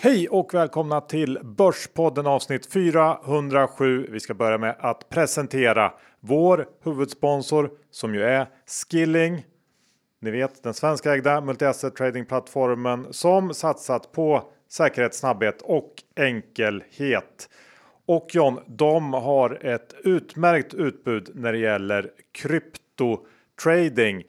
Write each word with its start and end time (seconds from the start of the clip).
Hej 0.00 0.28
och 0.28 0.54
välkomna 0.54 1.00
till 1.00 1.38
Börspodden 1.42 2.26
avsnitt 2.26 2.72
407. 2.72 4.06
Vi 4.10 4.20
ska 4.20 4.34
börja 4.34 4.58
med 4.58 4.76
att 4.78 5.08
presentera 5.08 5.92
vår 6.20 6.68
huvudsponsor 6.84 7.70
som 7.90 8.14
ju 8.14 8.22
är 8.22 8.46
Skilling. 8.66 9.46
Ni 10.20 10.30
vet 10.30 10.62
den 10.62 10.74
svenska 10.74 11.12
ägda 11.12 11.40
multi-asset 11.40 11.96
tradingplattformen 11.96 13.06
som 13.10 13.54
satsat 13.54 14.12
på 14.12 14.50
säkerhet, 14.70 15.14
snabbhet 15.14 15.62
och 15.62 15.92
enkelhet. 16.16 17.48
Och 18.06 18.28
John, 18.32 18.60
de 18.66 19.12
har 19.12 19.66
ett 19.66 19.94
utmärkt 20.04 20.74
utbud 20.74 21.30
när 21.34 21.52
det 21.52 21.58
gäller 21.58 22.10
kryptotrading. 22.32 24.24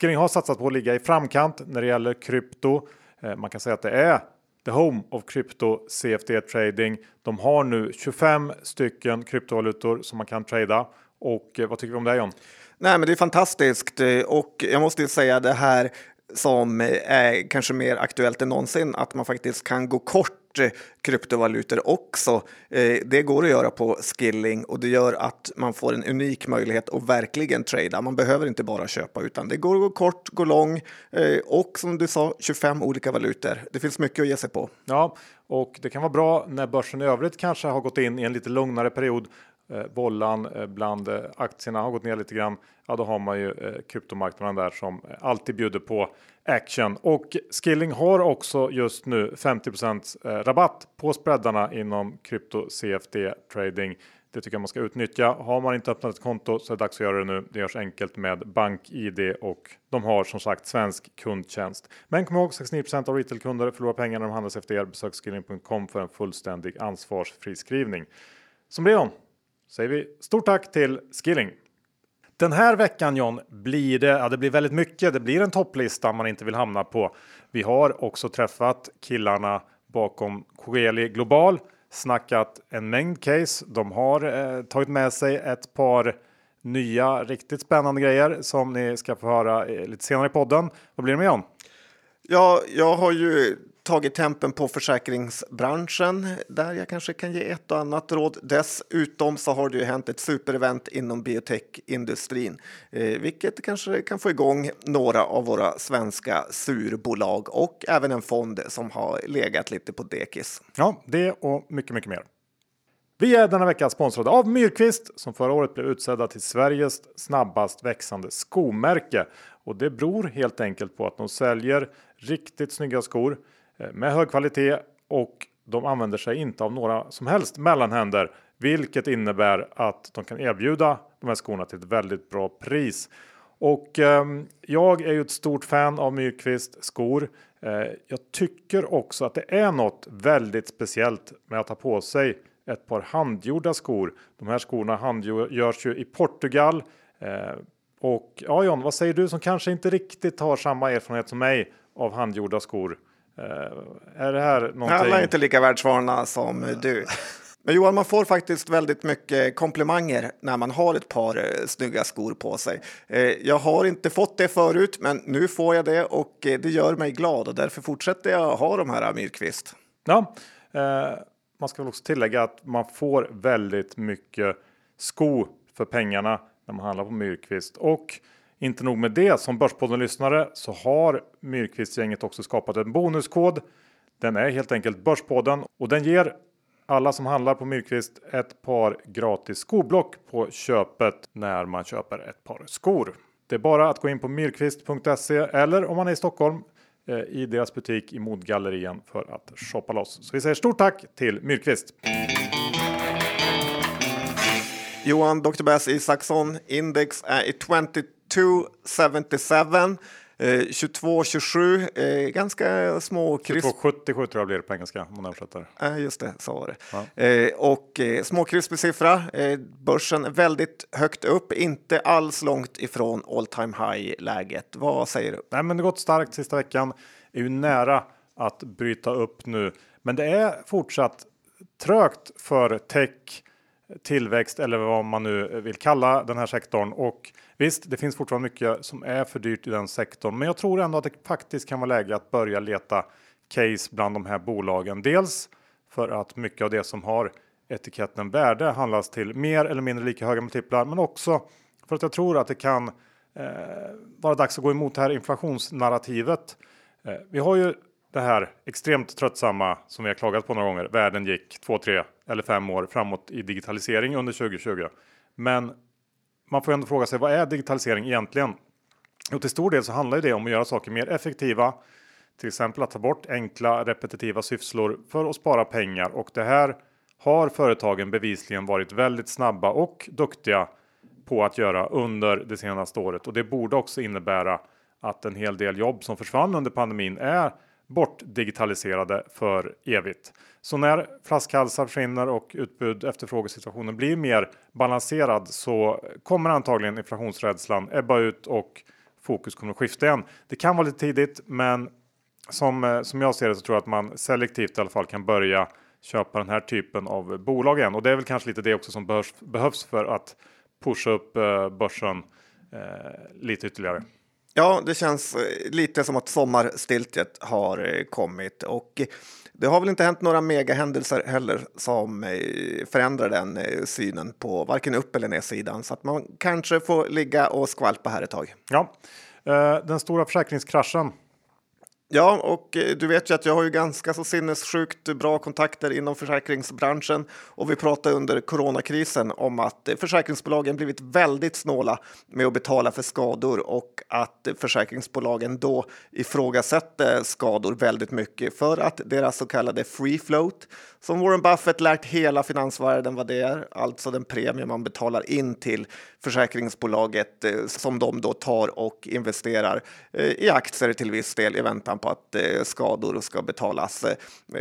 Skilling 0.00 0.16
har 0.16 0.28
satsat 0.28 0.58
på 0.58 0.66
att 0.66 0.72
ligga 0.72 0.94
i 0.94 0.98
framkant 0.98 1.62
när 1.66 1.80
det 1.80 1.86
gäller 1.86 2.14
krypto. 2.14 2.88
Eh, 3.20 3.36
man 3.36 3.50
kan 3.50 3.60
säga 3.60 3.74
att 3.74 3.82
det 3.82 3.90
är 3.90 4.20
the 4.68 4.72
home 4.72 5.02
of 5.10 5.24
crypto 5.26 5.78
CFD 5.88 6.40
trading. 6.40 6.96
De 7.22 7.38
har 7.38 7.64
nu 7.64 7.92
25 7.92 8.52
stycken 8.62 9.24
kryptovalutor 9.24 10.02
som 10.02 10.18
man 10.18 10.26
kan 10.26 10.44
trada. 10.44 10.86
Och 11.20 11.60
eh, 11.60 11.68
vad 11.68 11.78
tycker 11.78 11.92
vi 11.92 11.98
om 11.98 12.04
det 12.04 12.16
John? 12.16 12.32
Nej, 12.78 12.98
men 12.98 13.06
det 13.06 13.12
är 13.12 13.16
fantastiskt 13.16 14.00
eh, 14.00 14.20
och 14.20 14.64
jag 14.70 14.80
måste 14.80 15.08
säga 15.08 15.40
det 15.40 15.52
här 15.52 15.90
som 16.34 16.80
eh, 16.80 17.12
är 17.12 17.50
kanske 17.50 17.74
mer 17.74 17.96
aktuellt 17.96 18.42
än 18.42 18.48
någonsin, 18.48 18.94
att 18.94 19.14
man 19.14 19.24
faktiskt 19.24 19.64
kan 19.64 19.88
gå 19.88 19.98
kort 19.98 20.47
Eh, 20.60 20.70
kryptovalutor 21.02 21.88
också. 21.88 22.42
Eh, 22.70 22.98
det 23.06 23.22
går 23.22 23.44
att 23.44 23.50
göra 23.50 23.70
på 23.70 23.96
Skilling 24.18 24.64
och 24.64 24.80
det 24.80 24.88
gör 24.88 25.12
att 25.12 25.52
man 25.56 25.72
får 25.72 25.94
en 25.94 26.04
unik 26.04 26.46
möjlighet 26.46 26.88
att 26.88 27.02
verkligen 27.02 27.64
trada. 27.64 28.02
Man 28.02 28.16
behöver 28.16 28.46
inte 28.46 28.64
bara 28.64 28.88
köpa 28.88 29.22
utan 29.22 29.48
det 29.48 29.56
går 29.56 29.74
att 29.74 29.80
gå 29.80 29.90
kort, 29.90 30.28
gå 30.28 30.44
lång 30.44 30.80
eh, 31.10 31.38
och 31.46 31.78
som 31.78 31.98
du 31.98 32.06
sa 32.06 32.34
25 32.38 32.82
olika 32.82 33.12
valutor. 33.12 33.58
Det 33.72 33.80
finns 33.80 33.98
mycket 33.98 34.22
att 34.22 34.28
ge 34.28 34.36
sig 34.36 34.50
på. 34.50 34.70
Ja, 34.84 35.16
och 35.46 35.78
det 35.82 35.90
kan 35.90 36.02
vara 36.02 36.12
bra 36.12 36.46
när 36.48 36.66
börsen 36.66 37.02
i 37.02 37.04
övrigt 37.04 37.36
kanske 37.36 37.68
har 37.68 37.80
gått 37.80 37.98
in 37.98 38.18
i 38.18 38.22
en 38.22 38.32
lite 38.32 38.48
lugnare 38.48 38.90
period 38.90 39.26
Eh, 39.72 39.86
bollan 39.94 40.46
eh, 40.46 40.66
bland 40.66 41.08
eh, 41.08 41.20
aktierna 41.36 41.82
har 41.82 41.90
gått 41.90 42.04
ner 42.04 42.16
lite 42.16 42.34
grann. 42.34 42.56
Ja, 42.86 42.96
då 42.96 43.04
har 43.04 43.18
man 43.18 43.40
ju 43.40 43.82
kryptomarknaden 43.88 44.54
där 44.54 44.70
som 44.70 45.00
alltid 45.20 45.56
bjuder 45.56 45.78
på 45.78 46.10
action 46.44 46.96
och 47.02 47.36
Skilling 47.50 47.92
har 47.92 48.20
också 48.20 48.70
just 48.70 49.06
nu 49.06 49.36
50 49.36 49.70
rabatt 50.24 50.88
på 50.96 51.12
spreadarna 51.12 51.72
inom 51.72 52.18
krypto 52.22 52.70
CFD 52.70 53.34
trading. 53.52 53.94
Det 54.30 54.40
tycker 54.40 54.54
jag 54.54 54.60
man 54.60 54.68
ska 54.68 54.80
utnyttja. 54.80 55.26
Har 55.26 55.60
man 55.60 55.74
inte 55.74 55.90
öppnat 55.90 56.14
ett 56.14 56.22
konto 56.22 56.58
så 56.58 56.72
är 56.72 56.76
det 56.76 56.84
dags 56.84 56.96
att 56.96 57.00
göra 57.00 57.18
det 57.18 57.24
nu. 57.24 57.44
Det 57.50 57.58
görs 57.58 57.76
enkelt 57.76 58.16
med 58.16 58.48
BankID 58.48 59.34
och 59.40 59.70
de 59.90 60.04
har 60.04 60.24
som 60.24 60.40
sagt 60.40 60.66
svensk 60.66 61.16
kundtjänst. 61.16 61.90
Men 62.08 62.24
kom 62.24 62.36
ihåg 62.36 62.50
69% 62.50 63.08
av 63.08 63.16
retailkunder 63.16 63.70
förlorar 63.70 63.92
pengar 63.92 64.18
när 64.18 64.26
de 64.26 64.32
handlas 64.32 64.56
efter 64.56 64.74
er. 64.74 64.84
Besök 64.84 65.14
skilling.com 65.14 65.88
för 65.88 66.00
en 66.00 66.08
fullständig 66.08 66.78
ansvarsfri 66.78 67.56
skrivning. 67.56 68.04
Som 68.68 68.86
är 68.86 69.27
säger 69.68 69.88
vi 69.88 70.06
stort 70.20 70.46
tack 70.46 70.72
till 70.72 71.00
Skilling. 71.24 71.50
Den 72.36 72.52
här 72.52 72.76
veckan 72.76 73.16
John 73.16 73.40
blir 73.48 73.98
det, 73.98 74.06
ja, 74.06 74.28
det 74.28 74.38
blir 74.38 74.50
väldigt 74.50 74.72
mycket. 74.72 75.12
Det 75.12 75.20
blir 75.20 75.40
en 75.40 75.50
topplista 75.50 76.12
man 76.12 76.26
inte 76.26 76.44
vill 76.44 76.54
hamna 76.54 76.84
på. 76.84 77.14
Vi 77.50 77.62
har 77.62 78.04
också 78.04 78.28
träffat 78.28 78.88
killarna 79.00 79.62
bakom 79.86 80.44
Coeli 80.56 81.08
Global, 81.08 81.60
snackat 81.90 82.60
en 82.68 82.90
mängd 82.90 83.22
case. 83.22 83.64
De 83.68 83.92
har 83.92 84.22
eh, 84.56 84.62
tagit 84.62 84.88
med 84.88 85.12
sig 85.12 85.36
ett 85.36 85.74
par 85.74 86.16
nya 86.62 87.24
riktigt 87.24 87.60
spännande 87.60 88.00
grejer 88.00 88.38
som 88.40 88.72
ni 88.72 88.96
ska 88.96 89.16
få 89.16 89.26
höra 89.26 89.66
eh, 89.66 89.86
lite 89.86 90.04
senare 90.04 90.26
i 90.26 90.30
podden. 90.30 90.70
Vad 90.94 91.04
blir 91.04 91.14
det 91.14 91.18
med 91.18 91.26
John? 91.26 91.42
Ja, 92.22 92.60
jag 92.76 92.96
har 92.96 93.12
ju 93.12 93.56
tagit 93.88 94.14
tempen 94.14 94.52
på 94.52 94.68
försäkringsbranschen 94.68 96.26
där 96.48 96.72
jag 96.72 96.88
kanske 96.88 97.12
kan 97.12 97.32
ge 97.32 97.50
ett 97.50 97.70
och 97.70 97.78
annat 97.78 98.12
råd. 98.12 98.38
Dessutom 98.42 99.36
så 99.36 99.52
har 99.52 99.68
det 99.68 99.78
ju 99.78 99.84
hänt 99.84 100.08
ett 100.08 100.20
superevent 100.20 100.88
inom 100.88 101.22
biotechindustrin, 101.22 102.60
eh, 102.90 103.20
vilket 103.20 103.62
kanske 103.62 104.02
kan 104.02 104.18
få 104.18 104.30
igång 104.30 104.70
några 104.84 105.24
av 105.24 105.44
våra 105.44 105.78
svenska 105.78 106.44
surbolag 106.50 107.54
och 107.54 107.84
även 107.88 108.12
en 108.12 108.22
fond 108.22 108.60
som 108.68 108.90
har 108.90 109.20
legat 109.26 109.70
lite 109.70 109.92
på 109.92 110.02
dekis. 110.02 110.62
Ja, 110.76 111.02
det 111.06 111.30
och 111.30 111.66
mycket, 111.68 111.94
mycket 111.94 112.10
mer. 112.10 112.22
Vi 113.18 113.36
är 113.36 113.48
denna 113.48 113.66
vecka 113.66 113.90
sponsrade 113.90 114.30
av 114.30 114.48
Myrkvist 114.48 115.20
som 115.20 115.34
förra 115.34 115.52
året 115.52 115.74
blev 115.74 115.86
utsedda 115.86 116.26
till 116.26 116.40
Sveriges 116.40 117.18
snabbast 117.18 117.84
växande 117.84 118.30
skomärke. 118.30 119.26
Och 119.64 119.76
det 119.76 119.90
beror 119.90 120.24
helt 120.24 120.60
enkelt 120.60 120.96
på 120.96 121.06
att 121.06 121.16
de 121.16 121.28
säljer 121.28 121.88
riktigt 122.16 122.72
snygga 122.72 123.02
skor 123.02 123.38
Eh, 123.78 123.92
med 123.92 124.12
hög 124.12 124.30
kvalitet 124.30 124.78
och 125.08 125.46
de 125.64 125.86
använder 125.86 126.18
sig 126.18 126.36
inte 126.36 126.64
av 126.64 126.72
några 126.72 127.10
som 127.10 127.26
helst 127.26 127.58
mellanhänder, 127.58 128.30
vilket 128.58 129.08
innebär 129.08 129.68
att 129.76 130.10
de 130.14 130.24
kan 130.24 130.40
erbjuda 130.40 130.98
de 131.20 131.26
här 131.26 131.34
skorna 131.34 131.64
till 131.64 131.78
ett 131.78 131.84
väldigt 131.84 132.30
bra 132.30 132.48
pris. 132.48 133.08
Och 133.58 133.98
eh, 133.98 134.24
jag 134.60 135.02
är 135.02 135.12
ju 135.12 135.20
ett 135.20 135.30
stort 135.30 135.64
fan 135.64 135.98
av 135.98 136.12
Myrkvist 136.12 136.84
skor. 136.84 137.28
Eh, 137.60 137.70
jag 138.06 138.32
tycker 138.32 138.94
också 138.94 139.24
att 139.24 139.34
det 139.34 139.44
är 139.48 139.72
något 139.72 140.08
väldigt 140.10 140.68
speciellt 140.68 141.32
med 141.46 141.60
att 141.60 141.68
ha 141.68 141.76
på 141.76 142.00
sig 142.00 142.38
ett 142.66 142.86
par 142.86 143.00
handgjorda 143.00 143.74
skor. 143.74 144.14
De 144.38 144.48
här 144.48 144.58
skorna 144.58 144.96
handgörs 144.96 145.86
ju 145.86 145.96
i 145.96 146.04
Portugal. 146.04 146.82
Eh, 147.18 147.56
och 148.00 148.32
ja 148.46 148.64
John, 148.64 148.82
vad 148.82 148.94
säger 148.94 149.14
du 149.14 149.28
som 149.28 149.40
kanske 149.40 149.72
inte 149.72 149.90
riktigt 149.90 150.40
har 150.40 150.56
samma 150.56 150.90
erfarenhet 150.90 151.28
som 151.28 151.38
mig 151.38 151.72
av 151.94 152.12
handgjorda 152.12 152.60
skor? 152.60 152.98
Eh, 153.38 154.24
är 154.26 154.32
det 154.32 154.40
här 154.40 154.60
någonting? 154.60 154.88
Alla 154.88 155.18
är 155.18 155.22
inte 155.22 155.38
lika 155.38 155.60
världsvana 155.60 156.26
som 156.26 156.66
du. 156.82 157.06
Men 157.62 157.74
Johan, 157.74 157.94
man 157.94 158.04
får 158.04 158.24
faktiskt 158.24 158.68
väldigt 158.68 159.02
mycket 159.02 159.56
komplimanger 159.56 160.30
när 160.40 160.56
man 160.56 160.70
har 160.70 160.94
ett 160.94 161.08
par 161.08 161.36
eh, 161.36 161.66
snygga 161.66 162.04
skor 162.04 162.34
på 162.34 162.58
sig. 162.58 162.80
Eh, 163.06 163.20
jag 163.22 163.58
har 163.58 163.84
inte 163.84 164.10
fått 164.10 164.38
det 164.38 164.48
förut, 164.48 164.98
men 165.00 165.22
nu 165.24 165.48
får 165.48 165.74
jag 165.74 165.84
det 165.84 166.04
och 166.04 166.36
det 166.40 166.64
gör 166.64 166.96
mig 166.96 167.12
glad 167.12 167.48
och 167.48 167.54
därför 167.54 167.82
fortsätter 167.82 168.30
jag 168.30 168.56
ha 168.56 168.76
de 168.76 168.90
här 168.90 169.12
Myrkvist. 169.12 169.74
Ja, 170.04 170.34
man 171.60 171.68
ska 171.68 171.82
väl 171.82 171.88
också 171.88 172.04
tillägga 172.04 172.42
att 172.42 172.66
man 172.66 172.84
får 172.94 173.28
väldigt 173.30 173.96
mycket 173.96 174.56
sko 174.98 175.46
för 175.76 175.84
pengarna 175.84 176.40
när 176.66 176.74
man 176.74 176.86
handlar 176.86 177.04
på 177.04 177.10
Myrkvist 177.10 177.76
och 177.76 178.20
inte 178.58 178.84
nog 178.84 178.98
med 178.98 179.12
det, 179.12 179.40
som 179.40 179.58
Börspodden-lyssnare 179.58 180.48
så 180.54 180.72
har 180.72 181.22
Myrkvist-gänget 181.40 182.24
också 182.24 182.42
skapat 182.42 182.76
en 182.76 182.92
bonuskod. 182.92 183.60
Den 184.20 184.36
är 184.36 184.50
helt 184.50 184.72
enkelt 184.72 185.04
Börspodden 185.04 185.64
och 185.78 185.88
den 185.88 186.04
ger 186.04 186.34
alla 186.86 187.12
som 187.12 187.26
handlar 187.26 187.54
på 187.54 187.64
Myrkvist 187.64 188.20
ett 188.32 188.62
par 188.62 188.96
gratis 189.04 189.58
skoblock 189.58 190.14
på 190.30 190.50
köpet 190.50 191.14
när 191.32 191.66
man 191.66 191.84
köper 191.84 192.18
ett 192.18 192.44
par 192.44 192.62
skor. 192.66 193.14
Det 193.46 193.54
är 193.54 193.58
bara 193.58 193.90
att 193.90 193.98
gå 193.98 194.08
in 194.08 194.18
på 194.18 194.28
myrkvist.se 194.28 195.36
eller 195.36 195.84
om 195.84 195.96
man 195.96 196.08
är 196.08 196.12
i 196.12 196.16
Stockholm 196.16 196.62
eh, 197.08 197.18
i 197.18 197.46
deras 197.46 197.74
butik 197.74 198.12
i 198.12 198.18
Modgallerian 198.18 199.00
för 199.06 199.34
att 199.34 199.52
shoppa 199.58 199.92
loss. 199.92 200.18
Så 200.22 200.30
vi 200.32 200.40
säger 200.40 200.54
stort 200.54 200.78
tack 200.78 201.04
till 201.14 201.40
Myrkvist! 201.42 201.94
Johan 205.04 205.42
Dr. 205.42 205.62
Bass 205.62 205.88
Isaksson, 205.88 206.58
index 206.66 207.24
är 207.26 207.42
i 207.42 207.52
20 207.52 208.02
277. 208.28 209.98
Eh, 210.40 210.60
22-27, 210.60 211.88
eh, 211.94 212.28
ganska 212.28 213.00
små 213.00 213.38
kryss. 213.38 213.64
22-77 213.64 214.26
tror 214.26 214.40
jag 214.40 214.46
blir 214.46 214.56
det 214.56 214.62
på 214.62 214.74
engelska 214.74 215.02
om 215.02 215.14
man 215.14 215.26
översätter. 215.26 215.66
Eh, 215.80 215.98
just 215.98 216.20
det, 216.20 216.34
så 216.38 216.52
var 216.52 216.66
det. 216.66 216.76
Ja. 216.92 217.22
Eh, 217.24 217.54
och 217.54 218.00
eh, 218.00 218.22
småkrispig 218.22 218.78
siffra. 218.78 219.22
Eh, 219.32 219.58
börsen 219.58 220.32
väldigt 220.32 220.86
högt 220.92 221.24
upp, 221.24 221.52
inte 221.52 222.00
alls 222.00 222.42
långt 222.42 222.78
ifrån 222.78 223.22
all 223.28 223.46
time 223.46 223.76
high 223.78 224.14
läget. 224.18 224.76
Vad 224.76 225.08
säger 225.08 225.32
du? 225.32 225.42
Nej, 225.50 225.62
men 225.62 225.76
det 225.76 225.82
gått 225.82 225.98
starkt 225.98 226.34
sista 226.34 226.56
veckan. 226.56 226.92
Är 227.32 227.40
ju 227.40 227.48
nära 227.48 228.04
att 228.36 228.58
bryta 228.58 229.10
upp 229.10 229.46
nu, 229.46 229.72
men 230.02 230.16
det 230.16 230.24
är 230.24 230.62
fortsatt 230.66 231.26
trögt 231.82 232.30
för 232.36 232.78
tech 232.78 233.42
tillväxt 234.02 234.60
eller 234.60 234.78
vad 234.78 235.04
man 235.04 235.22
nu 235.22 235.60
vill 235.60 235.74
kalla 235.74 236.24
den 236.24 236.38
här 236.38 236.46
sektorn. 236.46 236.92
Och 236.92 237.32
visst, 237.56 237.90
det 237.90 237.96
finns 237.96 238.16
fortfarande 238.16 238.48
mycket 238.48 238.84
som 238.84 239.02
är 239.02 239.24
för 239.24 239.38
dyrt 239.38 239.66
i 239.66 239.70
den 239.70 239.88
sektorn, 239.88 240.38
men 240.38 240.46
jag 240.46 240.56
tror 240.56 240.80
ändå 240.80 240.98
att 240.98 241.04
det 241.04 241.26
faktiskt 241.26 241.68
kan 241.68 241.80
vara 241.80 241.88
läge 241.88 242.16
att 242.16 242.30
börja 242.30 242.60
leta 242.60 243.04
case 243.48 243.88
bland 243.92 244.14
de 244.14 244.26
här 244.26 244.38
bolagen. 244.38 245.02
Dels 245.02 245.48
för 245.90 246.08
att 246.08 246.36
mycket 246.36 246.62
av 246.62 246.70
det 246.70 246.84
som 246.84 247.04
har 247.04 247.32
etiketten 247.68 248.30
värde 248.30 248.64
handlas 248.64 249.10
till 249.10 249.34
mer 249.34 249.64
eller 249.64 249.82
mindre 249.82 250.04
lika 250.04 250.26
höga 250.26 250.40
multiplar, 250.40 250.84
men 250.84 250.98
också 250.98 251.42
för 251.88 251.96
att 251.96 252.02
jag 252.02 252.12
tror 252.12 252.38
att 252.38 252.46
det 252.46 252.54
kan 252.54 252.88
eh, 253.34 253.44
vara 254.18 254.34
dags 254.34 254.58
att 254.58 254.64
gå 254.64 254.70
emot 254.70 254.94
det 254.94 255.00
här 255.00 255.10
inflationsnarrativet. 255.10 256.56
Eh, 257.04 257.14
vi 257.30 257.38
har 257.38 257.56
ju 257.56 257.74
det 258.12 258.20
här 258.20 258.50
extremt 258.66 259.16
tröttsamma 259.16 259.78
som 259.86 260.04
vi 260.04 260.10
har 260.10 260.14
klagat 260.14 260.46
på 260.46 260.54
några 260.54 260.68
gånger. 260.68 260.88
Världen 260.92 261.26
gick 261.26 261.60
två, 261.60 261.78
tre 261.78 262.02
eller 262.28 262.42
fem 262.42 262.70
år 262.70 262.86
framåt 262.90 263.30
i 263.30 263.42
digitalisering 263.42 264.16
under 264.16 264.32
2020. 264.32 264.88
Men 265.34 265.72
man 266.50 266.62
får 266.62 266.72
ändå 266.72 266.86
fråga 266.86 267.06
sig 267.06 267.18
vad 267.18 267.32
är 267.32 267.46
digitalisering 267.46 268.06
egentligen? 268.06 268.54
Och 269.32 269.40
till 269.40 269.50
stor 269.50 269.70
del 269.70 269.84
så 269.84 269.92
handlar 269.92 270.20
det 270.20 270.32
om 270.32 270.44
att 270.44 270.52
göra 270.52 270.64
saker 270.64 270.90
mer 270.90 271.08
effektiva. 271.08 271.74
till 272.40 272.48
exempel 272.48 272.82
att 272.82 272.90
ta 272.90 272.98
bort 272.98 273.26
enkla 273.26 273.84
repetitiva 273.84 274.42
sysslor 274.42 275.00
för 275.08 275.30
att 275.30 275.36
spara 275.36 275.64
pengar 275.64 276.10
och 276.10 276.30
det 276.34 276.44
här 276.44 276.76
har 277.18 277.48
företagen 277.48 278.10
bevisligen 278.10 278.66
varit 278.66 278.92
väldigt 278.92 279.28
snabba 279.28 279.70
och 279.70 280.08
duktiga 280.12 280.68
på 281.24 281.44
att 281.44 281.58
göra 281.58 281.86
under 281.86 282.36
det 282.36 282.56
senaste 282.56 283.00
året 283.00 283.26
och 283.26 283.32
det 283.32 283.44
borde 283.44 283.76
också 283.76 284.00
innebära 284.00 284.60
att 285.00 285.24
en 285.24 285.34
hel 285.34 285.56
del 285.56 285.78
jobb 285.78 286.04
som 286.04 286.16
försvann 286.16 286.54
under 286.54 286.70
pandemin 286.70 287.18
är 287.18 287.52
bortdigitaliserade 287.88 289.22
för 289.34 289.74
evigt. 289.84 290.32
Så 290.60 290.76
när 290.76 291.06
flaskhalsar 291.24 291.86
försvinner 291.86 292.28
och 292.28 292.50
utbud 292.54 293.04
efterfrågesituationen 293.04 293.96
blir 293.96 294.16
mer 294.16 294.50
balanserad 294.72 295.48
så 295.48 296.04
kommer 296.22 296.50
antagligen 296.50 296.98
inflationsrädslan 296.98 297.88
ebba 297.92 298.18
ut 298.18 298.46
och 298.46 298.82
fokus 299.22 299.54
kommer 299.54 299.72
att 299.72 299.78
skifta 299.78 300.06
igen. 300.06 300.24
Det 300.48 300.56
kan 300.56 300.76
vara 300.76 300.86
lite 300.86 300.98
tidigt, 300.98 301.40
men 301.46 301.90
som, 302.48 302.84
eh, 302.84 303.02
som 303.02 303.20
jag 303.20 303.34
ser 303.34 303.48
det 303.48 303.54
så 303.54 303.60
tror 303.60 303.74
jag 303.74 303.80
att 303.80 303.86
man 303.86 304.18
selektivt 304.18 304.78
i 304.78 304.80
alla 304.80 304.90
fall 304.90 305.06
kan 305.06 305.24
börja 305.24 305.68
köpa 306.00 306.38
den 306.38 306.48
här 306.48 306.60
typen 306.60 307.08
av 307.08 307.38
bolag 307.38 307.78
igen. 307.78 307.94
Och 307.94 308.02
det 308.02 308.10
är 308.10 308.16
väl 308.16 308.24
kanske 308.24 308.48
lite 308.48 308.62
det 308.62 308.74
också 308.74 308.90
som 308.90 309.06
behövs, 309.06 309.34
behövs 309.40 309.84
för 309.84 310.04
att 310.04 310.36
pusha 310.84 311.10
upp 311.10 311.36
eh, 311.36 311.68
börsen 311.68 312.22
eh, 312.72 313.40
lite 313.40 313.66
ytterligare. 313.66 314.02
Ja, 314.54 314.82
det 314.86 314.94
känns 314.94 315.34
eh, 315.34 315.70
lite 315.70 316.04
som 316.04 316.16
att 316.16 316.28
sommarstiltjet 316.28 317.38
har 317.40 317.78
eh, 317.78 318.04
kommit 318.04 318.62
och 318.62 319.02
det 319.52 319.66
har 319.66 319.80
väl 319.80 319.88
inte 319.88 320.04
hänt 320.04 320.20
några 320.20 320.40
megahändelser 320.40 321.22
heller 321.26 321.60
som 321.76 322.24
eh, 322.24 322.86
förändrar 322.90 323.28
den 323.28 323.58
synen 323.86 324.32
på 324.38 324.64
varken 324.64 324.94
upp 324.94 325.16
eller 325.16 325.28
nedsidan 325.28 325.84
så 325.84 325.94
att 325.94 326.04
man 326.04 326.24
kanske 326.38 326.80
får 326.80 327.08
ligga 327.08 327.48
och 327.48 327.68
skvalpa 327.68 328.10
här 328.10 328.22
ett 328.22 328.30
tag. 328.30 328.54
Ja, 328.70 328.94
den 329.86 330.00
stora 330.00 330.24
försäkringskraschen 330.24 331.12
Ja, 332.10 332.40
och 332.42 332.76
eh, 332.76 332.96
du 332.96 333.06
vet 333.06 333.30
ju 333.30 333.34
att 333.34 333.46
jag 333.46 333.54
har 333.54 333.62
ju 333.62 333.70
ganska 333.70 334.14
så 334.14 334.24
sinnessjukt 334.24 335.04
bra 335.14 335.38
kontakter 335.38 335.90
inom 335.90 336.14
försäkringsbranschen 336.14 337.24
och 337.32 337.70
vi 337.70 337.76
pratade 337.76 338.14
under 338.14 338.40
coronakrisen 338.40 339.32
om 339.36 339.58
att 339.58 339.88
eh, 339.88 339.96
försäkringsbolagen 339.96 340.76
blivit 340.76 341.00
väldigt 341.00 341.56
snåla 341.56 341.98
med 342.26 342.46
att 342.46 342.52
betala 342.52 342.92
för 342.92 343.02
skador 343.02 343.70
och 343.70 344.02
att 344.08 344.48
försäkringsbolagen 344.58 345.58
då 345.58 345.84
ifrågasätter 346.12 347.22
skador 347.22 347.74
väldigt 347.74 348.10
mycket 348.10 348.58
för 348.58 348.78
att 348.78 349.00
deras 349.04 349.36
så 349.36 349.46
kallade 349.46 349.84
free 349.84 350.18
float 350.18 350.68
som 351.00 351.20
Warren 351.20 351.42
Buffett 351.42 351.80
lärt 351.80 352.04
hela 352.04 352.42
finansvärlden 352.42 353.14
vad 353.14 353.26
det 353.26 353.40
är, 353.40 353.68
alltså 353.70 354.10
den 354.10 354.24
premie 354.24 354.66
man 354.66 354.84
betalar 354.84 355.30
in 355.30 355.54
till 355.54 355.86
försäkringsbolaget 356.24 357.44
eh, 357.44 357.66
som 357.66 357.98
de 357.98 358.20
då 358.20 358.32
tar 358.32 358.78
och 358.78 359.08
investerar 359.08 359.82
i 360.12 360.50
aktier 360.50 360.92
till 360.92 361.10
viss 361.10 361.34
del 361.34 361.56
i 361.56 361.60
väntan 361.60 361.97
på 361.98 362.08
att 362.08 362.34
eh, 362.34 362.62
skador 362.62 363.20
ska 363.20 363.42
betalas 363.42 364.04
eh, 364.04 364.16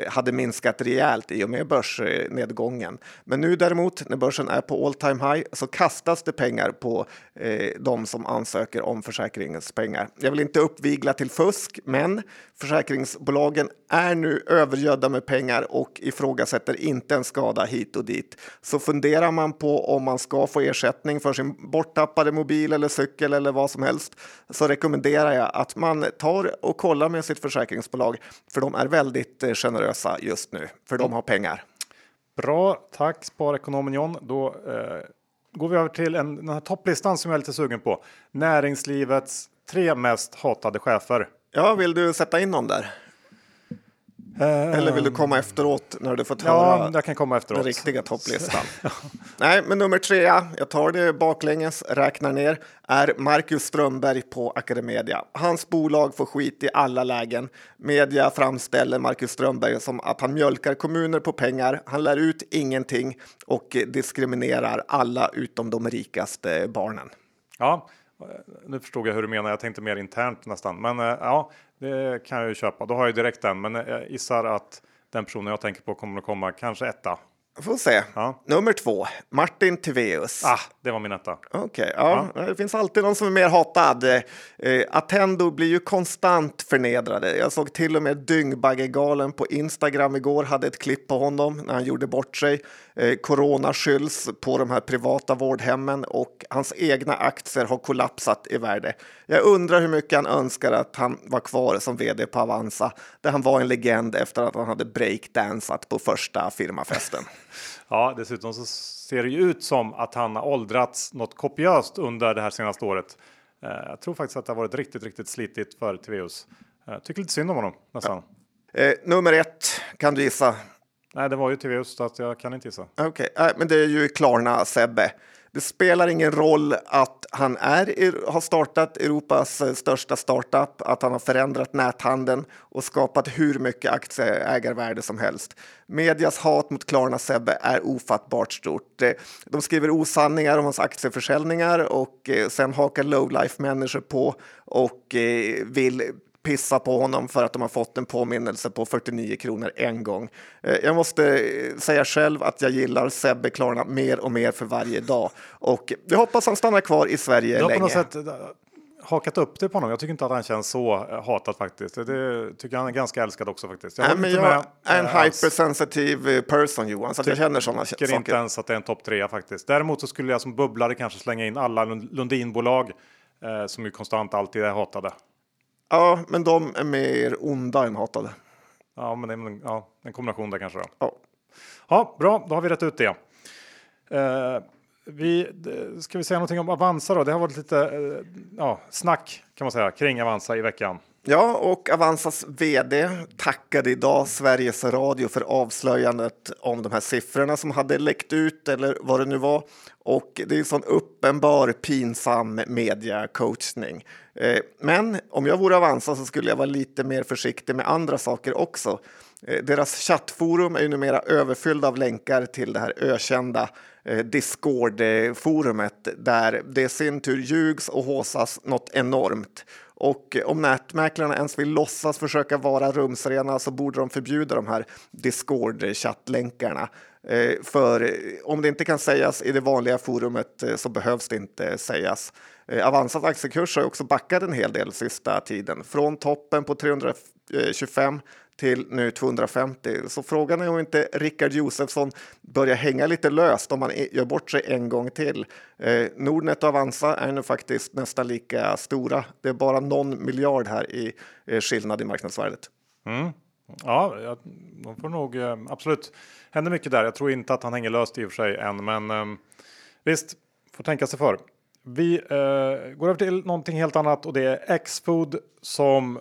hade 0.08 0.32
minskat 0.32 0.82
rejält 0.82 1.32
i 1.32 1.44
och 1.44 1.50
med 1.50 1.68
börsnedgången. 1.68 2.98
Men 3.24 3.42
nu 3.42 3.56
däremot 3.56 4.10
när 4.10 4.18
börsen 4.18 4.50
är 4.50 4.62
på 4.62 4.86
all 4.86 4.94
time 4.94 5.34
high 5.34 5.48
så 5.54 5.68
kastas 5.68 6.24
det 6.24 6.32
pengar 6.32 6.72
på 6.72 7.06
eh, 7.40 7.72
de 7.80 8.06
som 8.06 8.26
ansöker 8.26 8.82
om 8.82 9.04
försäkringspengar. 9.04 10.10
Jag 10.20 10.32
vill 10.32 10.40
inte 10.40 10.60
uppvigla 10.60 11.14
till 11.14 11.30
fusk, 11.30 11.80
men 11.86 12.22
försäkringsbolagen 12.60 13.70
är 13.90 14.16
nu 14.16 14.44
övergödda 14.48 15.10
med 15.10 15.26
pengar 15.26 15.72
och 15.72 16.00
ifrågasätter 16.04 16.82
inte 16.82 17.16
en 17.16 17.24
skada 17.24 17.66
hit 17.66 17.96
och 17.96 18.06
dit. 18.06 18.38
Så 18.62 18.80
funderar 18.80 19.32
man 19.32 19.54
på 19.54 19.96
om 19.96 20.04
man 20.04 20.20
ska 20.20 20.48
få 20.48 20.62
ersättning 20.62 21.20
för 21.20 21.34
sin 21.34 21.72
borttappade 21.72 22.32
mobil 22.32 22.74
eller 22.74 22.88
cykel 22.88 23.34
eller 23.34 23.52
vad 23.52 23.72
som 23.72 23.84
helst 23.84 24.16
så 24.50 24.68
rekommenderar 24.68 25.34
jag 25.34 25.52
att 25.54 25.76
man 25.76 26.06
tar 26.20 26.66
och 26.66 26.78
kollar 26.78 27.10
med 27.10 27.26
sitt 27.28 27.40
försäkringsbolag 27.40 28.18
för 28.54 28.62
de 28.62 28.76
är 28.76 28.88
väldigt 28.88 29.44
eh, 29.44 29.54
generösa 29.54 30.18
just 30.22 30.52
nu 30.52 30.68
för 30.90 30.98
de 30.98 31.14
har 31.14 31.22
pengar. 31.22 31.64
Bra, 32.36 32.88
tack 32.92 33.26
sparekonomen 33.26 33.94
John. 33.94 34.18
Då 34.22 34.48
eh, 34.48 35.02
går 35.52 35.70
vi 35.70 35.78
över 35.78 35.90
till 35.90 36.16
en, 36.16 36.36
den 36.36 36.50
här 36.50 36.60
topplistan 36.60 37.18
som 37.18 37.32
jag 37.32 37.36
är 37.36 37.40
lite 37.40 37.54
sugen 37.54 37.80
på. 37.80 38.04
Näringslivets 38.32 39.50
tre 39.72 39.96
mest 39.96 40.36
hatade 40.36 40.80
chefer. 40.80 41.30
Ja, 41.52 41.76
vill 41.76 41.94
du 41.94 42.14
sätta 42.14 42.40
in 42.40 42.52
någon 42.52 42.68
där? 42.68 42.94
Eller 44.40 44.92
vill 44.92 45.04
du 45.04 45.12
komma 45.12 45.40
efteråt 45.40 45.96
när 46.00 46.16
du 46.16 46.24
fått 46.24 46.44
ja, 46.44 46.78
höra 46.78 46.92
jag 46.94 47.06
kan 47.06 47.16
komma 47.16 47.38
efteråt. 47.38 47.58
den 47.60 47.66
riktiga 47.66 48.02
topplistan? 48.02 48.62
Nej, 49.38 49.64
men 49.68 49.78
nummer 49.78 49.98
tre, 49.98 50.22
jag 50.58 50.70
tar 50.70 50.92
det 50.92 51.14
baklänges, 51.14 51.84
räknar 51.90 52.34
ner, 52.34 52.60
är 52.88 53.14
Marcus 53.18 53.64
Strömberg 53.64 54.22
på 54.22 54.52
Academedia. 54.52 55.26
Hans 55.32 55.70
bolag 55.70 56.16
får 56.16 56.26
skit 56.26 56.64
i 56.64 56.70
alla 56.74 57.04
lägen. 57.04 57.50
Media 57.78 58.30
framställer 58.30 59.00
Marcus 59.00 59.32
Strömberg 59.32 59.80
som 59.80 60.00
att 60.00 60.22
han 60.22 60.34
mjölkar 60.34 60.74
kommuner 60.74 61.20
på 61.20 61.34
pengar. 61.34 61.82
Han 61.86 62.04
lär 62.04 62.18
ut 62.18 62.44
ingenting 62.52 63.18
och 63.46 63.78
diskriminerar 63.88 64.84
alla 64.88 65.30
utom 65.34 65.70
de 65.70 65.90
rikaste 65.90 66.68
barnen. 66.68 67.10
Ja, 67.60 67.88
nu 68.66 68.80
förstod 68.80 69.08
jag 69.08 69.14
hur 69.14 69.22
du 69.22 69.28
menar. 69.28 69.50
Jag 69.50 69.60
tänkte 69.60 69.82
mer 69.82 69.96
internt 69.96 70.46
nästan, 70.46 70.82
men 70.82 71.00
eh, 71.00 71.06
ja, 71.06 71.52
det 71.80 72.24
kan 72.26 72.40
jag 72.40 72.48
ju 72.48 72.56
köpa. 72.56 72.86
Då 72.86 72.94
har 72.94 73.06
jag 73.06 73.16
direkt 73.16 73.42
den, 73.42 73.62
men 73.62 73.76
jag 73.76 74.10
gissar 74.12 74.46
att 74.46 74.82
den 75.10 75.26
personen 75.26 75.48
jag 75.48 75.62
tänker 75.62 75.82
på 75.82 75.96
kommer 75.96 76.18
att 76.20 76.26
komma 76.26 76.52
kanske 76.52 76.88
etta. 76.88 77.20
Får 77.62 77.78
se. 77.78 78.04
Ja. 78.16 78.44
Nummer 78.46 78.74
två, 78.74 79.08
Martin 79.30 79.78
Tiveus. 79.78 80.44
Ah, 80.46 80.60
det 80.84 80.92
var 80.92 81.00
min 81.00 81.12
etta. 81.12 81.32
Okej, 81.32 81.62
okay, 81.62 81.92
ja. 81.96 82.28
ja. 82.36 82.42
Det 82.42 82.56
finns 82.56 82.76
alltid 82.76 83.04
någon 83.04 83.16
som 83.16 83.28
är 83.28 83.32
mer 83.32 83.50
hatad. 83.50 84.04
Eh, 84.04 84.84
Attendo 84.92 85.52
blir 85.52 85.68
ju 85.68 85.80
konstant 85.80 86.62
förnedrade. 86.70 87.38
Jag 87.38 87.52
såg 87.52 87.74
till 87.74 87.96
och 87.96 88.04
med 88.04 88.18
Dyngbaggegalan 88.18 89.32
på 89.32 89.48
Instagram 89.48 90.16
igår, 90.16 90.44
hade 90.44 90.68
ett 90.68 90.80
klipp 90.80 91.08
på 91.08 91.20
honom 91.20 91.58
när 91.58 91.74
han 91.74 91.84
gjorde 91.84 92.08
bort 92.08 92.38
sig. 92.38 92.62
Eh, 92.96 93.16
corona 93.16 93.74
skylls 93.74 94.30
på 94.42 94.58
de 94.58 94.72
här 94.72 94.80
privata 94.80 95.36
vårdhemmen 95.36 96.04
och 96.04 96.46
hans 96.50 96.74
egna 96.78 97.14
aktier 97.14 97.66
har 97.66 97.78
kollapsat 97.78 98.48
i 98.50 98.58
värde. 98.58 98.94
Jag 99.26 99.44
undrar 99.44 99.82
hur 99.82 99.88
mycket 99.88 100.16
han 100.16 100.26
önskar 100.26 100.72
att 100.72 100.96
han 100.96 101.20
var 101.24 101.40
kvar 101.40 101.80
som 101.80 101.98
vd 101.98 102.26
på 102.26 102.40
Avanza, 102.40 102.92
där 103.22 103.32
han 103.32 103.42
var 103.42 103.62
en 103.62 103.68
legend 103.68 104.16
efter 104.16 104.42
att 104.42 104.56
han 104.56 104.68
hade 104.68 104.86
breakdansat 104.86 105.90
på 105.90 106.00
första 106.00 106.52
firmafesten. 106.52 107.24
Ja, 107.88 108.14
dessutom 108.18 108.54
så 108.54 108.66
ser 108.66 109.24
det 109.24 109.30
ju 109.30 109.50
ut 109.50 109.64
som 109.64 109.94
att 109.94 110.16
han 110.16 110.36
har 110.36 110.46
åldrats 110.46 111.14
något 111.14 111.36
kopiöst 111.36 111.98
under 111.98 112.36
det 112.36 112.42
här 112.42 112.50
senaste 112.50 112.86
året. 112.86 113.18
Eh, 113.64 113.70
jag 113.70 114.02
tror 114.02 114.14
faktiskt 114.14 114.38
att 114.38 114.46
det 114.46 114.52
har 114.52 114.58
varit 114.58 114.76
riktigt, 114.76 115.04
riktigt 115.04 115.28
slitigt 115.28 115.80
för 115.80 115.98
Tiveus. 115.98 116.48
Eh, 116.88 117.00
tycker 117.00 117.22
lite 117.22 117.34
synd 117.34 117.50
om 117.50 117.56
honom 117.56 117.74
nästan. 117.92 118.24
Ja. 118.74 118.80
Eh, 118.82 118.94
nummer 119.04 119.34
ett, 119.34 119.66
kan 119.98 120.16
du 120.16 120.24
gissa? 120.24 120.56
Nej, 121.14 121.30
det 121.30 121.36
var 121.36 121.50
ju 121.50 121.56
Tiveus 121.56 121.96
så 121.96 122.04
att 122.04 122.20
jag 122.20 122.40
kan 122.40 122.54
inte 122.54 122.68
gissa. 122.68 122.86
Okej, 122.98 123.30
okay. 123.36 123.52
men 123.58 123.68
det 123.68 123.76
är 123.76 123.88
ju 123.88 124.08
Klarna 124.08 124.66
Sebbe. 124.66 125.12
Det 125.58 125.62
spelar 125.62 126.08
ingen 126.08 126.32
roll 126.32 126.74
att 126.86 127.26
han 127.32 127.58
är, 127.58 128.32
har 128.32 128.42
startat 128.42 128.98
Europas 128.98 129.62
största 129.76 130.16
startup, 130.16 130.82
att 130.82 131.02
han 131.02 131.12
har 131.12 131.20
förändrat 131.20 131.74
näthandeln 131.74 132.46
och 132.54 132.84
skapat 132.84 133.28
hur 133.28 133.60
mycket 133.60 133.92
aktieägarvärde 133.92 135.02
som 135.02 135.20
helst. 135.20 135.56
Medias 135.86 136.38
hat 136.38 136.70
mot 136.70 136.86
Klarna 136.86 137.20
Sebbe 137.20 137.58
är 137.62 137.86
ofattbart 137.86 138.54
stort. 138.54 139.02
De 139.46 139.62
skriver 139.62 139.90
osanningar 139.90 140.58
om 140.58 140.64
hans 140.64 140.80
aktieförsäljningar 140.80 141.80
och 141.80 142.30
eh, 142.30 142.50
sen 142.50 142.74
hakar 142.74 143.04
lowlife 143.04 143.62
människor 143.62 144.02
på 144.02 144.36
och 144.66 145.16
eh, 145.16 145.66
vill 145.66 146.12
pissa 146.48 146.80
på 146.80 147.02
honom 147.02 147.28
för 147.28 147.44
att 147.44 147.54
de 147.54 147.62
har 147.62 147.70
fått 147.70 147.98
en 147.98 148.06
påminnelse 148.06 148.70
på 148.70 148.86
49 148.86 149.36
kronor 149.36 149.72
en 149.76 150.04
gång. 150.04 150.30
Eh, 150.64 150.76
jag 150.84 150.96
måste 150.96 151.40
eh, 151.40 151.78
säga 151.78 152.06
själv 152.06 152.44
att 152.44 152.62
jag 152.62 152.72
gillar 152.72 153.10
Sebbe 153.10 153.50
Klarna 153.50 153.86
mer 153.86 154.20
och 154.20 154.32
mer 154.32 154.52
för 154.52 154.66
varje 154.66 155.00
dag 155.00 155.30
och 155.50 155.94
jag 156.06 156.18
hoppas 156.18 156.46
han 156.46 156.56
stannar 156.56 156.82
kvar 156.82 157.08
i 157.08 157.18
Sverige 157.18 157.62
länge. 157.62 157.80
Något 157.80 157.92
sätt 157.92 158.16
eh, 158.16 158.24
hakat 159.04 159.38
upp 159.38 159.60
det 159.60 159.70
på 159.70 159.78
honom. 159.78 159.90
Jag 159.90 160.00
tycker 160.00 160.12
inte 160.12 160.26
att 160.26 160.32
han 160.32 160.44
känns 160.44 160.68
så 160.68 160.96
hatad 161.26 161.56
faktiskt. 161.56 161.96
Det 161.96 162.54
tycker 162.58 162.78
han 162.78 162.88
är 162.88 162.92
ganska 162.92 163.24
älskad 163.24 163.50
också 163.50 163.68
faktiskt. 163.68 163.98
Jag, 163.98 164.20
Nej, 164.20 164.34
jag 164.34 164.66
är 164.84 165.00
en 165.00 165.24
hypersensitive 165.24 166.42
person 166.42 166.88
Johan, 166.88 167.16
så 167.16 167.24
jag 167.26 167.38
känner 167.38 167.60
sådana 167.60 167.86
saker. 167.86 168.04
Jag 168.04 168.08
tycker 168.10 168.18
inte 168.18 168.32
ens 168.32 168.60
att 168.60 168.68
det 168.68 168.74
är 168.74 168.78
en 168.78 168.84
topp 168.84 169.04
trea 169.04 169.28
faktiskt. 169.28 169.68
Däremot 169.68 170.02
så 170.02 170.08
skulle 170.08 170.32
jag 170.32 170.42
som 170.42 170.56
bubblare 170.56 170.96
kanske 170.96 171.20
slänga 171.20 171.46
in 171.46 171.58
alla 171.58 171.86
Lundinbolag 171.86 172.92
eh, 173.44 173.68
som 173.68 173.86
ju 173.86 173.92
konstant 173.92 174.34
alltid 174.34 174.64
är 174.64 174.72
hatade. 174.72 175.12
Ja, 175.90 176.20
men 176.28 176.44
de 176.44 176.76
är 176.76 176.84
mer 176.84 177.36
onda 177.40 177.88
än 177.88 177.96
hatade. 177.96 178.30
Ja, 178.96 179.16
men 179.16 179.28
det 179.28 179.34
är 179.34 179.38
en, 179.38 179.62
ja, 179.64 179.88
en 180.04 180.14
kombination 180.14 180.50
där 180.50 180.60
kanske. 180.60 180.80
Då. 180.80 180.86
Ja. 181.00 181.16
ja, 181.88 182.16
bra, 182.20 182.46
då 182.50 182.56
har 182.56 182.62
vi 182.62 182.70
rätt 182.70 182.84
ut 182.84 182.98
det. 182.98 183.16
Uh, 184.12 184.64
vi, 185.06 185.48
ska 186.02 186.18
vi 186.18 186.24
säga 186.24 186.40
någonting 186.40 186.60
om 186.60 186.70
Avanza 186.70 187.14
då? 187.14 187.24
Det 187.24 187.32
har 187.32 187.40
varit 187.40 187.58
lite 187.58 187.76
uh, 187.76 188.20
ja, 188.58 188.80
snack 188.90 189.44
kan 189.54 189.66
man 189.66 189.72
säga 189.72 189.92
kring 189.92 190.22
Avanza 190.22 190.58
i 190.58 190.62
veckan. 190.62 191.00
Ja, 191.30 191.58
och 191.58 191.90
Avanzas 191.90 192.46
vd 192.48 193.10
tackade 193.38 193.92
idag 193.92 194.28
Sveriges 194.28 194.84
Radio 194.84 195.28
för 195.28 195.42
avslöjandet 195.42 196.52
om 196.60 196.82
de 196.82 196.92
här 196.92 197.00
siffrorna 197.00 197.58
som 197.58 197.72
hade 197.72 197.98
läckt 197.98 198.34
ut 198.34 198.68
eller 198.68 198.98
vad 199.02 199.20
det 199.20 199.26
nu 199.26 199.38
var. 199.38 199.64
Och 200.08 200.42
det 200.48 200.56
är 200.56 200.60
en 200.60 200.66
sån 200.66 200.84
uppenbar 200.84 201.72
pinsam 201.72 202.62
mediacoachning. 202.68 204.06
Eh, 204.36 204.60
men 204.80 205.20
om 205.30 205.46
jag 205.46 205.58
vore 205.58 205.78
Avanza 205.78 206.16
så 206.16 206.26
skulle 206.26 206.50
jag 206.50 206.56
vara 206.56 206.66
lite 206.66 207.04
mer 207.04 207.24
försiktig 207.24 207.76
med 207.76 207.88
andra 207.88 208.18
saker 208.18 208.58
också. 208.58 209.00
Eh, 209.42 209.64
deras 209.64 209.96
chattforum 209.96 210.76
är 210.76 210.80
ju 210.80 210.88
numera 210.88 211.20
överfyllda 211.20 211.88
av 211.88 211.98
länkar 211.98 212.46
till 212.46 212.74
det 212.74 212.80
här 212.80 212.94
ökända 212.98 213.70
eh, 214.04 214.18
Discord-forumet 214.18 216.08
där 216.18 216.64
det 216.70 216.82
i 216.82 216.90
sin 216.90 217.22
tur 217.22 217.38
ljugs 217.38 217.90
och 217.90 218.04
håsas 218.04 218.60
något 218.64 218.90
enormt. 218.94 219.66
Och 220.00 220.38
om 220.46 220.62
nätmäklarna 220.62 221.36
ens 221.36 221.60
vill 221.60 221.70
låtsas 221.70 222.18
försöka 222.18 222.58
vara 222.58 222.92
rumsrena 222.92 223.60
så 223.60 223.72
borde 223.72 224.00
de 224.00 224.10
förbjuda 224.10 224.56
de 224.56 224.68
här 224.68 224.86
Discord-chattlänkarna. 225.12 226.90
Eh, 227.30 227.64
för 227.64 228.02
eh, 228.02 228.10
om 228.44 228.62
det 228.62 228.68
inte 228.68 228.86
kan 228.86 229.00
sägas 229.00 229.42
i 229.42 229.52
det 229.52 229.60
vanliga 229.60 229.98
forumet 229.98 230.64
eh, 230.64 230.76
så 230.76 230.90
behövs 230.90 231.28
det 231.28 231.36
inte 231.36 231.78
sägas. 231.78 232.34
Avanzas 232.84 233.24
aktiekurs 233.24 233.76
har 233.76 233.84
också 233.84 234.04
backat 234.04 234.44
en 234.44 234.54
hel 234.54 234.72
del 234.72 234.94
sista 234.94 235.40
tiden. 235.40 235.84
Från 235.84 236.18
toppen 236.18 236.64
på 236.64 236.76
325 236.76 238.20
till 238.58 238.86
nu 238.90 239.12
250. 239.12 239.98
Så 240.08 240.24
frågan 240.24 240.62
är 240.62 240.70
om 240.70 240.80
inte 240.80 241.10
Rickard 241.14 241.54
Josefsson 241.54 242.12
börjar 242.42 242.76
hänga 242.76 243.08
lite 243.08 243.30
löst 243.30 243.72
om 243.72 243.80
man 243.80 243.92
gör 244.12 244.26
bort 244.26 244.52
sig 244.52 244.62
en 244.66 244.90
gång 244.90 245.10
till. 245.10 245.46
Eh, 245.78 246.06
Nordnet 246.16 246.64
och 246.64 246.70
Avanza 246.70 247.16
är 247.16 247.32
nu 247.32 247.44
faktiskt 247.44 247.94
nästan 247.94 248.28
lika 248.28 248.78
stora. 248.78 249.26
Det 249.42 249.50
är 249.50 249.54
bara 249.54 249.80
någon 249.80 250.26
miljard 250.26 250.68
här 250.68 250.92
i 250.92 251.14
eh, 251.46 251.62
skillnad 251.62 252.02
i 252.02 252.06
marknadsvärdet. 252.06 252.70
Mm. 253.06 253.32
Ja, 253.84 254.38
de 254.84 254.96
får 254.96 255.10
nog 255.10 255.36
eh, 255.36 255.58
absolut 255.70 256.14
händer 256.52 256.72
mycket 256.72 256.92
där. 256.92 257.04
Jag 257.04 257.16
tror 257.16 257.32
inte 257.32 257.54
att 257.54 257.64
han 257.64 257.74
hänger 257.74 257.90
löst 257.90 258.18
i 258.18 258.26
och 258.26 258.32
för 258.32 258.36
sig 258.36 258.58
än, 258.58 258.86
men 258.86 259.12
ehm, 259.12 259.38
visst 260.04 260.38
får 260.74 260.84
tänka 260.84 261.08
sig 261.08 261.20
för. 261.20 261.38
Vi 261.84 262.16
eh, 262.16 262.96
går 262.98 263.10
över 263.10 263.16
till 263.16 263.46
någonting 263.46 263.78
helt 263.78 263.96
annat 263.96 264.26
och 264.26 264.34
det 264.34 264.44
är 264.44 264.76
X-Food 264.76 265.36
som 265.62 266.20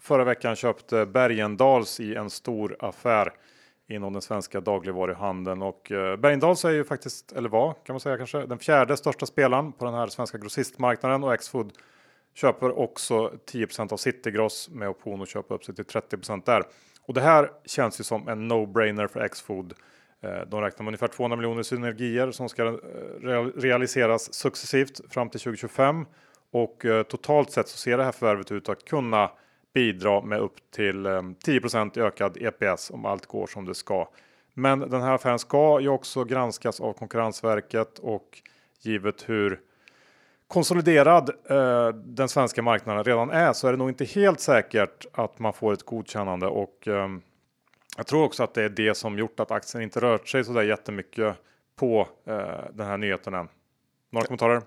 förra 0.00 0.24
veckan 0.24 0.56
köpte 0.56 1.06
Bergendals 1.06 2.00
i 2.00 2.14
en 2.14 2.30
stor 2.30 2.76
affär 2.80 3.32
inom 3.88 4.12
den 4.12 4.22
svenska 4.22 4.60
dagligvaruhandeln 4.60 5.62
och 5.62 5.92
eh, 5.92 6.16
Bergendals 6.16 6.64
är 6.64 6.70
ju 6.70 6.84
faktiskt, 6.84 7.32
eller 7.32 7.48
var 7.48 7.72
kan 7.72 7.94
man 7.94 8.00
säga 8.00 8.16
kanske, 8.16 8.46
den 8.46 8.58
fjärde 8.58 8.96
största 8.96 9.26
spelaren 9.26 9.72
på 9.72 9.84
den 9.84 9.94
här 9.94 10.06
svenska 10.06 10.38
grossistmarknaden 10.38 11.24
och 11.24 11.40
Xfood 11.40 11.72
köper 12.34 12.78
också 12.78 13.32
10% 13.52 13.92
av 13.92 13.96
Citygross 13.96 14.68
med 14.68 14.88
option 14.88 15.20
och 15.20 15.26
köpa 15.26 15.54
upp 15.54 15.64
sig 15.64 15.74
till 15.74 15.84
30% 15.84 16.42
där. 16.46 16.62
Och 17.08 17.14
det 17.14 17.20
här 17.20 17.50
känns 17.64 18.00
ju 18.00 18.04
som 18.04 18.28
en 18.28 18.52
no-brainer 18.52 19.06
för 19.06 19.28
Xfood. 19.28 19.72
Eh, 20.20 20.40
de 20.46 20.60
räknar 20.60 20.84
med 20.84 20.88
ungefär 20.88 21.08
200 21.08 21.36
miljoner 21.36 21.62
synergier 21.62 22.30
som 22.30 22.48
ska 22.48 22.66
eh, 22.66 23.44
realiseras 23.56 24.34
successivt 24.34 25.00
fram 25.12 25.30
till 25.30 25.40
2025 25.40 26.06
och 26.52 26.84
eh, 26.84 27.02
totalt 27.02 27.50
sett 27.50 27.68
så 27.68 27.78
ser 27.78 27.98
det 27.98 28.04
här 28.04 28.12
förvärvet 28.12 28.52
ut 28.52 28.68
att 28.68 28.84
kunna 28.84 29.30
bidra 29.74 30.20
med 30.20 30.40
upp 30.40 30.70
till 30.70 31.06
10 31.44 31.60
i 31.94 32.00
ökad 32.00 32.36
EPS 32.36 32.90
om 32.90 33.04
allt 33.04 33.26
går 33.26 33.46
som 33.46 33.64
det 33.64 33.74
ska. 33.74 34.08
Men 34.54 34.80
den 34.80 35.02
här 35.02 35.12
affären 35.12 35.38
ska 35.38 35.80
ju 35.80 35.88
också 35.88 36.24
granskas 36.24 36.80
av 36.80 36.92
Konkurrensverket 36.92 37.98
och 37.98 38.42
givet 38.80 39.28
hur 39.28 39.60
konsoliderad 40.48 41.30
eh, 41.50 41.88
den 41.88 42.28
svenska 42.28 42.62
marknaden 42.62 43.04
redan 43.04 43.30
är 43.30 43.52
så 43.52 43.68
är 43.68 43.72
det 43.72 43.78
nog 43.78 43.88
inte 43.88 44.04
helt 44.04 44.40
säkert 44.40 45.06
att 45.12 45.38
man 45.38 45.52
får 45.52 45.72
ett 45.72 45.82
godkännande 45.82 46.46
och 46.46 46.88
eh, 46.88 47.08
jag 47.96 48.06
tror 48.06 48.24
också 48.24 48.42
att 48.42 48.54
det 48.54 48.62
är 48.62 48.68
det 48.68 48.94
som 48.94 49.18
gjort 49.18 49.40
att 49.40 49.50
aktien 49.50 49.82
inte 49.82 50.00
rört 50.00 50.28
sig 50.28 50.44
så 50.44 50.52
där 50.52 50.62
jättemycket 50.62 51.36
på 51.76 52.08
eh, 52.26 52.64
den 52.72 52.86
här 52.86 52.96
nyheten 52.96 53.34
än. 53.34 53.48
Några 54.10 54.26
kommentarer? 54.26 54.62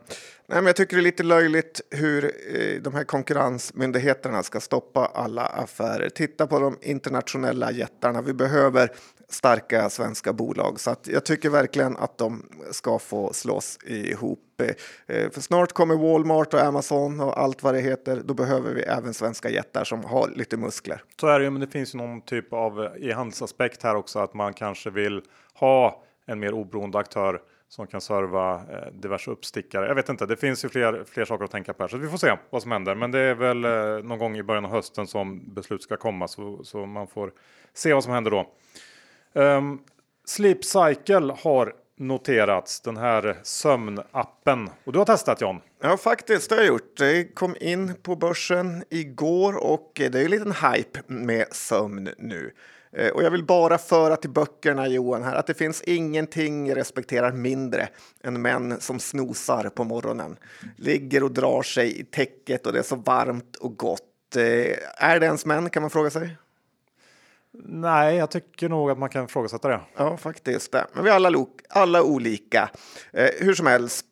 Nej, 0.47 0.57
men 0.57 0.65
jag 0.65 0.75
tycker 0.75 0.95
det 0.95 1.01
är 1.01 1.03
lite 1.03 1.23
löjligt 1.23 1.81
hur 1.89 2.25
eh, 2.25 2.81
de 2.81 2.93
här 2.93 3.03
konkurrensmyndigheterna 3.03 4.43
ska 4.43 4.59
stoppa 4.59 5.05
alla 5.05 5.45
affärer. 5.45 6.09
Titta 6.09 6.47
på 6.47 6.59
de 6.59 6.77
internationella 6.81 7.71
jättarna. 7.71 8.21
Vi 8.21 8.33
behöver 8.33 8.91
starka 9.29 9.89
svenska 9.89 10.33
bolag 10.33 10.79
så 10.79 10.91
att 10.91 11.07
jag 11.07 11.25
tycker 11.25 11.49
verkligen 11.49 11.97
att 11.97 12.17
de 12.17 12.49
ska 12.71 12.99
få 12.99 13.33
slås 13.33 13.79
ihop. 13.85 14.61
Eh, 15.07 15.29
för 15.31 15.41
snart 15.41 15.71
kommer 15.71 15.95
Walmart 15.95 16.53
och 16.53 16.61
Amazon 16.61 17.19
och 17.19 17.39
allt 17.39 17.63
vad 17.63 17.73
det 17.73 17.81
heter. 17.81 18.21
Då 18.25 18.33
behöver 18.33 18.73
vi 18.73 18.81
även 18.81 19.13
svenska 19.13 19.49
jättar 19.49 19.83
som 19.83 20.03
har 20.03 20.31
lite 20.35 20.57
muskler. 20.57 21.03
Så 21.21 21.27
är 21.27 21.39
det 21.39 21.45
ju, 21.45 21.51
men 21.51 21.61
det 21.61 21.67
finns 21.67 21.95
ju 21.95 21.97
någon 21.97 22.21
typ 22.21 22.53
av 22.53 22.87
e-handelsaspekt 22.99 23.83
här 23.83 23.95
också 23.95 24.19
att 24.19 24.33
man 24.33 24.53
kanske 24.53 24.89
vill 24.89 25.21
ha 25.53 26.03
en 26.25 26.39
mer 26.39 26.53
oberoende 26.53 26.97
aktör 26.97 27.41
som 27.71 27.87
kan 27.87 28.01
serva 28.01 28.55
eh, 28.55 28.91
diverse 28.93 29.31
uppstickare. 29.31 29.87
Jag 29.87 29.95
vet 29.95 30.09
inte, 30.09 30.25
det 30.25 30.37
finns 30.37 30.65
ju 30.65 30.69
fler, 30.69 31.03
fler 31.07 31.25
saker 31.25 31.45
att 31.45 31.51
tänka 31.51 31.73
på 31.73 31.83
här 31.83 31.87
så 31.87 31.97
vi 31.97 32.07
får 32.07 32.17
se 32.17 32.37
vad 32.49 32.61
som 32.61 32.71
händer. 32.71 32.95
Men 32.95 33.11
det 33.11 33.19
är 33.19 33.35
väl 33.35 33.65
eh, 33.65 34.03
någon 34.03 34.19
gång 34.19 34.37
i 34.37 34.43
början 34.43 34.65
av 34.65 34.71
hösten 34.71 35.07
som 35.07 35.53
beslut 35.53 35.83
ska 35.83 35.97
komma 35.97 36.27
så, 36.27 36.63
så 36.63 36.85
man 36.85 37.07
får 37.07 37.31
se 37.73 37.93
vad 37.93 38.03
som 38.03 38.13
händer 38.13 38.31
då. 38.31 38.49
Um, 39.33 39.79
Sleep 40.25 40.65
Cycle 40.65 41.35
har 41.43 41.73
noterats, 41.97 42.81
den 42.81 42.97
här 42.97 43.37
sömnappen. 43.43 44.69
Och 44.83 44.93
du 44.93 44.99
har 44.99 45.05
testat 45.05 45.41
John? 45.41 45.61
Ja, 45.81 45.97
faktiskt 45.97 46.49
det 46.49 46.55
har 46.55 46.61
jag 46.61 46.69
gjort. 46.69 46.97
Det 46.97 47.35
kom 47.35 47.55
in 47.59 47.93
på 48.01 48.15
börsen 48.15 48.83
igår 48.89 49.63
och 49.63 49.91
det 49.95 50.15
är 50.15 50.25
en 50.25 50.31
liten 50.31 50.51
hype 50.51 50.99
med 51.07 51.45
sömn 51.51 52.09
nu. 52.17 52.53
Eh, 52.93 53.09
och 53.09 53.23
jag 53.23 53.31
vill 53.31 53.43
bara 53.43 53.77
föra 53.77 54.15
till 54.15 54.29
böckerna, 54.29 54.87
Johan, 54.87 55.23
här, 55.23 55.35
att 55.35 55.47
det 55.47 55.53
finns 55.53 55.81
ingenting 55.81 56.67
jag 56.67 56.77
respekterar 56.77 57.31
mindre 57.31 57.89
än 58.23 58.41
män 58.41 58.81
som 58.81 58.99
snosar 58.99 59.69
på 59.69 59.83
morgonen. 59.83 60.37
Ligger 60.75 61.23
och 61.23 61.31
drar 61.31 61.61
sig 61.61 61.99
i 61.99 62.03
täcket 62.03 62.65
och 62.65 62.73
det 62.73 62.79
är 62.79 62.83
så 62.83 62.95
varmt 62.95 63.55
och 63.55 63.77
gott. 63.77 64.35
Eh, 64.35 64.43
är 64.97 65.19
det 65.19 65.25
ens 65.25 65.45
män, 65.45 65.69
kan 65.69 65.83
man 65.83 65.89
fråga 65.89 66.09
sig? 66.09 66.37
Nej, 67.63 68.15
jag 68.15 68.31
tycker 68.31 68.69
nog 68.69 68.91
att 68.91 68.97
man 68.97 69.09
kan 69.09 69.25
ifrågasätta 69.25 69.67
det. 69.67 69.79
Ja, 69.97 70.17
faktiskt. 70.17 70.73
Men 70.93 71.03
vi 71.03 71.09
är 71.09 71.13
alla, 71.13 71.45
alla 71.69 72.03
olika. 72.03 72.69
Eh, 73.13 73.29
hur 73.39 73.53
som 73.53 73.67
helst, 73.67 74.05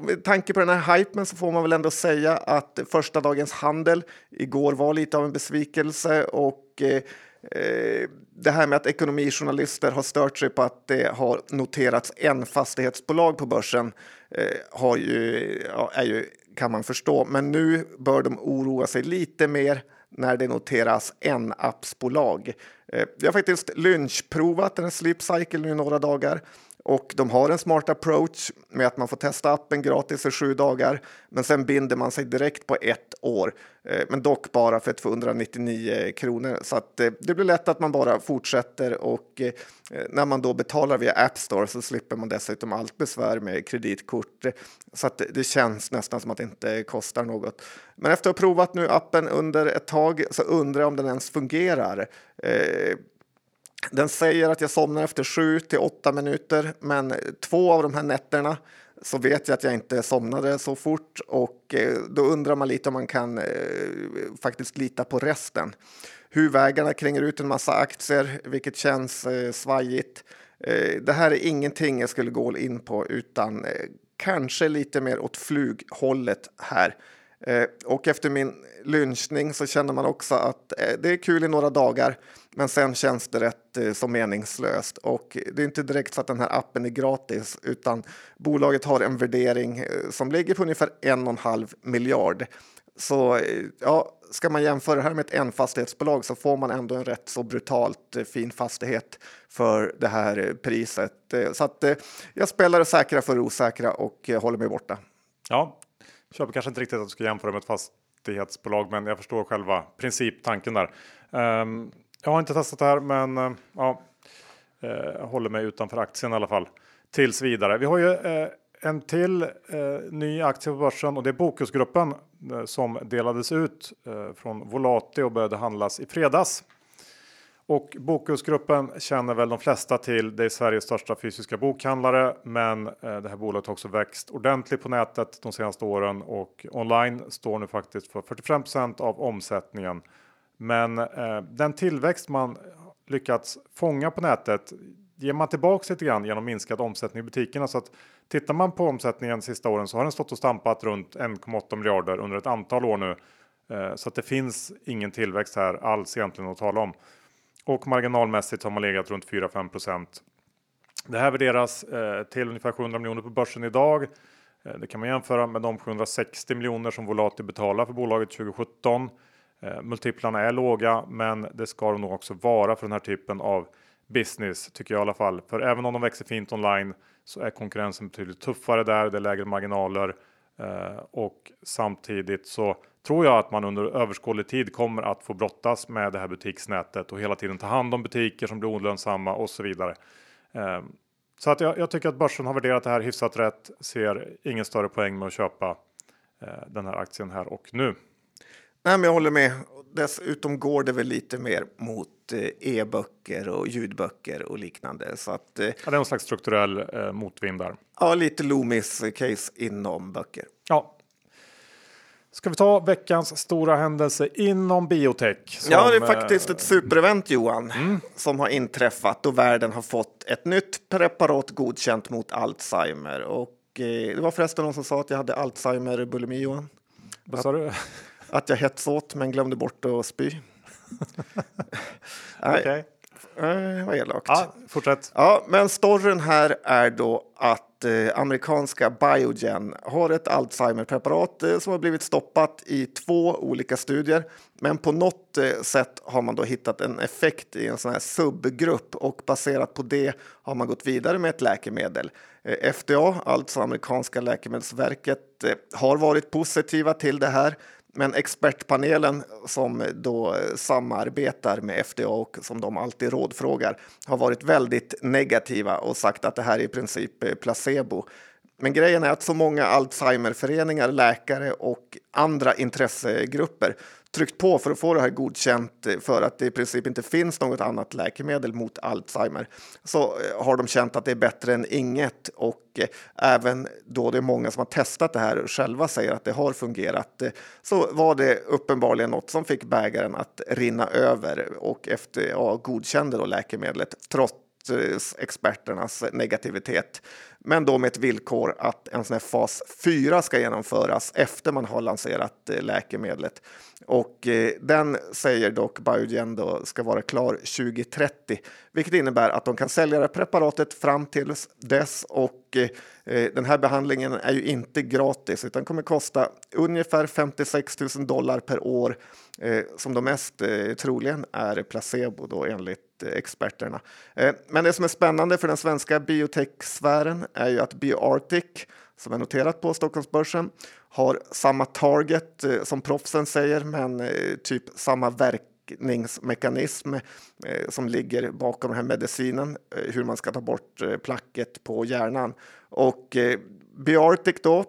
med 0.00 0.24
tanke 0.24 0.52
på 0.52 0.60
den 0.60 0.68
här 0.68 0.98
hypen 0.98 1.26
så 1.26 1.36
får 1.36 1.52
man 1.52 1.62
väl 1.62 1.72
ändå 1.72 1.90
säga 1.90 2.36
att 2.36 2.78
första 2.90 3.20
dagens 3.20 3.52
handel 3.52 4.04
igår 4.30 4.72
var 4.72 4.94
lite 4.94 5.18
av 5.18 5.24
en 5.24 5.32
besvikelse 5.32 6.24
och 6.24 6.62
Eh, 6.80 7.02
Eh, 7.50 8.08
det 8.34 8.50
här 8.50 8.66
med 8.66 8.76
att 8.76 8.86
ekonomijournalister 8.86 9.90
har 9.90 10.02
stört 10.02 10.38
sig 10.38 10.50
på 10.50 10.62
att 10.62 10.88
det 10.88 11.12
har 11.14 11.40
noterats 11.50 12.12
en 12.16 12.46
fastighetsbolag 12.46 13.38
på 13.38 13.46
börsen 13.46 13.92
eh, 14.30 14.46
har 14.70 14.96
ju, 14.96 15.62
ja, 15.68 15.90
är 15.94 16.04
ju, 16.04 16.26
kan 16.56 16.70
man 16.70 16.84
förstå. 16.84 17.24
Men 17.24 17.52
nu 17.52 17.86
bör 17.98 18.22
de 18.22 18.38
oroa 18.38 18.86
sig 18.86 19.02
lite 19.02 19.48
mer 19.48 19.82
när 20.10 20.36
det 20.36 20.48
noteras 20.48 21.12
en 21.20 21.54
appsbolag. 21.58 22.52
Eh, 22.92 23.06
vi 23.18 23.26
har 23.26 23.32
faktiskt 23.32 23.70
lynchprovat 23.76 24.76
den 24.76 24.84
här 24.84 24.90
Sleep 24.90 25.22
Cycle 25.22 25.58
nu 25.58 25.68
i 25.68 25.74
några 25.74 25.98
dagar 25.98 26.40
och 26.84 27.14
de 27.16 27.30
har 27.30 27.50
en 27.50 27.58
smart 27.58 27.88
approach 27.88 28.50
med 28.68 28.86
att 28.86 28.96
man 28.96 29.08
får 29.08 29.16
testa 29.16 29.52
appen 29.52 29.82
gratis 29.82 30.26
i 30.26 30.30
sju 30.30 30.54
dagar, 30.54 31.00
men 31.28 31.44
sen 31.44 31.64
binder 31.64 31.96
man 31.96 32.10
sig 32.10 32.24
direkt 32.24 32.66
på 32.66 32.76
ett 32.80 33.14
år. 33.20 33.54
Eh, 33.84 34.02
men 34.08 34.22
dock 34.22 34.52
bara 34.52 34.80
för 34.80 34.92
299 34.92 36.12
kronor, 36.16 36.58
så 36.62 36.76
att 36.76 37.00
eh, 37.00 37.10
det 37.20 37.34
blir 37.34 37.44
lätt 37.44 37.68
att 37.68 37.80
man 37.80 37.92
bara 37.92 38.20
fortsätter 38.20 39.02
och 39.04 39.40
eh, 39.40 39.52
när 40.10 40.24
man 40.24 40.42
då 40.42 40.54
betalar 40.54 40.98
via 40.98 41.12
App 41.12 41.38
Store 41.38 41.66
så 41.66 41.82
slipper 41.82 42.16
man 42.16 42.28
dessutom 42.28 42.72
allt 42.72 42.98
besvär 42.98 43.40
med 43.40 43.66
kreditkort. 43.66 44.46
Så 44.92 45.06
att 45.06 45.22
det 45.30 45.44
känns 45.44 45.90
nästan 45.90 46.20
som 46.20 46.30
att 46.30 46.36
det 46.36 46.42
inte 46.42 46.82
kostar 46.82 47.24
något. 47.24 47.62
Men 47.96 48.12
efter 48.12 48.30
att 48.30 48.38
ha 48.38 48.40
provat 48.40 48.74
nu 48.74 48.88
appen 48.88 49.28
under 49.28 49.66
ett 49.66 49.86
tag 49.86 50.24
så 50.30 50.42
undrar 50.42 50.80
jag 50.80 50.88
om 50.88 50.96
den 50.96 51.06
ens 51.06 51.30
fungerar. 51.30 52.08
Den 53.90 54.08
säger 54.08 54.50
att 54.50 54.60
jag 54.60 54.70
somnar 54.70 55.04
efter 55.04 55.24
7 55.24 55.60
till 55.60 55.78
8 55.78 56.12
minuter, 56.12 56.74
men 56.80 57.14
två 57.40 57.72
av 57.72 57.82
de 57.82 57.94
här 57.94 58.02
nätterna 58.02 58.56
så 59.02 59.18
vet 59.18 59.48
jag 59.48 59.54
att 59.54 59.64
jag 59.64 59.74
inte 59.74 60.02
somnade 60.02 60.58
så 60.58 60.76
fort 60.76 61.20
och 61.26 61.74
eh, 61.74 61.98
då 62.10 62.22
undrar 62.22 62.56
man 62.56 62.68
lite 62.68 62.88
om 62.88 62.92
man 62.92 63.06
kan 63.06 63.38
eh, 63.38 63.44
faktiskt 64.42 64.78
lita 64.78 65.04
på 65.04 65.18
resten. 65.18 65.74
Huvudägarna 66.30 66.94
kränger 66.94 67.22
ut 67.22 67.40
en 67.40 67.48
massa 67.48 67.72
aktier, 67.72 68.40
vilket 68.44 68.76
känns 68.76 69.26
eh, 69.26 69.52
svajigt. 69.52 70.24
Eh, 70.60 71.00
det 71.02 71.12
här 71.12 71.30
är 71.30 71.46
ingenting 71.46 72.00
jag 72.00 72.10
skulle 72.10 72.30
gå 72.30 72.58
in 72.58 72.80
på 72.80 73.06
utan 73.06 73.64
eh, 73.64 73.70
kanske 74.16 74.68
lite 74.68 75.00
mer 75.00 75.18
åt 75.18 75.36
flughållet 75.36 76.48
här. 76.58 76.96
Eh, 77.46 77.64
och 77.84 78.08
efter 78.08 78.30
min 78.30 78.54
lynchning 78.84 79.54
så 79.54 79.66
känner 79.66 79.92
man 79.92 80.06
också 80.06 80.34
att 80.34 80.80
eh, 80.80 80.98
det 81.02 81.08
är 81.08 81.16
kul 81.16 81.44
i 81.44 81.48
några 81.48 81.70
dagar 81.70 82.18
men 82.54 82.68
sen 82.68 82.94
känns 82.94 83.28
det 83.28 83.40
rätt 83.40 83.76
eh, 83.76 83.92
så 83.92 84.08
meningslöst 84.08 84.98
och 84.98 85.38
det 85.52 85.62
är 85.62 85.66
inte 85.66 85.82
direkt 85.82 86.14
så 86.14 86.20
att 86.20 86.26
den 86.26 86.40
här 86.40 86.58
appen 86.58 86.84
är 86.84 86.88
gratis 86.88 87.58
utan 87.62 88.02
bolaget 88.38 88.84
har 88.84 89.00
en 89.00 89.16
värdering 89.16 89.78
eh, 89.78 90.10
som 90.10 90.32
ligger 90.32 90.54
på 90.54 90.62
ungefär 90.62 90.90
en 91.02 91.22
och 91.22 91.30
en 91.30 91.38
halv 91.38 91.74
miljard. 91.82 92.46
Så 92.96 93.36
eh, 93.36 93.64
ja, 93.80 94.18
ska 94.30 94.50
man 94.50 94.62
jämföra 94.62 94.96
det 94.96 95.02
här 95.02 95.14
med 95.14 95.26
ett 95.26 95.34
enfastighetsbolag 95.34 96.24
så 96.24 96.34
får 96.34 96.56
man 96.56 96.70
ändå 96.70 96.94
en 96.94 97.04
rätt 97.04 97.28
så 97.28 97.42
brutalt 97.42 98.16
eh, 98.16 98.24
fin 98.24 98.50
fastighet 98.50 99.18
för 99.48 99.94
det 99.98 100.08
här 100.08 100.56
priset. 100.62 101.12
Så 101.52 101.64
att 101.64 101.84
jag 102.34 102.48
spelar 102.48 102.84
säkra 102.84 103.22
för 103.22 103.38
osäkra 103.38 103.92
och 103.92 104.30
håller 104.40 104.58
mig 104.58 104.68
borta. 104.68 104.98
Ja, 105.48 105.80
köper 106.32 106.52
kanske 106.52 106.68
inte 106.68 106.80
riktigt 106.80 106.98
att 106.98 107.06
du 107.06 107.10
ska 107.10 107.24
jämföra 107.24 107.52
med 107.52 107.58
ett 107.58 107.64
fastighetsbolag, 107.64 108.90
men 108.90 109.06
jag 109.06 109.16
förstår 109.16 109.44
själva 109.44 109.84
principtanken 109.96 110.74
där. 110.74 110.90
Um, 111.30 111.92
jag 112.24 112.32
har 112.32 112.40
inte 112.40 112.54
testat 112.54 112.78
det 112.78 112.84
här, 112.84 113.00
men 113.00 113.38
uh, 113.38 113.52
ja, 113.72 114.02
uh, 114.84 115.26
håller 115.26 115.50
mig 115.50 115.64
utanför 115.64 115.96
aktien 115.96 116.32
i 116.32 116.34
alla 116.34 116.48
fall 116.48 116.68
tills 117.10 117.42
vidare. 117.42 117.78
Vi 117.78 117.86
har 117.86 117.98
ju 117.98 118.08
uh, 118.08 118.48
en 118.80 119.00
till 119.00 119.46
ny 120.10 120.42
aktie 120.42 120.72
på 120.72 120.78
börsen 120.78 121.16
och 121.16 121.22
det 121.22 121.30
är 121.30 121.34
Bokusgruppen 121.34 122.14
som 122.64 122.98
delades 123.02 123.52
ut 123.52 123.92
från 124.36 124.68
Volati 124.68 125.22
och 125.22 125.32
började 125.32 125.56
handlas 125.56 126.00
i 126.00 126.06
fredags. 126.06 126.64
Och 127.72 127.96
Bokusgruppen 128.00 128.90
känner 128.98 129.34
väl 129.34 129.48
de 129.48 129.58
flesta 129.58 129.98
till. 129.98 130.36
Det 130.36 130.44
är 130.44 130.48
Sveriges 130.48 130.84
största 130.84 131.16
fysiska 131.16 131.56
bokhandlare, 131.56 132.36
men 132.42 132.86
eh, 132.86 132.92
det 133.00 133.28
här 133.28 133.36
bolaget 133.36 133.66
har 133.66 133.72
också 133.72 133.88
växt 133.88 134.30
ordentligt 134.30 134.82
på 134.82 134.88
nätet 134.88 135.42
de 135.42 135.52
senaste 135.52 135.84
åren 135.84 136.22
och 136.22 136.66
online 136.70 137.30
står 137.30 137.58
nu 137.58 137.66
faktiskt 137.66 138.12
för 138.12 138.20
45% 138.20 139.00
av 139.00 139.20
omsättningen. 139.20 140.02
Men 140.56 140.98
eh, 140.98 141.40
den 141.50 141.72
tillväxt 141.72 142.28
man 142.28 142.56
lyckats 143.06 143.58
fånga 143.74 144.10
på 144.10 144.20
nätet 144.20 144.72
ger 145.16 145.32
man 145.32 145.48
tillbaks 145.48 145.90
lite 145.90 146.04
grann 146.04 146.24
genom 146.24 146.44
minskad 146.44 146.80
omsättning 146.80 147.20
i 147.20 147.24
butikerna. 147.24 147.68
Så 147.68 147.78
att 147.78 147.90
tittar 148.28 148.54
man 148.54 148.72
på 148.72 148.86
omsättningen 148.86 149.38
de 149.38 149.42
sista 149.42 149.68
åren 149.68 149.88
så 149.88 149.96
har 149.96 150.04
den 150.04 150.12
stått 150.12 150.32
och 150.32 150.38
stampat 150.38 150.84
runt 150.84 151.16
1,8 151.16 151.76
miljarder 151.76 152.20
under 152.20 152.36
ett 152.36 152.46
antal 152.46 152.84
år 152.84 152.96
nu. 152.96 153.16
Eh, 153.76 153.94
så 153.94 154.08
att 154.08 154.14
det 154.14 154.22
finns 154.22 154.72
ingen 154.84 155.10
tillväxt 155.10 155.56
här 155.56 155.74
alls 155.74 156.16
egentligen 156.16 156.50
att 156.50 156.58
tala 156.58 156.80
om. 156.80 156.92
Och 157.64 157.86
marginalmässigt 157.86 158.62
har 158.62 158.70
man 158.70 158.82
legat 158.82 159.10
runt 159.10 159.26
4-5% 159.26 160.06
Det 161.06 161.18
här 161.18 161.30
värderas 161.30 161.84
eh, 161.84 162.22
till 162.22 162.48
ungefär 162.48 162.72
700 162.72 162.98
miljoner 162.98 163.22
på 163.22 163.30
börsen 163.30 163.64
idag. 163.64 164.02
Eh, 164.64 164.78
det 164.78 164.86
kan 164.86 165.00
man 165.00 165.08
jämföra 165.08 165.46
med 165.46 165.62
de 165.62 165.78
760 165.78 166.54
miljoner 166.54 166.90
som 166.90 167.06
Volati 167.06 167.42
betalar 167.42 167.86
för 167.86 167.92
bolaget 167.92 168.30
2017. 168.30 169.10
Eh, 169.60 169.82
multiplarna 169.82 170.40
är 170.40 170.52
låga, 170.52 171.04
men 171.08 171.46
det 171.54 171.66
ska 171.66 171.92
de 171.92 172.00
nog 172.00 172.12
också 172.12 172.34
vara 172.34 172.76
för 172.76 172.86
den 172.86 172.92
här 172.92 172.98
typen 172.98 173.40
av 173.40 173.68
business 174.06 174.72
tycker 174.72 174.94
jag 174.94 175.00
i 175.00 175.02
alla 175.02 175.14
fall. 175.14 175.40
För 175.48 175.60
även 175.60 175.86
om 175.86 175.92
de 175.92 176.02
växer 176.02 176.24
fint 176.24 176.52
online 176.52 176.94
så 177.24 177.40
är 177.40 177.50
konkurrensen 177.50 178.08
betydligt 178.08 178.40
tuffare 178.40 178.84
där. 178.84 179.10
Det 179.10 179.18
är 179.18 179.20
lägre 179.20 179.44
marginaler 179.44 180.16
eh, 180.58 181.00
och 181.10 181.52
samtidigt 181.62 182.46
så 182.46 182.76
tror 183.06 183.24
jag 183.24 183.38
att 183.38 183.50
man 183.50 183.64
under 183.64 183.84
överskådlig 183.84 184.48
tid 184.48 184.72
kommer 184.72 185.02
att 185.02 185.22
få 185.22 185.34
brottas 185.34 185.88
med 185.88 186.12
det 186.12 186.18
här 186.18 186.28
butiksnätet 186.28 187.12
och 187.12 187.20
hela 187.20 187.34
tiden 187.34 187.58
ta 187.58 187.66
hand 187.66 187.94
om 187.94 188.02
butiker 188.02 188.46
som 188.46 188.60
blir 188.60 188.70
olönsamma 188.70 189.34
och 189.34 189.50
så 189.50 189.62
vidare. 189.62 189.94
Ehm, 190.52 190.92
så 191.38 191.50
att 191.50 191.60
jag, 191.60 191.78
jag 191.78 191.90
tycker 191.90 192.08
att 192.08 192.16
börsen 192.16 192.46
har 192.46 192.54
värderat 192.54 192.84
det 192.84 192.90
här 192.90 193.00
hyfsat 193.00 193.36
rätt. 193.36 193.70
Ser 193.80 194.36
ingen 194.42 194.64
större 194.64 194.88
poäng 194.88 195.18
med 195.18 195.26
att 195.26 195.32
köpa 195.32 195.76
eh, 196.42 196.48
den 196.68 196.86
här 196.86 196.94
aktien 196.94 197.30
här 197.30 197.52
och 197.52 197.68
nu. 197.72 197.94
Nej, 198.84 198.98
men 198.98 199.02
jag 199.02 199.12
håller 199.12 199.30
med. 199.30 199.52
Dessutom 199.94 200.58
går 200.58 200.82
det 200.82 200.92
väl 200.92 201.06
lite 201.06 201.38
mer 201.38 201.64
mot 201.76 202.32
eh, 202.32 202.68
e-böcker 202.76 203.48
och 203.48 203.68
ljudböcker 203.68 204.42
och 204.42 204.58
liknande. 204.58 205.16
Så 205.16 205.30
att, 205.30 205.58
eh, 205.58 205.66
ja, 205.66 205.72
det 205.84 205.90
är 205.90 205.92
någon 205.92 206.04
slags 206.04 206.24
strukturell 206.24 206.78
eh, 206.78 207.12
motvind 207.12 207.58
där. 207.58 207.76
Ja, 208.00 208.14
lite 208.14 208.42
Loomis 208.42 209.04
case 209.16 209.52
inom 209.56 210.12
böcker. 210.12 210.44
Ja, 210.68 210.91
Ska 212.32 212.50
vi 212.50 212.56
ta 212.56 212.80
veckans 212.80 213.38
stora 213.38 213.76
händelse 213.76 214.28
inom 214.34 214.88
biotech? 214.88 215.60
Som, 215.60 215.72
ja, 215.72 215.90
det 215.90 215.96
är 215.96 216.00
faktiskt 216.00 216.50
ett 216.50 216.60
superevent 216.60 217.30
Johan 217.30 217.70
mm. 217.70 218.00
som 218.16 218.40
har 218.40 218.48
inträffat 218.48 219.26
och 219.26 219.38
världen 219.38 219.72
har 219.72 219.82
fått 219.82 220.24
ett 220.26 220.44
nytt 220.44 220.88
preparat 220.88 221.50
godkänt 221.50 222.10
mot 222.10 222.32
Alzheimer. 222.32 223.22
Och 223.22 223.58
eh, 223.74 223.84
det 224.16 224.20
var 224.20 224.30
förresten 224.30 224.64
någon 224.64 224.74
som 224.74 224.84
sa 224.84 225.00
att 225.00 225.10
jag 225.10 225.16
hade 225.16 225.34
Alzheimer 225.34 226.04
bulimi 226.04 226.40
Johan. 226.40 226.68
Vad 227.24 227.42
sa 227.42 227.52
du? 227.52 227.70
Att 228.30 228.48
jag 228.48 228.56
hets 228.56 228.88
åt 228.88 229.14
men 229.14 229.30
glömde 229.30 229.56
bort 229.56 229.84
att 229.84 230.06
spy. 230.06 230.30
Okay. 232.42 232.82
Eh, 233.42 233.86
vad 233.86 233.96
elakt. 233.96 234.26
Ja, 234.28 234.54
fortsätt. 234.68 235.12
Ja, 235.14 235.44
men 235.48 235.68
storyn 235.68 236.20
här 236.20 236.56
är 236.64 236.90
då 236.90 237.22
att 237.36 237.84
eh, 237.84 238.18
amerikanska 238.18 238.90
Biogen 238.90 239.74
har 239.82 240.10
ett 240.10 240.28
Alzheimer-preparat 240.28 241.42
eh, 241.42 241.58
som 241.58 241.70
har 241.70 241.78
blivit 241.78 242.02
stoppat 242.02 242.62
i 242.66 242.86
två 242.86 243.34
olika 243.34 243.76
studier. 243.76 244.24
Men 244.60 244.78
på 244.78 244.92
något 244.92 245.38
eh, 245.38 245.62
sätt 245.62 246.02
har 246.04 246.22
man 246.22 246.34
då 246.34 246.42
hittat 246.42 246.80
en 246.80 246.98
effekt 246.98 247.56
i 247.56 247.66
en 247.66 247.78
sån 247.78 247.92
här 247.92 247.98
subgrupp 247.98 248.96
och 248.96 249.20
baserat 249.26 249.74
på 249.74 249.82
det 249.82 250.14
har 250.42 250.54
man 250.54 250.66
gått 250.66 250.86
vidare 250.86 251.18
med 251.18 251.28
ett 251.28 251.40
läkemedel. 251.40 252.10
Eh, 252.44 252.72
FDA, 252.72 253.14
alltså 253.24 253.60
amerikanska 253.60 254.20
läkemedelsverket, 254.20 255.44
eh, 255.44 255.50
har 255.72 255.96
varit 255.96 256.30
positiva 256.30 256.94
till 256.94 257.18
det 257.18 257.28
här 257.28 257.56
men 257.94 258.14
expertpanelen 258.14 259.24
som 259.46 259.84
då 259.94 260.36
samarbetar 260.56 261.60
med 261.60 261.86
FDA 261.86 262.08
och 262.08 262.38
som 262.42 262.60
de 262.60 262.76
alltid 262.76 263.10
rådfrågar 263.10 263.80
har 264.06 264.16
varit 264.16 264.42
väldigt 264.42 264.94
negativa 265.02 265.76
och 265.76 265.96
sagt 265.96 266.24
att 266.24 266.36
det 266.36 266.42
här 266.42 266.58
är 266.58 266.62
i 266.62 266.68
princip 266.68 267.24
eh, 267.24 267.34
placebo. 267.34 268.06
Men 268.62 268.72
grejen 268.72 269.04
är 269.04 269.10
att 269.10 269.22
så 269.22 269.34
många 269.34 269.64
Alzheimerföreningar, 269.64 270.88
läkare 270.88 271.52
och 271.52 271.98
andra 272.10 272.54
intressegrupper 272.54 273.76
tryckt 274.14 274.38
på 274.38 274.58
för 274.58 274.70
att 274.70 274.78
få 274.78 274.94
det 274.94 275.00
här 275.00 275.10
godkänt 275.10 275.86
eh, 275.86 275.98
för 275.98 276.22
att 276.22 276.38
det 276.38 276.46
i 276.46 276.50
princip 276.50 276.86
inte 276.86 277.02
finns 277.02 277.40
något 277.40 277.60
annat 277.60 277.94
läkemedel 277.94 278.52
mot 278.52 278.78
Alzheimer 278.78 279.48
så 279.84 280.02
eh, 280.02 280.44
har 280.44 280.56
de 280.56 280.66
känt 280.66 280.96
att 280.96 281.04
det 281.04 281.10
är 281.10 281.14
bättre 281.16 281.54
än 281.54 281.66
inget 281.68 282.28
och 282.28 282.62
eh, 282.78 282.86
även 283.16 283.68
då 283.86 284.10
det 284.10 284.18
är 284.18 284.22
många 284.22 284.50
som 284.50 284.60
har 284.60 284.64
testat 284.64 285.12
det 285.12 285.18
här 285.18 285.38
och 285.38 285.50
själva 285.50 285.88
säger 285.88 286.12
att 286.12 286.24
det 286.24 286.32
har 286.32 286.52
fungerat 286.52 287.22
så 287.62 287.88
var 287.92 288.14
det 288.14 288.38
uppenbarligen 288.46 289.10
något 289.10 289.30
som 289.30 289.44
fick 289.44 289.64
bägaren 289.64 290.14
att 290.14 290.40
rinna 290.48 290.86
över 290.86 291.48
och 291.58 291.88
efter 291.88 292.28
ja, 292.28 292.60
godkände 292.62 293.16
då 293.16 293.24
läkemedlet 293.24 293.94
trots 294.08 294.34
experternas 295.18 296.04
negativitet. 296.12 297.02
Men 297.44 297.64
då 297.64 297.78
med 297.78 297.88
ett 297.88 297.98
villkor 297.98 298.54
att 298.58 298.88
en 298.88 299.04
sån 299.04 299.14
här 299.14 299.20
fas 299.20 299.62
4 299.84 300.22
ska 300.22 300.38
genomföras 300.38 301.12
efter 301.14 301.52
man 301.52 301.64
har 301.64 301.80
lanserat 301.80 302.50
eh, 302.50 302.62
läkemedlet. 302.62 303.42
Och 303.86 304.26
eh, 304.26 304.52
den 304.60 304.96
säger 305.12 305.50
dock 305.50 305.78
Biogen 305.78 306.36
då 306.36 306.60
ska 306.64 306.82
vara 306.82 307.02
klar 307.02 307.34
2030, 307.34 308.38
vilket 308.72 308.94
innebär 308.94 309.30
att 309.30 309.44
de 309.44 309.56
kan 309.56 309.68
sälja 309.68 310.00
det 310.00 310.08
preparatet 310.08 310.74
fram 310.74 311.06
till 311.06 311.34
dess 311.56 312.04
och 312.08 312.56
eh, 313.04 313.30
den 313.34 313.44
här 313.44 313.58
behandlingen 313.58 314.12
är 314.12 314.32
ju 314.32 314.42
inte 314.42 314.82
gratis 314.82 315.44
utan 315.44 315.64
kommer 315.64 315.82
kosta 315.82 316.28
ungefär 316.54 317.06
56 317.06 317.80
000 317.80 318.06
dollar 318.06 318.40
per 318.40 318.66
år 318.66 318.98
som 319.76 319.94
de 319.94 320.04
mest 320.04 320.42
eh, 320.42 320.74
troligen 320.74 321.24
är 321.32 321.62
placebo 321.62 322.26
då 322.26 322.44
enligt 322.44 323.02
experterna. 323.02 323.80
Men 324.48 324.64
det 324.64 324.72
som 324.72 324.84
är 324.84 324.88
spännande 324.88 325.38
för 325.38 325.48
den 325.48 325.56
svenska 325.56 326.00
biotechsfären 326.00 327.26
är 327.34 327.48
ju 327.48 327.60
att 327.60 327.74
BioArctic 327.74 328.66
som 328.96 329.12
är 329.12 329.18
noterat 329.18 329.60
på 329.60 329.74
Stockholmsbörsen 329.74 330.50
har 330.88 331.20
samma 331.30 331.64
target 331.64 332.44
eh, 332.44 332.62
som 332.62 332.80
proffsen 332.80 333.26
säger, 333.26 333.64
men 333.64 334.00
eh, 334.00 334.36
typ 334.44 334.62
samma 334.74 335.10
verkningsmekanism 335.10 336.94
eh, 336.94 337.68
som 337.68 337.88
ligger 337.88 338.30
bakom 338.30 338.70
den 338.70 338.76
här 338.76 338.84
medicinen, 338.84 339.56
hur 339.70 340.04
man 340.04 340.16
ska 340.16 340.32
ta 340.32 340.40
bort 340.40 340.82
placket 341.02 341.64
på 341.64 341.84
hjärnan. 341.84 342.34
Och 342.68 343.16
Biartic 343.76 344.36
då 344.42 344.64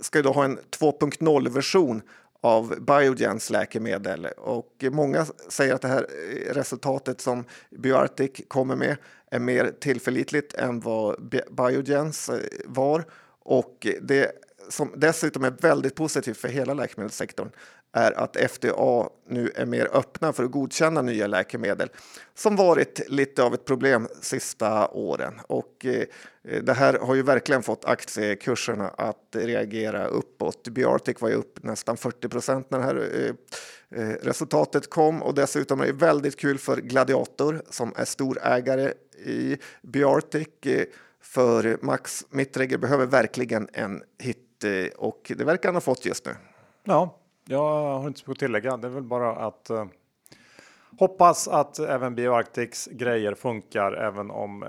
ska 0.00 0.22
då 0.22 0.32
ha 0.32 0.44
en 0.44 0.58
2.0 0.58 1.48
version 1.48 2.02
av 2.40 2.74
Biogens 2.80 3.50
läkemedel. 3.50 4.26
Och 4.36 4.84
många 4.90 5.26
säger 5.48 5.74
att 5.74 5.82
det 5.82 5.88
här 5.88 6.06
resultatet 6.52 7.20
som 7.20 7.44
Bioartic 7.70 8.30
kommer 8.48 8.76
med 8.76 8.96
är 9.30 9.38
mer 9.38 9.72
tillförlitligt 9.80 10.54
än 10.54 10.80
vad 10.80 11.36
Biogens 11.50 12.28
eh, 12.28 12.40
var. 12.64 13.04
Och 13.42 13.86
det 14.02 14.32
som 14.68 14.92
dessutom 14.96 15.44
är 15.44 15.50
väldigt 15.50 15.94
positivt 15.94 16.36
för 16.36 16.48
hela 16.48 16.74
läkemedelssektorn 16.74 17.50
är 17.96 18.18
att 18.18 18.36
FDA 18.50 19.08
nu 19.28 19.50
är 19.54 19.66
mer 19.66 19.88
öppna 19.92 20.32
för 20.32 20.44
att 20.44 20.50
godkänna 20.50 21.02
nya 21.02 21.26
läkemedel 21.26 21.88
som 22.34 22.56
varit 22.56 23.00
lite 23.08 23.42
av 23.42 23.54
ett 23.54 23.64
problem 23.64 24.08
sista 24.20 24.88
åren. 24.88 25.40
Och 25.46 25.86
eh, 25.86 26.04
det 26.62 26.72
här 26.72 26.94
har 26.94 27.14
ju 27.14 27.22
verkligen 27.22 27.62
fått 27.62 27.84
aktiekurserna 27.84 28.88
att 28.88 29.36
reagera 29.36 30.06
uppåt. 30.06 30.68
Biartic 30.68 31.20
var 31.20 31.28
ju 31.28 31.34
upp 31.34 31.62
nästan 31.62 31.96
40 31.96 32.28
procent 32.28 32.70
när 32.70 32.78
det 32.78 32.84
här 32.84 33.08
eh, 33.14 34.00
eh, 34.00 34.16
resultatet 34.22 34.90
kom 34.90 35.22
och 35.22 35.34
dessutom 35.34 35.80
är 35.80 35.86
det 35.86 35.92
väldigt 35.92 36.36
kul 36.36 36.58
för 36.58 36.76
Gladiator 36.76 37.62
som 37.70 37.92
är 37.96 38.04
storägare 38.04 38.92
i 39.24 39.58
Biartic. 39.82 40.48
Eh, 40.66 40.84
för 41.20 41.78
Max 41.82 42.26
Mittregger 42.30 42.78
behöver 42.78 43.06
verkligen 43.06 43.68
en 43.72 44.02
hit 44.18 44.64
eh, 44.64 44.86
och 44.96 45.32
det 45.36 45.44
verkar 45.44 45.68
han 45.68 45.76
ha 45.76 45.80
fått 45.80 46.06
just 46.06 46.26
nu. 46.26 46.32
Ja, 46.84 47.18
jag 47.48 47.98
har 47.98 48.06
inte 48.06 48.20
så 48.20 48.30
mycket 48.30 48.42
att 48.42 48.46
tillägga. 48.46 48.76
Det 48.76 48.88
är 48.88 48.90
väl 48.90 49.02
bara 49.02 49.36
att 49.36 49.70
uh, 49.70 49.84
hoppas 50.98 51.48
att 51.48 51.78
även 51.78 52.14
BioArctics 52.14 52.88
grejer 52.92 53.34
funkar, 53.34 53.92
även 53.92 54.30
om 54.30 54.62
uh, 54.62 54.68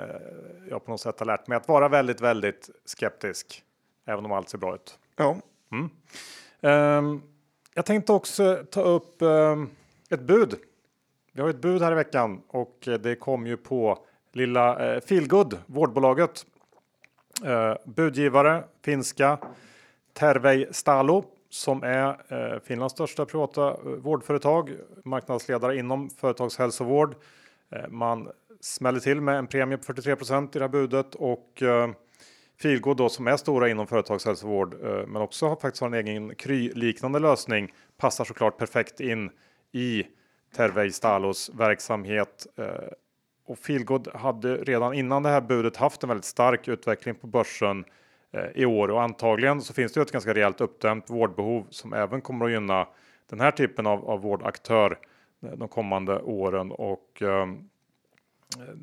jag 0.70 0.86
på 0.86 0.92
något 0.92 1.02
sätt 1.02 1.20
har 1.20 1.26
lärt 1.26 1.48
mig 1.48 1.56
att 1.56 1.68
vara 1.68 1.90
väldigt, 1.90 2.22
väldigt 2.22 2.70
skeptisk, 2.86 3.64
även 4.06 4.26
om 4.26 4.32
allt 4.32 4.50
ser 4.50 4.58
bra 4.58 4.76
ut. 4.76 5.00
Ja. 5.16 5.38
Mm. 5.72 5.90
Um, 6.62 7.22
jag 7.74 7.86
tänkte 7.86 8.14
också 8.14 8.64
ta 8.72 8.82
upp 8.82 9.16
um, 9.20 9.70
ett 10.10 10.22
bud. 10.22 10.56
Vi 11.32 11.42
har 11.42 11.50
ett 11.50 11.62
bud 11.62 11.82
här 11.82 11.92
i 11.92 11.96
veckan 11.96 12.42
och 12.48 12.78
det 13.00 13.16
kom 13.16 13.48
ju 13.48 13.58
på 13.58 14.00
lilla 14.32 14.96
uh, 14.96 15.02
Feelgood, 15.02 15.58
vårdbolaget. 15.66 16.46
Uh, 17.46 17.74
budgivare 17.86 18.64
finska 18.82 19.38
Tervei 20.14 20.68
Stalo 20.72 21.24
som 21.50 21.84
är 21.84 22.08
eh, 22.28 22.60
Finlands 22.60 22.94
största 22.94 23.26
privata 23.26 23.68
eh, 23.68 23.78
vårdföretag, 23.84 24.72
marknadsledare 25.04 25.78
inom 25.78 26.10
företagshälsovård. 26.10 27.16
Eh, 27.72 27.88
man 27.90 28.30
smäller 28.62 29.00
till 29.00 29.22
med 29.22 29.38
en 29.38 29.48
premie 29.48 29.78
på 29.78 29.94
43% 29.94 30.44
i 30.44 30.50
det 30.52 30.60
här 30.60 30.68
budet 30.68 31.16
och 31.16 31.64
Feelgood, 32.62 32.98
då 32.98 33.10
som 33.10 33.28
är 33.28 33.38
stora 33.38 33.70
inom 33.70 33.88
företagshälsovård 33.88 34.76
men 35.08 35.16
också 35.22 35.48
har 35.48 35.56
faktiskt 35.56 35.82
har 35.82 35.88
en 35.88 35.94
egen 35.94 36.36
Kry-liknande 36.36 37.20
lösning 37.20 37.74
passar 37.98 38.26
såklart 38.26 38.58
perfekt 38.58 39.00
in 39.00 39.30
i 39.72 40.04
Tervei 40.56 40.92
Stalos 40.92 41.52
verksamhet. 41.54 42.48
Och 43.46 43.58
Feelgood 43.60 44.08
hade 44.14 44.58
redan 44.58 44.94
innan 44.94 45.24
det 45.24 45.30
här 45.30 45.42
budet 45.42 45.78
haft 45.78 46.04
en 46.04 46.10
väldigt 46.10 46.26
stark 46.26 46.68
utveckling 46.68 47.16
på 47.16 47.28
börsen 47.28 47.86
Eh, 48.32 48.46
i 48.56 48.66
år 48.66 48.92
och 48.92 49.02
antagligen 49.02 49.62
så 49.62 49.74
finns 49.74 49.94
det 49.94 50.02
ett 50.02 50.12
ganska 50.12 50.34
rejält 50.34 50.62
uppdämt 50.62 51.10
vårdbehov 51.10 51.68
som 51.70 51.94
även 51.94 52.22
kommer 52.22 52.46
att 52.46 52.52
gynna 52.52 52.88
den 53.30 53.40
här 53.40 53.52
typen 53.52 53.88
av, 53.88 54.10
av 54.10 54.22
vårdaktör 54.22 55.00
eh, 55.44 55.52
de 55.52 55.68
kommande 55.68 56.20
åren 56.20 56.72
och 56.72 57.22
ehm, 57.22 57.70
eh, 58.58 58.76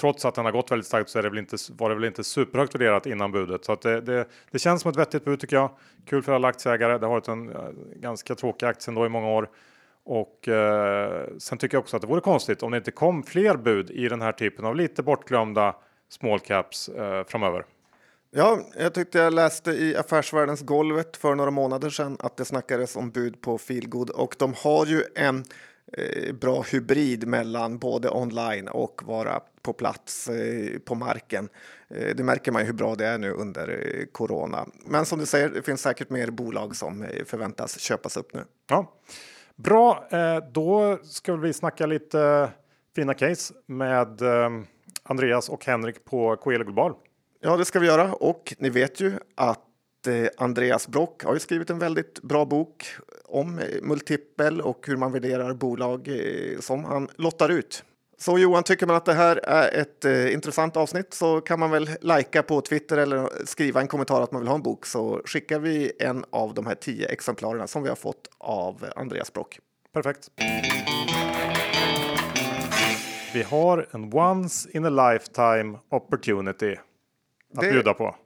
trots 0.00 0.24
att 0.24 0.34
den 0.34 0.44
har 0.44 0.52
gått 0.52 0.70
väldigt 0.70 0.86
starkt 0.86 1.10
så 1.10 1.18
är 1.18 1.22
det 1.22 1.28
väl 1.28 1.38
inte, 1.38 1.56
var 1.78 1.88
det 1.88 1.94
väl 1.94 2.04
inte 2.04 2.24
superhögt 2.24 2.74
värderat 2.74 3.06
innan 3.06 3.32
budet. 3.32 3.64
Så 3.64 3.72
att 3.72 3.82
det, 3.82 4.00
det, 4.00 4.28
det 4.50 4.58
känns 4.58 4.82
som 4.82 4.90
ett 4.90 4.96
vettigt 4.96 5.24
bud 5.24 5.40
tycker 5.40 5.56
jag. 5.56 5.70
Kul 6.06 6.22
för 6.22 6.32
alla 6.32 6.48
aktieägare. 6.48 6.98
Det 6.98 7.06
har 7.06 7.12
varit 7.12 7.28
en 7.28 7.50
eh, 7.50 7.70
ganska 7.96 8.34
tråkig 8.34 8.66
aktie 8.66 8.90
ändå 8.90 9.06
i 9.06 9.08
många 9.08 9.28
år. 9.28 9.48
Och 10.04 10.48
eh, 10.48 11.26
sen 11.38 11.58
tycker 11.58 11.76
jag 11.76 11.82
också 11.82 11.96
att 11.96 12.02
det 12.02 12.08
vore 12.08 12.20
konstigt 12.20 12.62
om 12.62 12.70
det 12.70 12.76
inte 12.76 12.90
kom 12.90 13.22
fler 13.22 13.56
bud 13.56 13.90
i 13.90 14.08
den 14.08 14.20
här 14.20 14.32
typen 14.32 14.64
av 14.64 14.76
lite 14.76 15.02
bortglömda 15.02 15.76
small 16.08 16.40
caps 16.40 16.88
eh, 16.88 17.24
framöver. 17.24 17.64
Ja, 18.34 18.60
jag 18.76 18.94
tyckte 18.94 19.18
jag 19.18 19.34
läste 19.34 19.70
i 19.70 19.96
Affärsvärldens 19.96 20.62
Golvet 20.62 21.16
för 21.16 21.34
några 21.34 21.50
månader 21.50 21.90
sedan 21.90 22.16
att 22.20 22.36
det 22.36 22.44
snackades 22.44 22.96
om 22.96 23.10
bud 23.10 23.40
på 23.40 23.58
Feelgood 23.58 24.10
och 24.10 24.34
de 24.38 24.54
har 24.56 24.86
ju 24.86 25.02
en 25.14 25.44
eh, 25.92 26.34
bra 26.34 26.62
hybrid 26.62 27.26
mellan 27.26 27.78
både 27.78 28.10
online 28.10 28.68
och 28.68 29.02
vara 29.04 29.40
på 29.62 29.72
plats 29.72 30.28
eh, 30.28 30.78
på 30.78 30.94
marken. 30.94 31.48
Eh, 31.88 32.16
det 32.16 32.24
märker 32.24 32.52
man 32.52 32.62
ju 32.62 32.66
hur 32.66 32.72
bra 32.74 32.94
det 32.94 33.06
är 33.06 33.18
nu 33.18 33.30
under 33.30 33.68
eh, 33.68 34.04
corona. 34.12 34.66
Men 34.86 35.06
som 35.06 35.18
du 35.18 35.26
säger, 35.26 35.48
det 35.48 35.62
finns 35.62 35.82
säkert 35.82 36.10
mer 36.10 36.30
bolag 36.30 36.76
som 36.76 37.02
eh, 37.02 37.24
förväntas 37.24 37.78
köpas 37.78 38.16
upp 38.16 38.34
nu. 38.34 38.44
Ja. 38.68 38.92
Bra, 39.56 40.08
eh, 40.10 40.36
då 40.52 40.98
ska 41.02 41.36
vi 41.36 41.52
snacka 41.52 41.86
lite 41.86 42.50
fina 42.94 43.14
case 43.14 43.54
med 43.66 44.22
eh, 44.22 44.50
Andreas 45.02 45.48
och 45.48 45.66
Henrik 45.66 46.04
på 46.04 46.36
Coeli 46.36 46.64
Global. 46.64 46.94
Ja, 47.44 47.56
det 47.56 47.64
ska 47.64 47.78
vi 47.78 47.86
göra. 47.86 48.12
Och 48.12 48.54
ni 48.58 48.70
vet 48.70 49.00
ju 49.00 49.12
att 49.34 50.06
eh, 50.06 50.26
Andreas 50.36 50.88
Brock 50.88 51.24
har 51.24 51.34
ju 51.34 51.40
skrivit 51.40 51.70
en 51.70 51.78
väldigt 51.78 52.22
bra 52.22 52.44
bok 52.44 52.86
om 53.24 53.58
eh, 53.58 53.64
multipel 53.82 54.60
och 54.60 54.86
hur 54.86 54.96
man 54.96 55.12
värderar 55.12 55.54
bolag 55.54 56.08
eh, 56.08 56.60
som 56.60 56.84
han 56.84 57.08
lottar 57.16 57.48
ut. 57.48 57.84
Så 58.18 58.38
Johan, 58.38 58.62
tycker 58.62 58.86
man 58.86 58.96
att 58.96 59.04
det 59.04 59.14
här 59.14 59.36
är 59.36 59.80
ett 59.80 60.04
eh, 60.04 60.32
intressant 60.32 60.76
avsnitt 60.76 61.14
så 61.14 61.40
kan 61.40 61.60
man 61.60 61.70
väl 61.70 61.90
lajka 62.00 62.42
på 62.42 62.60
Twitter 62.60 62.96
eller 62.96 63.28
skriva 63.44 63.80
en 63.80 63.88
kommentar 63.88 64.22
att 64.22 64.32
man 64.32 64.40
vill 64.40 64.48
ha 64.48 64.54
en 64.54 64.62
bok 64.62 64.86
så 64.86 65.22
skickar 65.24 65.58
vi 65.58 65.92
en 65.98 66.24
av 66.30 66.54
de 66.54 66.66
här 66.66 66.74
tio 66.74 67.08
exemplaren 67.08 67.68
som 67.68 67.82
vi 67.82 67.88
har 67.88 67.96
fått 67.96 68.30
av 68.38 68.86
Andreas 68.96 69.32
Brock. 69.32 69.58
Perfekt. 69.92 70.30
Vi 73.34 73.42
har 73.42 73.86
en 73.90 74.14
once 74.14 74.68
in 74.72 74.84
a 74.84 75.12
lifetime 75.12 75.78
opportunity 75.88 76.76
att 77.54 77.60
det, 77.60 77.70
bjuda 77.70 77.94
på. 77.94 78.16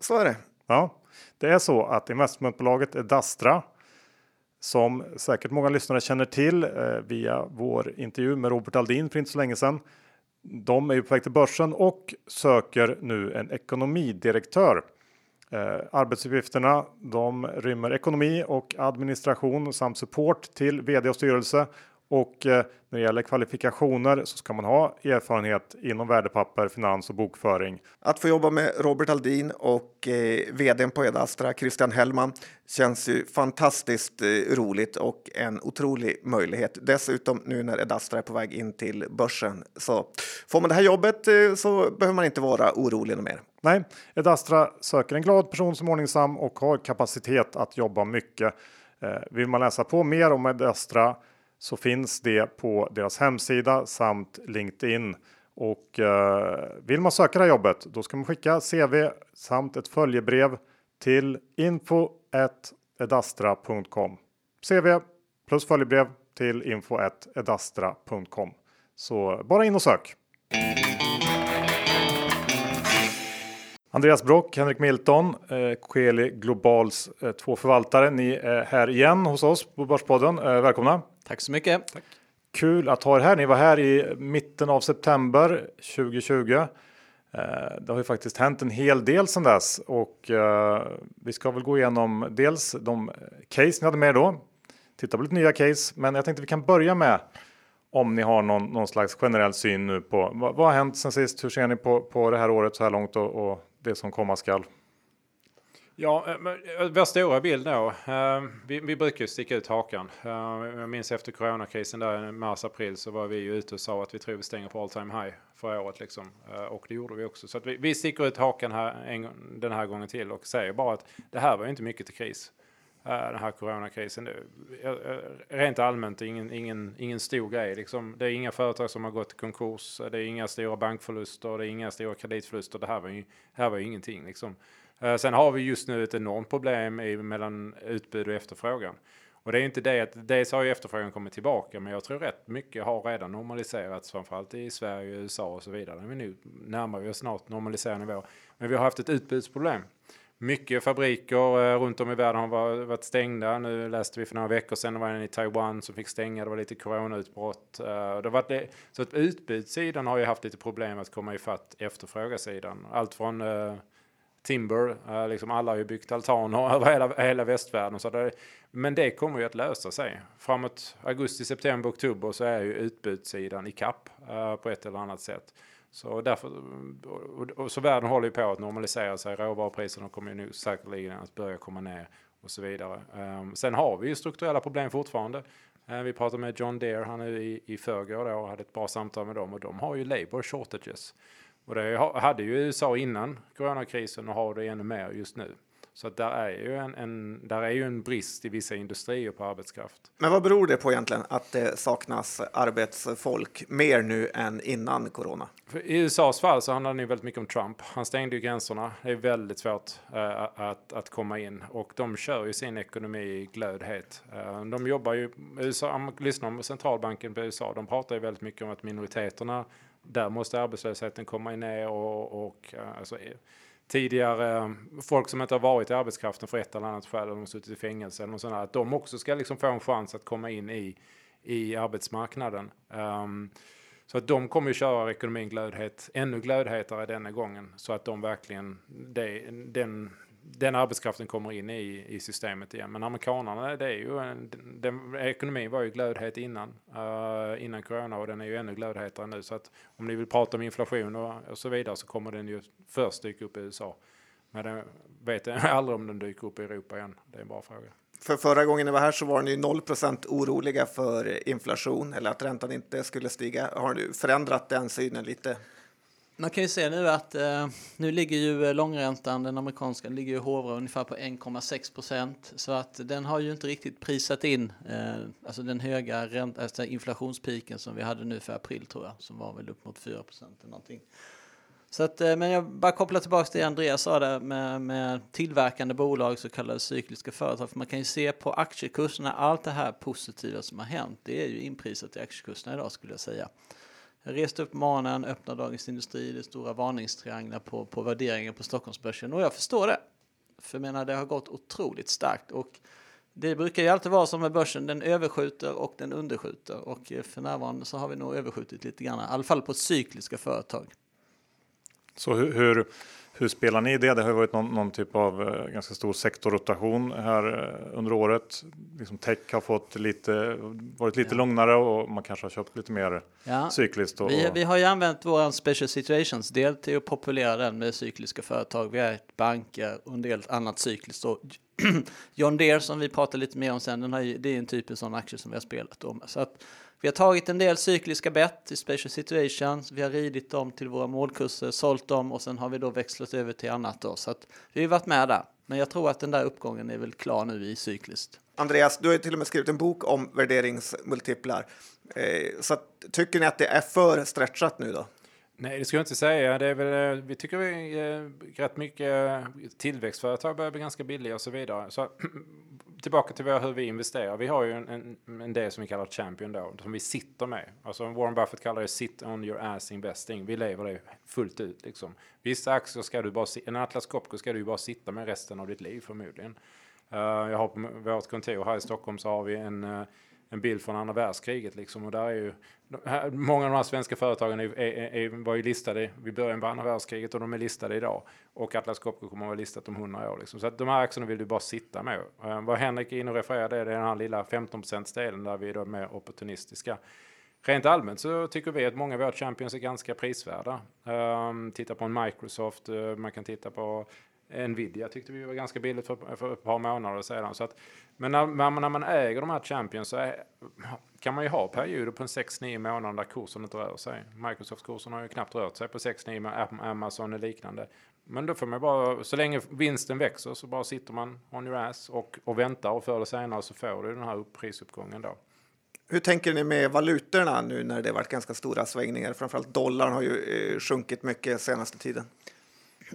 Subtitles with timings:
[0.00, 0.36] Så är det.
[0.66, 0.94] Ja,
[1.38, 3.62] det är så att investmentbolaget Dastra
[4.60, 6.70] som säkert många lyssnare känner till eh,
[7.06, 9.80] via vår intervju med Robert Aldin för inte så länge sedan.
[10.42, 14.82] De är ju på väg till börsen och söker nu en ekonomidirektör.
[15.50, 21.66] Eh, arbetsuppgifterna de rymmer ekonomi och administration samt support till vd och styrelse
[22.12, 27.14] och eh, när det gäller kvalifikationer så ska man ha erfarenhet inom värdepapper, finans och
[27.14, 27.78] bokföring.
[28.00, 32.32] Att få jobba med Robert Aldin och eh, vdn på Edastra, Christian Hellman,
[32.68, 36.78] känns ju fantastiskt eh, roligt och en otrolig möjlighet.
[36.82, 39.64] Dessutom nu när Edastra är på väg in till börsen.
[39.76, 40.06] Så
[40.48, 43.40] får man det här jobbet eh, så behöver man inte vara orolig mer.
[43.60, 48.54] Nej, Edastra söker en glad person som är ordningsam och har kapacitet att jobba mycket.
[49.02, 51.16] Eh, vill man läsa på mer om Edastra
[51.62, 55.16] så finns det på deras hemsida samt LinkedIn.
[55.54, 58.94] Och eh, vill man söka det här jobbet då ska man skicka CV
[59.34, 60.56] samt ett följebrev
[61.02, 64.16] till info.edastra.com.
[64.68, 64.86] CV
[65.48, 66.06] plus följebrev
[66.38, 68.50] till info.edastra.com.
[68.94, 70.14] Så bara in och sök.
[73.90, 75.34] Andreas Brock, Henrik Milton, eh,
[75.80, 78.10] Coeli Globals eh, två förvaltare.
[78.10, 80.38] Ni är här igen hos oss på Börspodden.
[80.38, 81.02] Eh, välkomna!
[81.32, 81.92] Tack så mycket!
[81.92, 82.02] Tack.
[82.50, 83.36] Kul att ha er här.
[83.36, 85.66] Ni var här i mitten av september
[85.96, 86.52] 2020.
[86.52, 86.66] Eh,
[87.80, 90.86] det har ju faktiskt hänt en hel del sedan dess och eh,
[91.24, 93.10] vi ska väl gå igenom dels de
[93.48, 94.40] case ni hade med då.
[95.00, 97.20] Titta på lite nya case, men jag tänkte vi kan börja med
[97.92, 101.12] om ni har någon, någon slags generell syn nu på vad, vad har hänt sen
[101.12, 101.44] sist?
[101.44, 104.10] Hur ser ni på, på det här året så här långt och, och det som
[104.10, 104.64] komma skall?
[105.96, 107.94] Ja, eh, eh, vår stora bild då.
[108.06, 110.10] Eh, vi, vi brukar ju sticka ut hakan.
[110.22, 114.14] Jag minns efter coronakrisen där i mars-april så var vi ju ute och sa att
[114.14, 116.30] vi tror vi stänger på all time high för året liksom.
[116.68, 117.48] Och det gjorde vi också.
[117.48, 119.28] Så att vi, vi sticker ut hakan här en,
[119.60, 122.14] den här gången till och säger bara att det här var ju inte mycket till
[122.14, 122.52] kris.
[123.04, 124.28] Den här coronakrisen.
[125.48, 127.74] Rent allmänt ingen, ingen, ingen stor grej.
[127.74, 130.00] Liksom, det är inga företag som har gått i konkurs.
[130.10, 131.58] Det är inga stora bankförluster.
[131.58, 132.78] Det är inga stora kreditförluster.
[132.78, 134.24] Det här var ju, här var ju ingenting.
[134.24, 134.56] Liksom.
[135.02, 138.94] Eh, sen har vi just nu ett enormt problem i, mellan utbud och efterfrågan.
[139.32, 142.18] Och det är inte det att dels har ju efterfrågan kommit tillbaka men jag tror
[142.18, 146.02] rätt mycket har redan normaliserats framförallt i Sverige, USA och så vidare.
[146.06, 146.36] Vi nu
[146.66, 148.24] närmar vi oss snart normaliserad nivå.
[148.58, 149.82] Men vi har haft ett utbudsproblem
[150.42, 153.58] mycket fabriker eh, runt om i världen har varit stängda.
[153.58, 156.44] Nu läste vi för några veckor sedan, det var en i Taiwan som fick stänga,
[156.44, 157.80] det var lite coronautbrott.
[157.80, 161.74] Eh, det var det, så att utbudssidan har ju haft lite problem att komma ifatt
[161.78, 162.86] efterfrågasidan.
[162.92, 163.40] Allt från
[164.42, 167.98] timber, eh, liksom alla har ju byggt altaner över hela, hela västvärlden.
[167.98, 168.30] Så det,
[168.70, 170.20] men det kommer ju att lösa sig.
[170.38, 175.20] Framåt augusti, september, oktober så är ju utbudssidan i kapp eh, på ett eller annat
[175.20, 175.54] sätt.
[175.90, 176.50] Så, därför,
[177.38, 179.36] och, och, så världen håller ju på att normalisera sig.
[179.36, 182.08] Råvarupriserna kommer ju nu säkerligen att börja komma ner
[182.40, 183.00] och så vidare.
[183.14, 185.42] Um, sen har vi ju strukturella problem fortfarande.
[185.90, 188.72] Uh, vi pratade med John Deere, han är i, i förrgår då, och hade ett
[188.72, 191.14] bra samtal med dem och de har ju labor shortages.
[191.64, 195.54] Och det hade ju USA innan coronakrisen och har det ännu mer just nu.
[195.94, 199.30] Så att där är ju en, en, där är ju en brist i vissa industrier
[199.30, 200.10] på arbetskraft.
[200.18, 205.48] Men vad beror det på egentligen att det saknas arbetsfolk mer nu än innan corona?
[205.66, 207.80] För I USAs fall så handlar det väldigt mycket om Trump.
[207.80, 208.92] Han stängde ju gränserna.
[209.02, 213.18] Det är väldigt svårt uh, att, att komma in och de kör ju sin ekonomi
[213.18, 214.22] i glödhet.
[214.34, 218.62] Uh, de jobbar ju, USA, lyssnar på centralbanken på USA, de pratar ju väldigt mycket
[218.62, 219.64] om att minoriteterna
[220.02, 223.36] där måste arbetslösheten komma ner och, och eh, alltså, eh,
[223.86, 224.70] tidigare eh,
[225.02, 227.76] folk som inte har varit i arbetskraften för ett eller annat skäl, eller suttit i
[227.76, 230.70] fängelse eller något sånt att de också ska liksom få en chans att komma in
[230.70, 230.96] i,
[231.42, 232.70] i arbetsmarknaden.
[232.88, 233.50] Um,
[234.06, 238.20] så att de kommer ju köra ekonomin glödhet, ännu glödhetare denna gången så att de
[238.20, 240.10] verkligen, det, den
[240.42, 242.92] den arbetskraften kommer in i, i systemet igen.
[242.92, 244.50] Men amerikanerna, det är ju en,
[244.80, 249.26] den, ekonomin var ju glödhet innan, uh, innan corona och den är ju ännu glödhetare
[249.26, 249.42] nu.
[249.42, 252.48] Så att om ni vill prata om inflation och, och så vidare så kommer den
[252.48, 253.96] ju först dyka upp i USA.
[254.50, 254.84] Men den
[255.24, 257.14] vet jag aldrig om den dyker upp i Europa igen.
[257.26, 257.88] Det är en bra fråga.
[258.20, 262.42] För förra gången ni var här så var ni 0% oroliga för inflation eller att
[262.42, 263.70] räntan inte skulle stiga.
[263.76, 265.56] Har du förändrat den synen lite?
[266.36, 270.32] Man kan ju se nu att eh, nu ligger ju eh, långräntan, den amerikanska, ligger
[270.32, 272.52] ju hovra ungefär på 1,6 procent.
[272.56, 275.14] Så att den har ju inte riktigt prisat in eh,
[275.46, 279.38] alltså den höga ränt, alltså inflationspiken som vi hade nu för april tror jag, som
[279.38, 281.00] var väl upp mot 4 procent eller någonting.
[281.90, 285.32] Så att, eh, men jag bara kopplar tillbaka till det Andreas sa där med, med
[285.32, 287.70] tillverkande bolag, så kallade cykliska företag.
[287.70, 291.44] För man kan ju se på aktiekurserna, allt det här positiva som har hänt, det
[291.44, 293.48] är ju inprisat i aktiekurserna idag skulle jag säga.
[294.22, 299.32] Jag reste upp morgonen, öppnade Dagens Industri, det stora varningstrianglar på, på värderingen på Stockholmsbörsen
[299.32, 300.00] och jag förstår det.
[300.58, 302.80] För jag menar, det har gått otroligt starkt och
[303.32, 307.40] det brukar ju alltid vara som med börsen, den överskjuter och den underskjuter och för
[307.40, 310.86] närvarande så har vi nog överskjutit lite grann, i alla fall på cykliska företag.
[312.16, 312.88] Så hur, hur
[313.42, 314.14] hur spelar ni det?
[314.14, 318.64] Det har varit någon, någon typ av eh, ganska stor sektorrotation här eh, under året.
[318.98, 320.56] Liksom tech har fått lite,
[320.98, 321.36] varit lite ja.
[321.36, 323.70] lugnare och man kanske har köpt lite mer ja.
[323.70, 324.20] cykliskt.
[324.20, 327.94] Och, vi, vi har ju använt vår special situations del till att populera den med
[327.94, 328.88] cykliska företag.
[328.92, 331.24] Vi har banker och en del annat cykliskt.
[331.24, 331.40] Och
[332.34, 334.90] John Deere som vi pratar lite mer om sen, den har, det är en typ
[334.90, 336.22] av sån aktie som vi har spelat om.
[336.26, 336.64] Så att
[337.00, 339.92] vi har tagit en del cykliska bett i special situations.
[339.92, 343.34] Vi har ridit dem till våra målkurser, sålt dem och sen har vi då växlat
[343.34, 344.16] över till annat då.
[344.16, 345.44] Så att vi har varit med där.
[345.66, 348.40] Men jag tror att den där uppgången är väl klar nu i cykliskt.
[348.56, 351.66] Andreas, du har ju till och med skrivit en bok om värderingsmultiplar.
[352.14, 355.06] Eh, så att, tycker ni att det är för stretchat nu då?
[355.62, 356.58] Nej, det skulle jag inte säga.
[356.58, 359.44] Det är väl, eh, vi tycker vi, eh, rätt mycket eh,
[359.76, 361.90] tillväxtföretag börjar bli ganska billiga och så vidare.
[361.90, 362.08] Så
[363.02, 364.36] tillbaka till hur vi investerar.
[364.36, 367.46] Vi har ju en, en, en del som vi kallar champion då, som vi sitter
[367.46, 367.68] med.
[367.82, 370.46] Alltså Warren Buffett kallar det sit on your ass investing.
[370.46, 372.14] Vi lever det fullt ut liksom.
[372.42, 375.66] Vissa aktier ska du bara, en Atlas Copco ska du bara sitta med resten av
[375.66, 376.58] ditt liv förmodligen.
[377.12, 380.04] Uh, jag har på vårt kontor här i Stockholm så har vi en uh,
[380.52, 381.76] en bild från andra världskriget.
[381.76, 382.04] Liksom.
[382.04, 382.52] Och där är ju,
[383.04, 386.60] här, många av de här svenska företagen är, är, är, var ju listade vid början
[386.60, 388.22] på andra världskriget och de är listade idag.
[388.54, 390.38] Och Atlas Copco kommer att vara listat om 100 år.
[390.38, 390.60] Liksom.
[390.60, 392.20] Så att de här aktierna vill du bara sitta med.
[392.44, 394.82] Eh, vad Henrik är inne och refererar det är den här lilla 15
[395.14, 396.98] delen där vi är mer opportunistiska.
[397.62, 400.80] Rent allmänt så tycker vi att många av våra champions är ganska prisvärda.
[401.04, 404.06] Um, titta på en Microsoft, uh, man kan titta på
[404.52, 407.54] Nvidia tyckte vi var ganska billigt för, för ett par månader sedan.
[407.54, 407.76] Så att,
[408.16, 410.44] men när, när man äger de här Champions så är,
[411.20, 414.24] kan man ju ha perioder på en 6-9 månader där kursen inte rör sig.
[414.36, 417.88] Microsoft-kursen har ju knappt rört sig på 6-9 med Amazon och liknande.
[418.24, 421.76] Men då får man bara, så länge vinsten växer så bara sitter man on your
[421.76, 425.36] ass och, och väntar och förr eller senare så får du den här prisuppgången då.
[426.08, 429.32] Hur tänker ni med valutorna nu när det varit ganska stora svängningar?
[429.32, 432.24] Framförallt dollarn har ju eh, sjunkit mycket senaste tiden.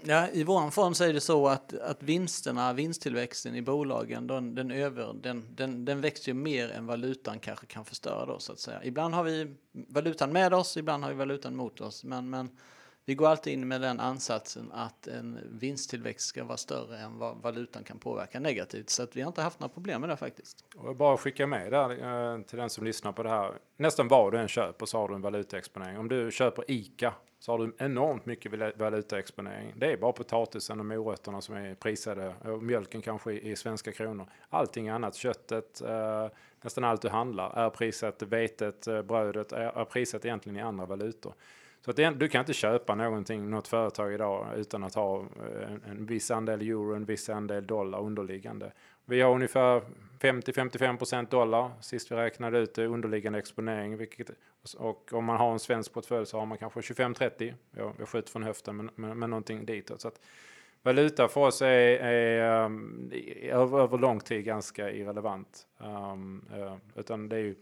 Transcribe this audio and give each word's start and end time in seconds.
Ja, 0.04 0.28
I 0.30 0.44
vår 0.44 0.72
form 0.72 0.94
så 0.94 1.04
är 1.04 1.14
det 1.14 1.22
så 1.22 1.48
att, 1.48 1.74
att 1.74 2.04
vinsterna, 2.04 2.74
vinsttillväxten 2.74 3.56
i 3.56 3.62
bolagen, 3.62 4.28
den, 4.28 4.56
den, 4.56 4.72
över, 4.72 5.14
den, 5.14 5.56
den, 5.56 5.86
den 5.86 6.02
växer 6.02 6.34
mer 6.34 6.70
än 6.70 6.86
valutan 6.86 7.40
kanske 7.40 7.66
kan 7.66 7.86
förstöra. 7.86 8.26
Då, 8.26 8.40
så 8.40 8.54
att 8.54 8.60
säga. 8.60 8.84
Ibland 8.84 9.14
har 9.14 9.24
vi 9.24 9.56
valutan 9.72 10.32
med 10.32 10.54
oss, 10.54 10.78
ibland 10.78 11.04
har 11.04 11.12
vi 11.12 11.18
valutan 11.18 11.56
mot 11.56 11.82
oss. 11.82 12.04
Men, 12.04 12.30
men 12.30 12.50
vi 13.08 13.16
går 13.16 13.28
alltid 13.28 13.54
in 13.54 13.68
med 13.68 13.82
den 13.82 14.00
ansatsen 14.00 14.72
att 14.74 15.08
en 15.08 15.40
vinsttillväxt 15.52 16.28
ska 16.28 16.44
vara 16.44 16.58
större 16.58 16.98
än 16.98 17.18
vad 17.18 17.38
valutan 17.38 17.84
kan 17.84 18.00
påverka 18.00 18.40
negativt. 18.40 18.90
Så 18.90 19.04
att 19.04 19.16
vi 19.16 19.22
har 19.22 19.28
inte 19.28 19.42
haft 19.42 19.60
några 19.60 19.74
problem 19.74 20.02
med 20.02 20.10
det 20.10 20.18
faktiskt. 20.18 20.66
Och 20.76 20.96
bara 20.96 21.18
skicka 21.18 21.48
med 21.48 21.72
där 21.72 21.90
eh, 21.90 22.42
till 22.42 22.58
den 22.58 22.70
som 22.70 22.86
lyssnar 22.86 23.12
på 23.12 23.24
det 23.24 23.30
här. 23.30 23.54
Nästan 23.78 24.08
vad 24.08 24.32
du 24.32 24.40
än 24.40 24.48
köper 24.48 24.86
så 24.86 24.98
har 24.98 25.08
du 25.08 25.16
en 25.16 25.22
valutaexponering. 25.22 25.98
Om 25.98 26.08
du 26.08 26.32
köper 26.32 26.64
ICA 26.68 27.14
så 27.40 27.52
har 27.52 27.60
du 27.60 27.76
enormt 27.78 28.26
mycket 28.26 28.78
valutaexponering. 28.78 29.74
Det 29.78 29.92
är 29.92 29.98
bara 29.98 30.12
potatisen 30.12 30.80
och 30.80 30.86
morötterna 30.86 31.42
som 31.42 31.56
är 31.56 31.76
prisade 31.76 32.34
och 32.44 32.64
mjölken 32.64 33.02
kanske 33.02 33.34
i, 33.34 33.56
svenska 33.56 33.92
kronor. 33.92 34.28
Allting 34.50 34.90
annat, 34.90 35.16
köttet, 35.16 35.82
eh, 35.82 36.28
nästan 36.62 36.84
allt 36.84 37.02
du 37.02 37.10
handlar 37.10 37.66
är 37.66 37.70
prissatt, 37.70 38.22
vetet, 38.22 38.88
eh, 38.88 39.02
brödet 39.02 39.52
är, 39.52 39.80
är 39.80 39.86
prissatt 39.86 40.26
egentligen 40.26 40.58
i 40.58 40.62
andra 40.62 40.86
valutor. 40.86 41.34
Så 41.88 41.92
att 41.92 41.98
det, 41.98 42.10
du 42.10 42.28
kan 42.28 42.40
inte 42.40 42.54
köpa 42.54 42.96
någonting, 42.96 43.50
något 43.50 43.68
företag 43.68 44.14
idag 44.14 44.48
utan 44.56 44.84
att 44.84 44.96
ha 44.96 45.20
eh, 45.20 45.72
en, 45.72 45.84
en 45.90 46.06
viss 46.06 46.32
andel 46.32 46.62
euro, 46.62 46.96
en 46.96 47.06
viss 47.06 47.30
andel 47.30 47.68
dollar 47.68 48.00
underliggande. 48.00 48.72
Vi 49.06 49.22
har 49.22 49.36
ungefär 49.36 49.82
50-55% 50.20 51.30
dollar 51.30 51.72
sist 51.82 52.12
vi 52.12 52.16
räknade 52.16 52.60
ut 52.60 52.74
det, 52.74 52.86
underliggande 52.86 53.40
exponering. 53.40 53.98
Vilket, 53.98 54.30
och 54.78 55.14
om 55.14 55.26
man 55.26 55.38
har 55.38 55.52
en 55.52 55.60
svensk 55.60 55.94
portfölj 55.94 56.26
så 56.26 56.40
har 56.40 56.46
man 56.46 56.58
kanske 56.58 56.80
25-30. 56.80 57.54
Jag, 57.72 57.94
jag 58.00 58.10
skjuter 58.10 58.32
från 58.32 58.44
höften 58.44 58.78
men, 58.78 58.90
men, 58.96 59.20
men 59.20 59.30
någonting 59.30 59.66
ditåt. 59.66 60.02
Så 60.02 60.08
att 60.08 60.20
valuta 60.84 61.28
för 61.28 61.42
oss 61.42 61.62
är, 61.62 61.68
är 61.68 62.66
um, 62.66 63.12
över, 63.42 63.80
över 63.80 63.98
lång 63.98 64.20
tid 64.20 64.46
ganska 64.46 64.92
irrelevant. 64.92 65.68
Um, 65.78 66.46
uh, 66.58 66.76
utan 66.96 67.30
det 67.30 67.36
är 67.36 67.42
ju, 67.42 67.56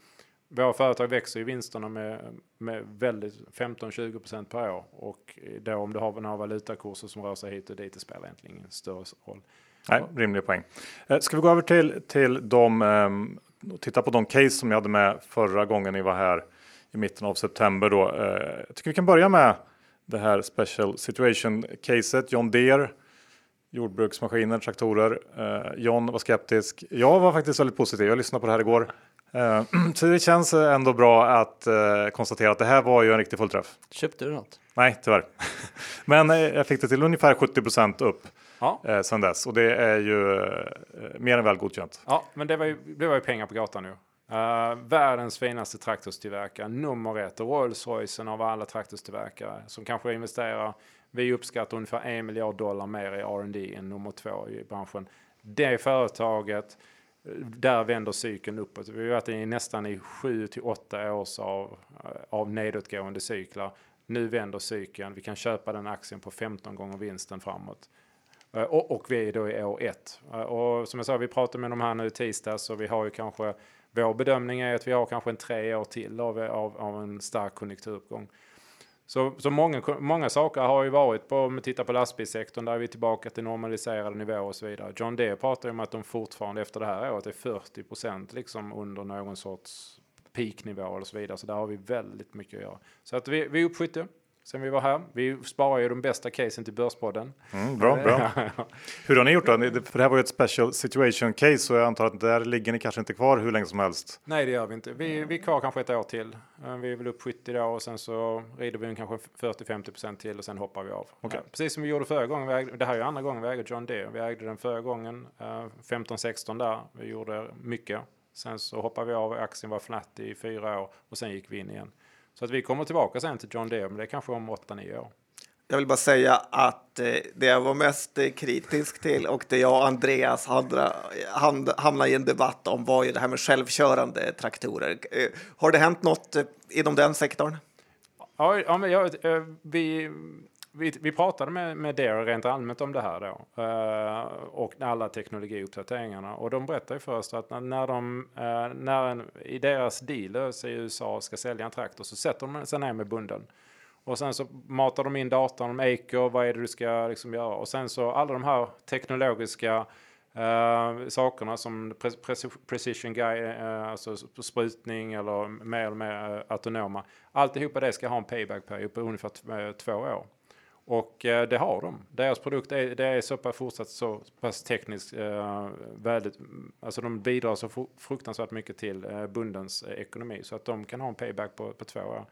våra 0.49 0.73
företag 0.73 1.07
växer 1.07 1.39
ju 1.39 1.43
vinsterna 1.43 1.89
med, 1.89 2.19
med 2.57 2.83
väldigt 2.99 3.33
15-20% 3.57 4.45
per 4.45 4.71
år. 4.71 4.85
Och 4.91 5.39
då 5.61 5.75
om 5.75 5.93
du 5.93 5.99
har 5.99 6.21
några 6.21 6.37
valutakurser 6.37 7.07
som 7.07 7.23
rör 7.23 7.35
sig 7.35 7.51
hit 7.51 7.69
och 7.69 7.75
dit, 7.75 7.93
det 7.93 7.99
spelar 7.99 8.23
egentligen 8.23 8.57
ingen 8.57 8.71
större 8.71 9.05
roll. 9.25 9.41
Nej, 9.89 10.03
rimlig 10.15 10.45
poäng. 10.45 10.63
Eh, 11.07 11.19
ska 11.19 11.37
vi 11.37 11.41
gå 11.41 11.49
över 11.49 11.61
till, 11.61 12.01
till 12.07 12.49
de, 12.49 12.81
och 13.73 13.81
titta 13.81 14.01
på 14.01 14.11
de 14.11 14.25
case 14.25 14.49
som 14.49 14.71
jag 14.71 14.77
hade 14.77 14.89
med 14.89 15.19
förra 15.21 15.65
gången 15.65 15.93
ni 15.93 16.01
var 16.01 16.15
här 16.15 16.43
i 16.91 16.97
mitten 16.97 17.27
av 17.27 17.33
september 17.33 17.89
då. 17.89 18.15
Eh, 18.15 18.63
jag 18.67 18.75
tycker 18.75 18.89
vi 18.89 18.95
kan 18.95 19.05
börja 19.05 19.29
med 19.29 19.55
det 20.05 20.17
här 20.17 20.41
special 20.41 20.97
situation 20.97 21.63
caset. 21.83 22.31
John 22.31 22.51
Deere, 22.51 22.89
jordbruksmaskiner, 23.71 24.59
traktorer. 24.59 25.19
John 25.77 26.05
var 26.05 26.19
skeptisk. 26.19 26.83
Jag 26.89 27.19
var 27.19 27.33
faktiskt 27.33 27.59
väldigt 27.59 27.77
positiv. 27.77 28.07
Jag 28.07 28.17
lyssnade 28.17 28.41
på 28.41 28.45
det 28.45 28.51
här 28.51 28.59
igår. 28.59 28.91
Uh, 29.35 29.63
så 29.95 30.05
det 30.05 30.19
känns 30.19 30.53
ändå 30.53 30.93
bra 30.93 31.25
att 31.25 31.67
konstatera 32.13 32.51
att 32.51 32.59
det 32.59 32.65
här 32.65 32.81
var 32.81 33.03
ju 33.03 33.11
en 33.11 33.17
riktig 33.17 33.39
fullträff. 33.39 33.75
Köpte 33.91 34.25
du 34.25 34.31
något? 34.31 34.59
Nej, 34.73 34.97
tyvärr. 35.03 35.25
Men 36.05 36.29
jag 36.29 36.67
fick 36.67 36.81
det 36.81 36.87
till 36.87 37.03
ungefär 37.03 37.33
70% 37.33 38.03
upp 38.03 38.27
ja. 38.59 38.81
eh, 38.83 39.01
sedan 39.01 39.21
dess 39.21 39.45
och 39.47 39.53
det 39.53 39.75
är 39.75 39.97
ju 39.97 40.43
eh, 40.43 41.19
mer 41.19 41.37
än 41.37 41.43
väl 41.43 41.57
godkänt. 41.57 42.01
Ja, 42.05 42.23
men 42.33 42.47
det 42.47 42.57
var 42.57 42.65
ju, 42.65 42.77
det 42.85 43.07
var 43.07 43.15
ju 43.15 43.21
pengar 43.21 43.45
på 43.45 43.53
gatan 43.53 43.83
nu. 43.83 43.95
Uh, 44.31 44.75
världens 44.75 45.37
finaste 45.37 45.77
traktorstillverkare, 45.77 46.67
nummer 46.67 47.17
ett, 47.17 47.39
Rolls-Roycen 47.39 48.27
av 48.27 48.41
alla 48.41 48.65
traktorstillverkare 48.65 49.63
som 49.67 49.85
kanske 49.85 50.13
investerar, 50.13 50.73
vi 51.11 51.33
uppskattar 51.33 51.77
ungefär 51.77 52.01
en 52.01 52.25
miljard 52.25 52.55
dollar 52.55 52.87
mer 52.87 53.11
i 53.11 53.21
R&D 53.21 53.75
än 53.75 53.89
nummer 53.89 54.11
två 54.11 54.49
i 54.49 54.63
branschen. 54.69 55.07
Det 55.41 55.81
företaget, 55.81 56.77
där 57.43 57.83
vänder 57.83 58.11
cykeln 58.11 58.59
uppåt. 58.59 58.89
Vi 58.89 59.03
har 59.03 59.09
varit 59.09 59.29
i 59.29 59.45
nästan 59.45 59.85
i 59.85 59.99
sju 59.99 60.47
till 60.47 60.61
åtta 60.61 61.13
års 61.13 61.39
av, 61.39 61.77
av 62.29 62.49
nedåtgående 62.49 63.19
cyklar. 63.19 63.71
Nu 64.05 64.27
vänder 64.27 64.59
cykeln. 64.59 65.13
Vi 65.13 65.21
kan 65.21 65.35
köpa 65.35 65.73
den 65.73 65.87
aktien 65.87 66.21
på 66.21 66.31
15 66.31 66.75
gånger 66.75 66.97
vinsten 66.97 67.39
framåt. 67.39 67.89
Eh, 68.53 68.63
och, 68.63 68.91
och, 68.91 69.11
vi 69.11 69.27
är 69.27 69.33
då 69.33 69.49
i 69.49 69.63
år 69.63 69.81
ett. 69.83 70.21
Eh, 70.33 70.41
och 70.41 70.87
som 70.87 70.99
jag 70.99 71.05
sa, 71.05 71.17
vi 71.17 71.27
pratade 71.27 71.61
med 71.61 71.71
de 71.71 71.81
här 71.81 71.93
nu 71.93 72.05
i 72.05 72.09
tisdags 72.09 72.69
och 72.69 72.81
vi 72.81 72.87
har 72.87 73.05
ju 73.05 73.11
kanske, 73.11 73.53
vår 73.91 74.13
bedömning 74.13 74.61
är 74.61 74.75
att 74.75 74.87
vi 74.87 74.91
har 74.91 75.05
kanske 75.05 75.29
en 75.29 75.37
tre 75.37 75.75
år 75.75 75.85
till 75.85 76.19
av, 76.19 76.39
av, 76.39 76.77
av 76.77 77.03
en 77.03 77.21
stark 77.21 77.55
konjunkturuppgång. 77.55 78.27
Så, 79.07 79.33
så 79.37 79.49
många, 79.49 79.81
många 79.99 80.29
saker 80.29 80.61
har 80.61 80.83
ju 80.83 80.89
varit 80.89 81.27
på, 81.27 81.37
om 81.37 81.55
vi 81.55 81.61
tittar 81.61 81.83
på 81.83 81.93
lastbilssektorn, 81.93 82.65
där 82.65 82.73
är 82.73 82.77
vi 82.77 82.87
tillbaka 82.87 83.29
till 83.29 83.43
normaliserade 83.43 84.15
nivåer 84.15 84.41
och 84.41 84.55
så 84.55 84.65
vidare. 84.65 84.93
John 84.95 85.15
Deere 85.15 85.35
pratar 85.35 85.69
ju 85.69 85.71
om 85.71 85.79
att 85.79 85.91
de 85.91 86.03
fortfarande 86.03 86.61
efter 86.61 86.79
det 86.79 86.85
här 86.85 87.13
året 87.13 87.27
är 87.27 87.31
40 87.31 87.83
procent 87.83 88.33
liksom 88.33 88.73
under 88.73 89.03
någon 89.03 89.35
sorts 89.35 89.99
peaknivå 90.33 90.83
och 90.83 91.07
så 91.07 91.17
vidare. 91.17 91.37
Så 91.37 91.47
där 91.47 91.53
har 91.53 91.67
vi 91.67 91.75
väldigt 91.75 92.33
mycket 92.33 92.57
att 92.57 92.63
göra. 92.63 92.79
Så 93.03 93.17
att 93.17 93.27
vi, 93.27 93.47
vi 93.47 93.63
uppskjuter 93.63 94.07
sen 94.45 94.61
vi 94.61 94.69
var 94.69 94.81
här. 94.81 95.01
Vi 95.13 95.37
sparar 95.43 95.79
ju 95.79 95.89
de 95.89 96.01
bästa 96.01 96.29
casen 96.29 96.63
till 96.63 96.73
Börspodden. 96.73 97.33
Mm, 97.53 97.77
bra, 97.77 97.95
bra. 97.95 98.31
hur 99.07 99.15
har 99.15 99.23
ni 99.23 99.31
gjort 99.31 99.45
då? 99.45 99.57
För 99.57 99.97
det 99.97 100.03
här 100.03 100.09
var 100.09 100.17
ju 100.17 100.21
ett 100.21 100.27
special 100.27 100.73
situation 100.73 101.33
case 101.33 101.57
så 101.57 101.73
jag 101.73 101.87
antar 101.87 102.05
att 102.05 102.19
där 102.19 102.45
ligger 102.45 102.71
ni 102.71 102.79
kanske 102.79 103.01
inte 103.01 103.13
kvar 103.13 103.37
hur 103.37 103.51
länge 103.51 103.65
som 103.65 103.79
helst. 103.79 104.21
Nej, 104.23 104.45
det 104.45 104.51
gör 104.51 104.67
vi 104.67 104.73
inte. 104.73 104.93
Vi, 104.93 105.25
vi 105.25 105.35
är 105.35 105.41
kvar 105.43 105.61
kanske 105.61 105.81
ett 105.81 105.89
år 105.89 106.03
till. 106.03 106.37
Eh, 106.65 106.75
vi 106.75 106.91
är 106.91 106.95
väl 106.95 107.07
upp 107.07 107.21
70 107.21 107.53
då 107.53 107.63
och 107.63 107.81
sen 107.81 107.97
så 107.97 108.43
rider 108.57 108.79
vi 108.79 108.95
kanske 108.95 109.15
40-50% 109.39 110.15
till 110.15 110.37
och 110.37 110.45
sen 110.45 110.57
hoppar 110.57 110.83
vi 110.83 110.91
av. 110.91 111.07
Okay. 111.21 111.41
Precis 111.51 111.73
som 111.73 111.83
vi 111.83 111.89
gjorde 111.89 112.05
förra 112.05 112.27
gången. 112.27 112.49
Ägde, 112.49 112.77
det 112.77 112.85
här 112.85 112.95
är 112.95 113.01
andra 113.01 113.21
gången 113.21 113.41
vi 113.41 113.49
äger 113.49 113.63
John 113.67 113.85
Deere. 113.85 114.09
Vi 114.13 114.19
ägde 114.19 114.45
den 114.45 114.57
förra 114.57 114.81
gången, 114.81 115.27
15-16 115.39 116.49
eh, 116.49 116.55
där. 116.55 116.79
Vi 116.91 117.07
gjorde 117.07 117.47
mycket. 117.61 118.01
Sen 118.33 118.59
så 118.59 118.81
hoppade 118.81 119.07
vi 119.07 119.13
av, 119.13 119.33
aktien 119.33 119.69
var 119.69 119.79
flat 119.79 120.19
i 120.19 120.35
fyra 120.35 120.79
år 120.81 120.89
och 121.09 121.17
sen 121.17 121.31
gick 121.31 121.51
vi 121.51 121.57
in 121.57 121.69
igen. 121.69 121.91
Så 122.39 122.45
att 122.45 122.51
vi 122.51 122.61
kommer 122.61 122.85
tillbaka 122.85 123.19
sen 123.19 123.37
till 123.37 123.49
John 123.51 123.69
Deere, 123.69 123.87
men 123.87 123.97
det 123.97 124.03
är 124.03 124.07
kanske 124.07 124.31
om 124.31 124.49
8-9 124.49 124.97
år. 124.97 125.07
Jag 125.67 125.77
vill 125.77 125.87
bara 125.87 125.97
säga 125.97 126.35
att 126.49 126.99
eh, 126.99 127.13
det 127.35 127.45
jag 127.45 127.61
var 127.61 127.73
mest 127.73 128.17
eh, 128.17 128.29
kritisk 128.29 129.01
till 129.01 129.27
och 129.27 129.45
det 129.49 129.57
jag 129.57 129.71
och 129.71 129.87
Andreas 129.87 130.47
hamnade 131.77 132.09
i 132.09 132.13
en 132.13 132.25
debatt 132.25 132.67
om 132.67 132.85
var 132.85 133.03
ju 133.03 133.11
det 133.11 133.19
här 133.19 133.27
med 133.27 133.39
självkörande 133.39 134.31
traktorer. 134.31 134.97
Eh, 135.11 135.27
har 135.57 135.71
det 135.71 135.77
hänt 135.77 136.03
något 136.03 136.35
inom 136.69 136.95
den 136.95 137.13
sektorn? 137.13 137.57
Ja, 138.37 138.59
ja 138.59 138.77
men 138.77 138.91
jag, 138.91 139.09
vi, 139.61 140.11
vi, 140.77 140.93
vi 141.01 141.11
pratade 141.11 141.51
med, 141.51 141.77
med 141.77 141.95
Dare 141.95 142.25
rent 142.25 142.45
allmänt 142.45 142.81
om 142.81 142.91
det 142.91 143.01
här 143.01 143.19
då 143.19 143.61
uh, 143.61 144.43
och 144.43 144.73
alla 144.79 145.09
teknologiuppdateringarna 145.09 146.35
och 146.35 146.49
de 146.49 146.65
berättade 146.65 146.99
först 146.99 147.33
att 147.33 147.49
när 147.49 147.87
de 147.87 148.29
uh, 148.37 148.83
när 148.83 149.07
en, 149.07 149.31
i 149.45 149.59
deras 149.59 149.99
dealers 149.99 150.65
i 150.65 150.69
USA 150.69 151.21
ska 151.21 151.37
sälja 151.37 151.65
en 151.65 151.71
traktor 151.71 152.03
så 152.03 152.15
sätter 152.15 152.47
de 152.47 152.65
sig 152.65 152.79
ner 152.79 152.93
med 152.93 153.07
bunden 153.07 153.47
och 154.03 154.17
sen 154.17 154.33
så 154.33 154.47
matar 154.67 155.03
de 155.03 155.15
in 155.15 155.29
datan 155.29 155.69
om 155.69 155.79
Acre, 155.79 156.29
vad 156.29 156.47
är 156.47 156.53
det 156.53 156.61
du 156.61 156.67
ska 156.67 157.07
liksom 157.07 157.33
göra 157.33 157.55
och 157.55 157.67
sen 157.67 157.89
så 157.89 158.11
alla 158.11 158.33
de 158.33 158.43
här 158.43 158.67
teknologiska 158.85 159.85
Uh, 160.37 161.07
sakerna 161.07 161.57
som 161.57 161.95
pre 161.99 162.11
pre 162.11 162.35
precision 162.67 163.13
guy, 163.13 163.41
uh, 163.41 163.87
alltså 163.87 164.17
sprutning 164.17 165.13
eller 165.13 165.47
mer 165.47 165.79
eller 165.79 165.95
mer 165.95 166.35
uh, 166.35 166.43
autonoma. 166.47 167.03
Alltihopa 167.31 167.79
det 167.79 167.93
ska 167.93 168.07
ha 168.07 168.17
en 168.17 168.23
payback-period 168.23 168.93
på 168.93 169.01
ungefär 169.01 169.73
två 169.73 169.93
år. 169.93 170.25
Och 170.85 171.25
eh, 171.25 171.47
det 171.49 171.57
har 171.57 171.81
de. 171.81 172.05
Deras 172.11 172.39
produkt 172.39 172.71
är, 172.71 172.95
det 172.95 173.05
är 173.05 173.21
så 173.21 173.37
pass 173.37 173.55
fortsatt 173.55 173.89
så 173.89 174.21
pass 174.39 174.63
tekniskt 174.63 175.13
eh, 175.13 175.69
väldigt, 175.95 176.39
alltså 176.79 177.01
de 177.01 177.21
bidrar 177.21 177.55
så 177.55 177.87
fruktansvärt 177.97 178.51
mycket 178.51 178.77
till 178.77 179.05
eh, 179.05 179.27
bundens 179.27 179.83
eh, 179.83 179.99
ekonomi 180.01 180.39
så 180.43 180.55
att 180.55 180.65
de 180.65 180.85
kan 180.85 181.01
ha 181.01 181.07
en 181.07 181.15
payback 181.15 181.55
på, 181.55 181.73
på 181.73 181.85
två 181.85 181.99
år. 181.99 182.25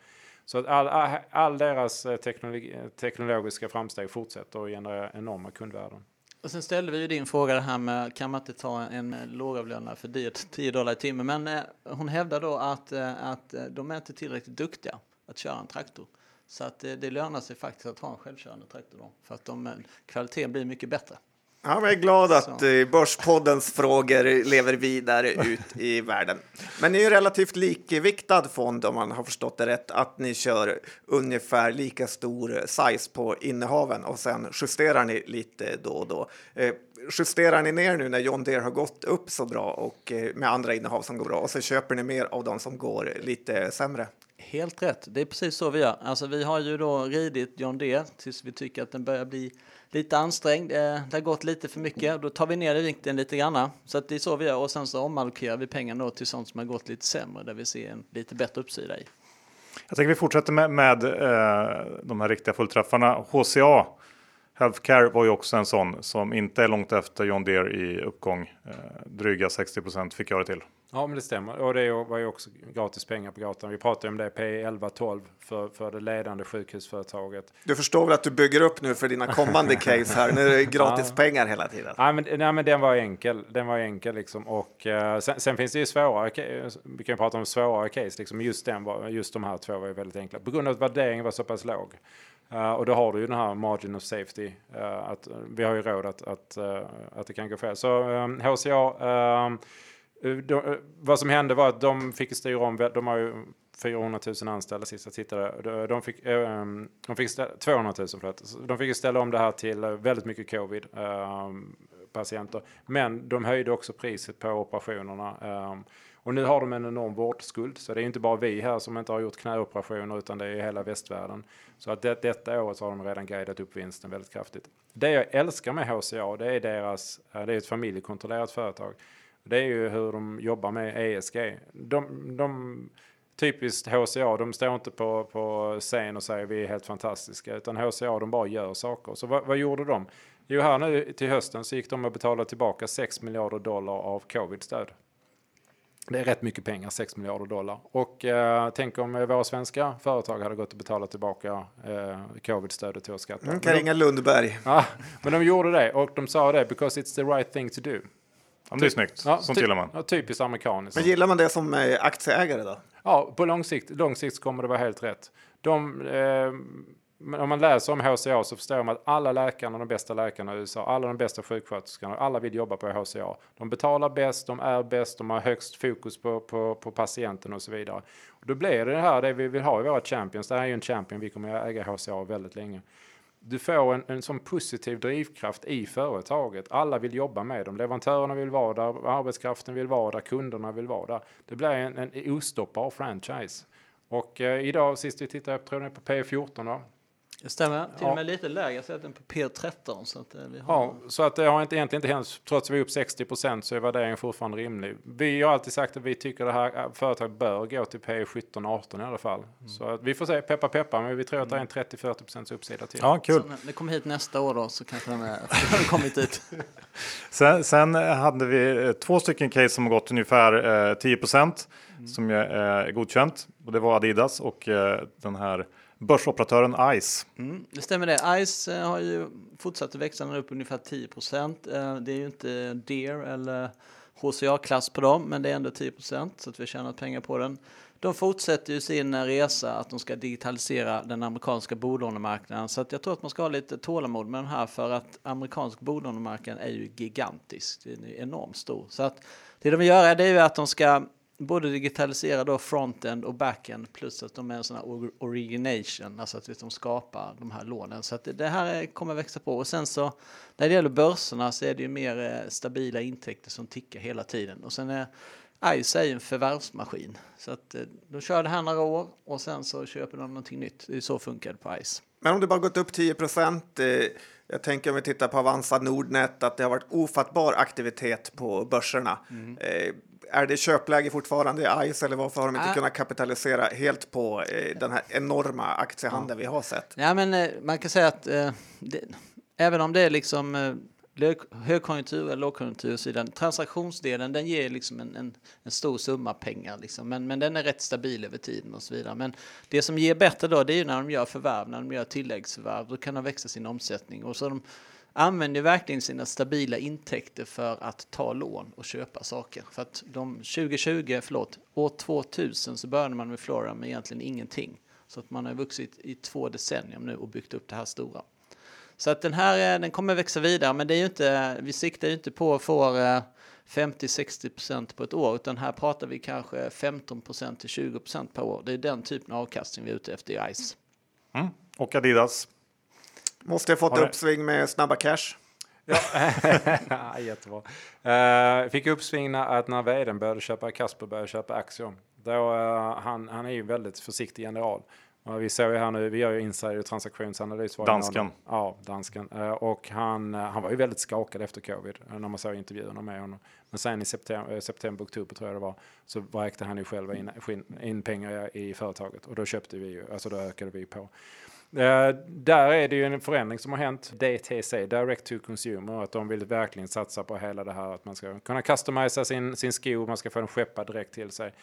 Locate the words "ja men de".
154.65-155.43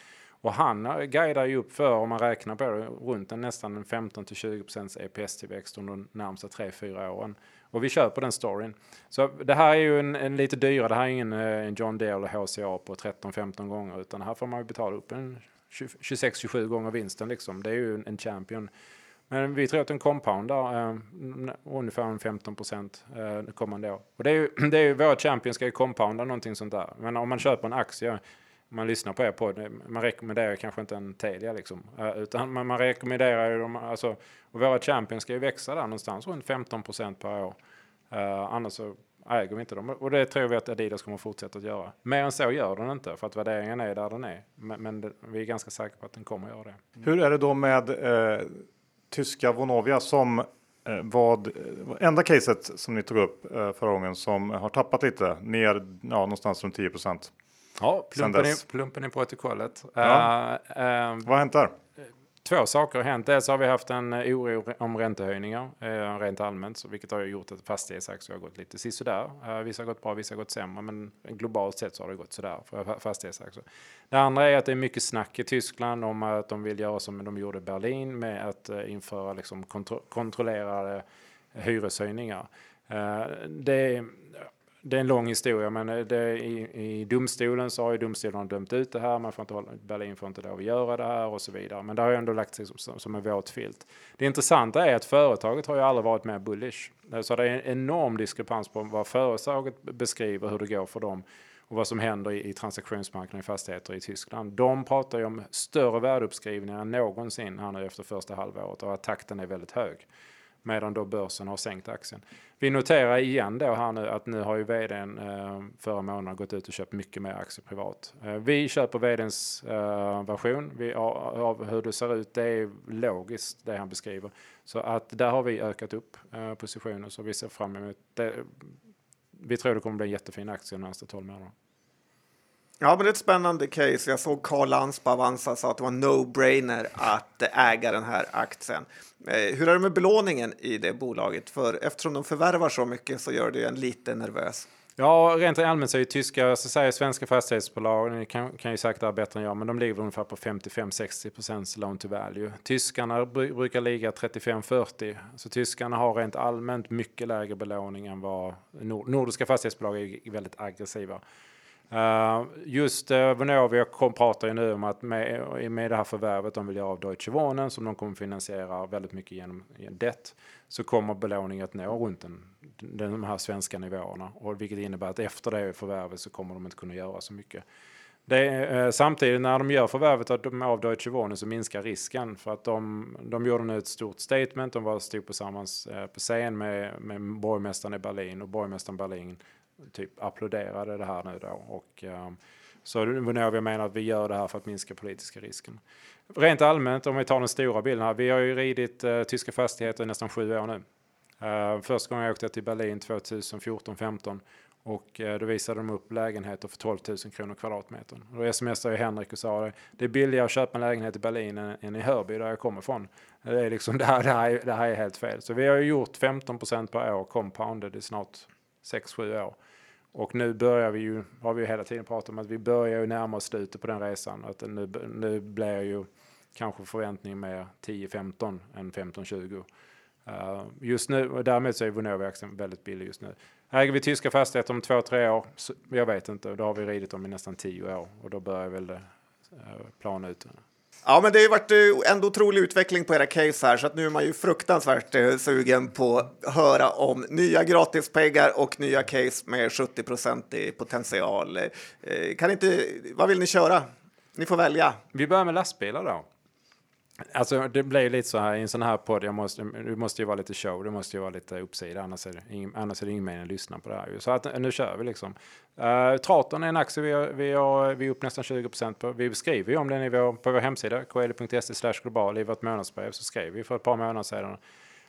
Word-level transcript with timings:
Och 0.41 0.53
han 0.53 0.85
eh, 0.85 1.01
guidar 1.01 1.45
ju 1.45 1.55
upp 1.55 1.71
för, 1.71 1.91
om 1.91 2.09
man 2.09 2.19
räknar 2.19 2.55
på 2.55 2.63
det, 2.63 2.85
runt 2.85 3.31
en 3.31 3.41
nästan 3.41 3.77
en 3.77 3.85
15-20% 3.85 5.01
EPS-tillväxt 5.01 5.77
under 5.77 5.91
de 5.93 6.07
närmsta 6.11 6.47
3-4 6.47 7.09
åren. 7.09 7.35
Och 7.61 7.83
vi 7.83 7.89
köper 7.89 8.21
den 8.21 8.31
storyn. 8.31 8.73
Så 9.09 9.27
det 9.27 9.53
här 9.53 9.69
är 9.69 9.79
ju 9.79 9.99
en, 9.99 10.15
en 10.15 10.35
lite 10.35 10.55
dyrare, 10.55 10.87
det 10.87 10.95
här 10.95 11.03
är 11.03 11.07
ingen 11.07 11.33
eh, 11.33 11.67
en 11.67 11.75
John 11.75 11.97
Deere 11.97 12.15
eller 12.15 12.27
HCA 12.27 12.77
på 12.77 12.95
13-15 12.95 13.67
gånger, 13.67 14.01
utan 14.01 14.21
här 14.21 14.33
får 14.33 14.47
man 14.47 14.59
ju 14.59 14.63
betala 14.63 14.95
upp 14.95 15.11
en 15.11 15.39
26-27 15.71 16.65
gånger 16.65 16.91
vinsten 16.91 17.29
liksom. 17.29 17.63
Det 17.63 17.69
är 17.69 17.73
ju 17.73 17.95
en, 17.95 18.07
en 18.07 18.17
champion. 18.17 18.69
Men 19.31 19.53
vi 19.53 19.67
tror 19.67 19.81
att 19.81 19.87
den 19.87 19.99
compoundar 19.99 20.89
eh, 20.89 20.97
ungefär 21.63 22.03
en 22.03 22.19
15 22.19 22.55
procent 22.55 23.05
eh, 23.15 23.53
kommande 23.53 23.91
år. 23.91 24.01
Och 24.17 24.23
det 24.23 24.29
är 24.29 24.33
ju, 24.33 24.47
det 24.71 24.77
är 24.77 24.83
ju 24.83 24.93
våra 24.93 25.15
champions 25.15 25.55
ska 25.55 25.65
ju 25.65 25.71
compounda 25.71 26.23
någonting 26.23 26.55
sånt 26.55 26.71
där. 26.71 26.93
Men 26.99 27.17
om 27.17 27.29
man 27.29 27.39
köper 27.39 27.67
en 27.67 27.73
aktie, 27.73 28.11
om 28.11 28.19
man 28.69 28.87
lyssnar 28.87 29.13
på 29.13 29.23
er 29.23 29.31
podd, 29.31 29.59
eh, 29.59 29.69
man 29.87 30.03
rekommenderar 30.03 30.55
kanske 30.55 30.81
inte 30.81 30.95
en 30.95 31.13
Telia 31.13 31.53
liksom. 31.53 31.83
Eh, 31.97 32.17
utan 32.17 32.53
man, 32.53 32.67
man 32.67 32.77
rekommenderar 32.77 33.51
ju 33.51 33.59
de, 33.59 33.75
alltså, 33.75 34.15
och 34.51 34.59
våra 34.59 34.79
champions 34.79 35.23
ska 35.23 35.33
ju 35.33 35.39
växa 35.39 35.75
där 35.75 35.81
någonstans 35.81 36.27
runt 36.27 36.45
15 36.45 36.83
procent 36.83 37.19
per 37.19 37.43
år. 37.43 37.55
Eh, 38.09 38.53
annars 38.53 38.73
så 38.73 38.95
äger 39.29 39.55
vi 39.55 39.59
inte 39.59 39.75
dem. 39.75 39.89
Och 39.89 40.11
det 40.11 40.25
tror 40.25 40.47
vi 40.47 40.55
att 40.55 40.69
Adidas 40.69 41.01
kommer 41.01 41.17
fortsätta 41.17 41.59
att 41.59 41.65
göra. 41.65 41.91
Mer 42.01 42.23
än 42.23 42.31
så 42.31 42.51
gör 42.51 42.75
den 42.75 42.91
inte, 42.91 43.17
för 43.17 43.27
att 43.27 43.35
värderingen 43.35 43.79
är 43.79 43.95
där 43.95 44.09
den 44.09 44.23
är. 44.23 44.43
Men, 44.55 44.81
men 44.81 45.01
det, 45.01 45.11
vi 45.27 45.41
är 45.41 45.45
ganska 45.45 45.71
säkra 45.71 45.97
på 45.99 46.05
att 46.05 46.13
den 46.13 46.23
kommer 46.23 46.47
att 46.47 46.57
göra 46.57 46.63
det. 46.63 46.99
Hur 47.05 47.19
är 47.19 47.29
det 47.29 47.37
då 47.37 47.53
med 47.53 47.89
eh, 47.89 48.41
tyska 49.11 49.51
Vonovia 49.51 49.99
som 49.99 50.39
eh, 50.39 50.45
vad 51.03 51.47
eh, 51.47 51.53
enda 51.99 52.23
caset 52.23 52.79
som 52.79 52.95
ni 52.95 53.03
tog 53.03 53.17
upp 53.17 53.55
eh, 53.55 53.71
förra 53.71 53.91
gången 53.91 54.15
som 54.15 54.49
har 54.49 54.69
tappat 54.69 55.03
lite 55.03 55.37
ner 55.41 55.75
ja, 56.01 56.19
någonstans 56.19 56.63
runt 56.63 56.75
10 56.75 56.89
procent. 56.89 57.31
Ja, 57.81 58.07
plumpen, 58.11 58.45
i, 58.45 58.55
plumpen 58.67 59.03
i 59.03 59.09
protokollet. 59.09 59.85
Ja. 59.93 60.59
Eh, 60.75 60.85
eh, 60.85 61.15
Vad 61.15 61.27
har 61.27 61.37
hänt 61.37 61.53
där? 61.53 61.69
Två 62.43 62.65
saker 62.65 62.99
har 62.99 63.03
hänt. 63.03 63.25
Dels 63.25 63.47
har 63.47 63.57
vi 63.57 63.65
haft 63.65 63.89
en 63.89 64.13
eh, 64.13 64.37
oro 64.37 64.73
om 64.77 64.97
räntehöjningar 64.97 65.69
eh, 65.79 66.19
rent 66.19 66.41
allmänt, 66.41 66.77
så, 66.77 66.87
vilket 66.87 67.11
har 67.11 67.21
gjort 67.21 67.51
att 67.51 67.61
fastighetsaktier 67.61 68.35
har 68.35 68.41
gått 68.41 68.57
lite 68.57 68.77
sisådär. 68.77 69.31
Eh, 69.47 69.59
vissa 69.59 69.81
har 69.81 69.85
gått 69.85 70.01
bra, 70.01 70.13
vissa 70.13 70.35
har 70.35 70.37
gått 70.37 70.51
sämre, 70.51 70.81
men 70.81 71.11
globalt 71.23 71.77
sett 71.77 71.95
så 71.95 72.03
har 72.03 72.09
det 72.09 72.15
gått 72.15 72.33
sådär 72.33 72.59
för 72.65 72.99
fastighetsaktier. 72.99 73.63
Det 74.09 74.17
andra 74.17 74.49
är 74.49 74.57
att 74.57 74.65
det 74.65 74.71
är 74.71 74.75
mycket 74.75 75.03
snack 75.03 75.39
i 75.39 75.43
Tyskland 75.43 76.05
om 76.05 76.23
att 76.23 76.49
de 76.49 76.63
vill 76.63 76.79
göra 76.79 76.99
som 76.99 77.23
de 77.23 77.37
gjorde 77.37 77.57
i 77.57 77.61
Berlin 77.61 78.19
med 78.19 78.47
att 78.47 78.69
eh, 78.69 78.91
införa 78.91 79.33
liksom 79.33 79.63
kontro- 79.63 80.01
kontrollerade 80.09 81.03
hyreshöjningar. 81.53 82.47
Eh, 82.87 83.23
det 83.49 83.95
är, 83.95 84.05
det 84.81 84.95
är 84.95 84.99
en 85.01 85.07
lång 85.07 85.27
historia, 85.27 85.69
men 85.69 85.89
eh, 85.89 85.97
det 85.99 86.37
i, 86.37 86.69
i 86.73 87.05
domstolen 87.05 87.71
så 87.71 87.83
har 87.83 87.91
ju 87.91 87.97
domstolen 87.97 88.47
dömt 88.47 88.73
ut 88.73 88.91
det 88.91 88.99
här. 88.99 89.19
Man 89.19 89.31
får 89.31 89.43
inte, 89.43 89.53
hålla- 89.53 89.71
Berlin 89.87 90.15
får 90.15 90.27
inte 90.27 90.41
lov 90.41 90.57
att 90.57 90.63
göra 90.63 90.97
det 90.97 91.03
här 91.03 91.27
och 91.27 91.41
så 91.41 91.51
vidare. 91.51 91.83
Men 91.83 91.95
det 91.95 92.01
har 92.01 92.09
ju 92.09 92.15
ändå 92.15 92.33
lagt 92.33 92.55
sig 92.55 92.65
som, 92.65 92.77
som, 92.77 92.99
som 92.99 93.15
en 93.15 93.23
våt 93.23 93.49
filt. 93.49 93.87
Det 94.17 94.25
intressanta 94.25 94.85
är 94.85 94.95
att 94.95 95.05
företaget 95.05 95.65
har 95.65 95.75
ju 95.75 95.81
aldrig 95.81 96.03
varit 96.05 96.23
mer 96.23 96.39
bullish. 96.39 96.91
Eh, 97.13 97.21
så 97.21 97.35
det 97.35 97.43
är 97.43 97.47
en 97.49 97.61
enorm 97.61 98.17
diskrepans 98.17 98.67
på 98.67 98.83
vad 98.83 99.07
företaget 99.07 99.81
beskriver, 99.81 100.49
hur 100.49 100.59
det 100.59 100.67
går 100.67 100.85
för 100.85 100.99
dem 100.99 101.23
och 101.67 101.77
vad 101.77 101.87
som 101.87 101.99
händer 101.99 102.31
i, 102.31 102.49
i 102.49 102.53
transaktionsmarknaden 102.53 103.39
i 103.39 103.43
fastigheter 103.43 103.93
i 103.93 103.99
Tyskland. 103.99 104.51
De 104.53 104.83
pratar 104.83 105.19
ju 105.19 105.25
om 105.25 105.41
större 105.51 105.99
värdeuppskrivningar 105.99 106.81
än 106.81 106.91
någonsin 106.91 107.59
här 107.59 107.71
nu 107.71 107.85
efter 107.85 108.03
första 108.03 108.35
halvåret 108.35 108.83
och 108.83 108.93
att 108.93 109.03
takten 109.03 109.39
är 109.39 109.45
väldigt 109.45 109.71
hög 109.71 110.07
medan 110.63 110.93
då 110.93 111.05
börsen 111.05 111.47
har 111.47 111.57
sänkt 111.57 111.89
aktien. 111.89 112.21
Vi 112.59 112.69
noterar 112.69 113.17
igen 113.17 113.57
då 113.57 113.73
här 113.73 113.91
nu 113.91 114.07
att 114.07 114.25
nu 114.25 114.41
har 114.41 114.55
ju 114.55 114.63
vdn 114.63 115.17
eh, 115.17 115.63
förra 115.79 116.01
månaden 116.01 116.35
gått 116.35 116.53
ut 116.53 116.67
och 116.67 116.73
köpt 116.73 116.93
mycket 116.93 117.21
mer 117.21 117.33
aktier 117.33 117.65
privat. 117.65 118.13
Eh, 118.23 118.33
vi 118.33 118.69
köper 118.69 118.99
vdns 118.99 119.63
eh, 119.63 120.23
version 120.23 120.71
vi, 120.77 120.93
av, 120.93 121.69
hur 121.69 121.81
det 121.81 121.93
ser 121.93 122.15
ut. 122.15 122.33
Det 122.33 122.43
är 122.43 122.69
logiskt 122.87 123.65
det 123.65 123.77
han 123.77 123.89
beskriver. 123.89 124.31
Så 124.63 124.79
att 124.79 125.17
där 125.17 125.31
har 125.31 125.43
vi 125.43 125.61
ökat 125.61 125.93
upp 125.93 126.17
eh, 126.31 126.53
positionen 126.53 127.11
så 127.11 127.21
vi 127.21 127.33
ser 127.33 127.47
fram 127.47 127.75
emot 127.75 127.97
det. 128.13 128.33
Vi 129.31 129.57
tror 129.57 129.75
det 129.75 129.81
kommer 129.81 129.97
bli 129.97 130.05
en 130.05 130.11
jättefin 130.11 130.49
aktie 130.49 130.77
de 130.77 130.81
närmaste 130.81 131.05
12 131.05 131.25
månaderna. 131.25 131.51
Ja, 132.83 132.95
men 132.95 132.97
det 132.97 133.09
är 133.09 133.11
ett 133.11 133.17
spännande 133.17 133.67
case. 133.67 134.09
Jag 134.09 134.19
såg 134.19 134.43
Carl 134.43 134.69
Lantz 134.69 134.99
på 134.99 135.09
Avanza 135.09 135.55
sa 135.55 135.71
att 135.71 135.77
det 135.77 135.83
var 135.83 135.91
no-brainer 135.91 136.87
att 136.93 137.43
äga 137.53 137.91
den 137.91 138.03
här 138.03 138.25
aktien. 138.31 138.85
Eh, 139.27 139.55
hur 139.55 139.69
är 139.69 139.73
det 139.73 139.79
med 139.79 139.93
belåningen 139.93 140.53
i 140.59 140.77
det 140.77 140.93
bolaget? 140.93 141.49
För 141.49 141.79
eftersom 141.83 142.13
de 142.13 142.23
förvärvar 142.23 142.69
så 142.69 142.85
mycket 142.85 143.21
så 143.21 143.31
gör 143.31 143.51
det 143.51 143.59
ju 143.59 143.65
en 143.65 143.75
lite 143.75 144.15
nervös. 144.15 144.67
Ja, 144.95 145.35
rent 145.37 145.59
allmänt 145.59 145.91
så 145.91 145.97
är 145.97 145.99
ju 145.99 146.05
tyska, 146.05 146.55
så 146.55 146.69
säger 146.69 146.91
svenska 146.91 147.27
fastighetsbolag, 147.27 148.11
ni 148.11 148.25
kan, 148.25 148.57
kan 148.57 148.71
ju 148.71 148.77
säkert 148.77 148.99
det 148.99 149.05
här 149.05 149.13
bättre 149.13 149.39
än 149.39 149.45
jag, 149.45 149.57
men 149.57 149.67
de 149.67 149.79
ligger 149.79 149.99
ungefär 149.99 150.23
på 150.23 150.35
55-60 150.35 151.29
procents 151.29 151.77
loan 151.77 151.97
to 151.97 152.07
value. 152.07 152.51
Tyskarna 152.63 153.25
brukar 153.25 153.81
ligga 153.81 154.11
35-40, 154.11 155.17
så 155.35 155.49
tyskarna 155.49 155.97
har 155.97 156.13
rent 156.13 156.35
allmänt 156.35 156.89
mycket 156.89 157.27
lägre 157.27 157.55
belåning 157.55 158.07
än 158.07 158.21
vad 158.21 158.53
nord, 158.71 159.07
nordiska 159.07 159.45
fastighetsbolag 159.45 160.01
är 160.01 160.31
väldigt 160.31 160.61
aggressiva. 160.61 161.21
Uh, 161.93 162.45
just 162.65 163.11
uh, 163.11 163.33
Vonovia 163.33 163.85
kom, 163.85 164.13
pratar 164.13 164.47
ju 164.47 164.53
nu 164.53 164.73
om 164.73 164.83
att 164.83 165.01
med, 165.01 165.71
med 165.71 165.91
det 165.91 165.95
här 165.95 166.03
förvärvet 166.03 166.53
de 166.53 166.67
vill 166.67 166.75
göra 166.75 166.87
av 166.87 166.99
Deutsche 166.99 167.31
Wohnen 167.31 167.69
som 167.69 167.85
de 167.85 167.95
kommer 167.95 168.15
finansiera 168.15 168.85
väldigt 168.85 169.13
mycket 169.13 169.31
genom 169.31 169.63
genom 169.77 169.97
det 169.97 170.35
så 170.67 170.83
kommer 170.83 171.13
belåningen 171.13 171.65
att 171.65 171.73
nå 171.73 172.05
runt 172.05 172.21
den, 172.21 172.97
de 172.97 173.23
här 173.23 173.37
svenska 173.37 173.79
nivåerna 173.79 174.31
och 174.35 174.61
vilket 174.61 174.79
innebär 174.79 175.09
att 175.09 175.19
efter 175.19 175.51
det 175.51 175.73
förvärvet 175.73 176.19
så 176.19 176.29
kommer 176.29 176.53
de 176.53 176.65
inte 176.65 176.77
kunna 176.77 176.95
göra 176.95 177.21
så 177.21 177.33
mycket. 177.33 177.63
Det 178.25 178.47
är, 178.47 178.85
eh, 178.85 178.91
samtidigt 178.91 179.41
när 179.41 179.59
de 179.59 179.71
gör 179.71 179.87
förvärvet 179.87 180.31
av, 180.31 180.41
de- 180.41 180.61
av 180.61 180.79
Deutsche 180.79 181.09
Wohnen 181.09 181.37
så 181.37 181.45
minskar 181.45 181.83
risken 181.83 182.35
för 182.35 182.53
att 182.53 182.63
de, 182.63 183.07
de 183.21 183.45
gjorde 183.45 183.63
nu 183.63 183.77
ett 183.77 183.87
stort 183.87 184.19
statement. 184.19 184.73
De 184.73 184.83
var 184.83 184.99
stod 184.99 185.25
på, 185.25 185.33
sammans, 185.33 185.87
eh, 185.87 186.07
på 186.07 186.19
scen 186.19 186.57
med, 186.57 187.01
med 187.01 187.21
borgmästaren 187.21 187.93
i 187.93 187.99
Berlin 187.99 188.41
och 188.41 188.47
borgmästaren 188.47 188.95
i 188.95 188.97
Berlin 188.97 189.37
typ 189.91 190.23
applåderade 190.23 190.97
det 190.97 191.05
här 191.05 191.23
nu 191.23 191.39
då. 191.41 191.63
Och, 191.67 192.03
ehm, 192.03 192.37
så 192.83 193.05
Vonovia 193.05 193.61
menar 193.61 193.85
att 193.85 193.95
vi 193.95 194.01
gör 194.01 194.27
det 194.29 194.35
här 194.35 194.47
för 194.47 194.57
att 194.57 194.65
minska 194.65 194.95
politiska 194.95 195.39
risken. 195.39 195.79
Rent 196.35 196.61
allmänt, 196.61 197.07
om 197.07 197.15
vi 197.15 197.25
tar 197.25 197.39
den 197.39 197.47
stora 197.47 197.81
bilden 197.81 198.05
här. 198.05 198.13
Vi 198.13 198.29
har 198.29 198.39
ju 198.39 198.55
ridit 198.55 199.03
uh, 199.03 199.23
tyska 199.23 199.51
fastigheter 199.51 200.03
i 200.03 200.07
nästan 200.07 200.29
sju 200.29 200.57
år 200.57 200.67
nu. 200.67 200.83
Uh, 201.47 201.81
första 201.81 202.09
gången 202.09 202.25
jag 202.25 202.31
åkte 202.31 202.49
till 202.49 202.63
Berlin 202.63 202.99
2014-15 202.99 204.39
och 204.83 205.19
uh, 205.23 205.33
då 205.33 205.45
visade 205.45 205.79
de 205.79 205.89
upp 205.89 206.11
lägenheter 206.11 206.67
för 206.67 206.77
12 206.77 206.97
000 207.07 207.17
kronor 207.17 207.55
kvadratmetern. 207.55 208.23
Och 208.35 208.45
då 208.45 208.53
smsade 208.53 208.95
jag 208.95 209.05
Henrik 209.05 209.31
och 209.33 209.39
sa 209.39 209.61
det, 209.65 209.73
det 209.91 210.05
är 210.05 210.09
billigare 210.09 210.45
att 210.45 210.51
köpa 210.51 210.77
en 210.77 210.81
lägenhet 210.81 211.15
i 211.15 211.19
Berlin 211.19 211.57
än, 211.57 211.77
än 211.81 211.95
i 211.95 211.99
Hörby 211.99 212.37
där 212.37 212.47
jag 212.47 212.59
kommer 212.59 212.79
ifrån. 212.81 213.07
Det, 213.41 213.65
är 213.65 213.69
liksom, 213.69 213.97
det, 213.97 214.05
här, 214.05 214.23
det, 214.23 214.29
här, 214.29 214.51
är- 214.51 214.61
det 214.65 214.73
här 214.73 214.89
är 214.89 214.95
helt 214.95 215.17
fel. 215.17 215.41
Så 215.41 215.53
vi 215.53 215.67
har 215.67 215.75
ju 215.75 215.83
gjort 215.83 216.17
15% 216.17 216.87
per 216.87 217.13
år 217.13 217.23
compounded 217.23 217.95
i 217.95 218.01
snart 218.01 218.37
6-7 218.83 219.43
år. 219.43 219.55
Och 220.11 220.35
nu 220.35 220.53
börjar 220.53 220.91
vi 220.91 220.99
ju, 220.99 221.23
har 221.41 221.53
vi 221.53 221.61
ju 221.61 221.67
hela 221.67 221.83
tiden 221.83 222.05
pratat 222.05 222.29
om 222.29 222.39
att 222.39 222.47
vi 222.47 222.57
börjar 222.57 222.99
ju 222.99 223.07
närma 223.07 223.37
oss 223.37 223.45
slutet 223.45 223.81
på 223.81 223.87
den 223.87 223.99
resan. 223.99 224.45
Att 224.45 224.61
nu, 224.61 224.89
nu 225.13 225.39
blir 225.39 225.81
ju 225.81 226.05
kanske 226.53 226.85
förväntningen 226.85 227.39
mer 227.39 227.67
10-15 227.81 228.59
än 228.75 228.91
15-20. 228.91 229.53
Uh, 229.53 229.63
eh, 230.25 230.63
just 230.81 231.09
nu, 231.09 231.29
och 231.29 231.43
därmed 231.43 231.75
så 231.75 231.85
är 231.85 231.89
Vonovia 231.89 232.31
väldigt 232.53 232.83
billig 232.83 233.05
just 233.05 233.21
nu. 233.21 233.35
Äger 233.69 233.93
vi 233.93 233.99
tyska 233.99 234.31
fastigheter 234.31 234.73
om 234.73 234.81
två, 234.81 235.01
tre 235.01 235.29
år? 235.29 235.45
Så, 235.55 235.73
jag 235.89 236.05
vet 236.05 236.29
inte, 236.29 236.55
då 236.55 236.63
har 236.63 236.73
vi 236.73 236.85
ridit 236.85 237.11
dem 237.11 237.25
i 237.25 237.29
nästan 237.29 237.55
tio 237.55 237.95
år 237.95 238.07
och 238.21 238.29
då 238.29 238.39
börjar 238.39 238.69
väl 238.69 238.87
det 238.87 239.01
uh, 239.53 239.59
plana 239.99 240.29
ut. 240.29 240.47
Ja, 241.05 241.19
men 241.23 241.31
det 241.31 241.39
har 241.39 241.43
ju 241.43 241.49
varit 241.49 241.71
en 241.71 242.11
ändå 242.11 242.27
otrolig 242.27 242.61
utveckling 242.61 243.03
på 243.03 243.15
era 243.15 243.25
case 243.25 243.67
här, 243.67 243.77
så 243.77 243.87
att 243.87 243.95
nu 243.95 244.05
är 244.05 244.09
man 244.09 244.25
ju 244.25 244.33
fruktansvärt 244.33 245.15
eh, 245.15 245.37
sugen 245.37 245.87
på 245.87 246.17
att 246.17 246.55
höra 246.55 246.89
om 246.89 247.25
nya 247.29 247.63
gratispengar 247.63 248.59
och 248.59 248.79
nya 248.79 249.03
case 249.03 249.43
med 249.45 249.71
70 249.71 250.57
i 250.57 250.71
potential. 250.71 251.57
Eh, 251.57 252.35
kan 252.37 252.51
inte, 252.51 252.83
vad 253.15 253.29
vill 253.29 253.39
ni 253.39 253.47
köra? 253.47 253.83
Ni 254.35 254.45
får 254.45 254.57
välja. 254.57 254.93
Vi 255.11 255.27
börjar 255.27 255.45
med 255.45 255.53
lastbilar 255.53 256.03
då. 256.03 256.25
Alltså 257.33 257.67
det 257.67 257.83
blir 257.83 258.09
lite 258.09 258.29
så 258.29 258.37
här 258.37 258.55
i 258.55 258.61
en 258.61 258.67
sån 258.67 258.81
här 258.81 258.97
podd. 258.97 259.23
Jag 259.23 259.33
måste, 259.33 259.63
det 259.63 259.95
måste 259.95 260.21
ju 260.21 260.25
vara 260.25 260.35
lite 260.35 260.53
show. 260.53 260.83
Det 260.83 260.91
måste 260.91 261.17
ju 261.17 261.21
vara 261.21 261.31
lite 261.31 261.59
uppsida. 261.59 262.01
Annars 262.01 262.27
är 262.27 262.31
det 262.31 262.41
ingen, 262.49 262.75
annars 262.75 263.01
är 263.01 263.05
det 263.05 263.11
ingen 263.11 263.23
mening 263.23 263.41
att 263.41 263.47
lyssna 263.47 263.79
på 263.79 263.89
det 263.89 263.95
här. 263.95 264.15
Så 264.19 264.31
att, 264.31 264.61
nu 264.61 264.71
kör 264.71 264.97
vi 264.97 265.03
liksom. 265.03 265.35
Uh, 265.79 266.17
Traton 266.17 266.63
är 266.63 266.67
en 266.67 266.77
aktie 266.77 267.03
vi, 267.03 267.11
har, 267.11 267.27
vi, 267.27 267.51
har, 267.51 267.93
vi 267.93 268.05
är 268.05 268.09
upp 268.09 268.21
nästan 268.21 268.43
20 268.43 268.69
på. 268.99 269.11
Vi 269.11 269.35
skriver 269.35 269.71
ju 269.71 269.77
om 269.77 269.89
den 269.89 270.11
vår, 270.11 270.33
på 270.33 270.51
vår 270.51 270.59
hemsida. 270.59 271.03
kl.se 271.03 271.91
global 272.03 272.37
i 272.37 272.43
vårt 272.43 272.61
månadsbrev. 272.61 273.11
Så 273.11 273.23
skrev 273.23 273.53
vi 273.53 273.63
för 273.63 273.75
ett 273.75 273.83
par 273.83 273.97
månader 273.97 274.23
sedan 274.23 274.57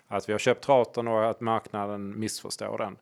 att 0.08 0.28
vi 0.28 0.32
har 0.32 0.38
köpt 0.38 0.64
Traton 0.64 1.08
och 1.08 1.30
att 1.30 1.40
marknaden 1.40 2.20
missförstår 2.20 2.78
den. 2.78 2.96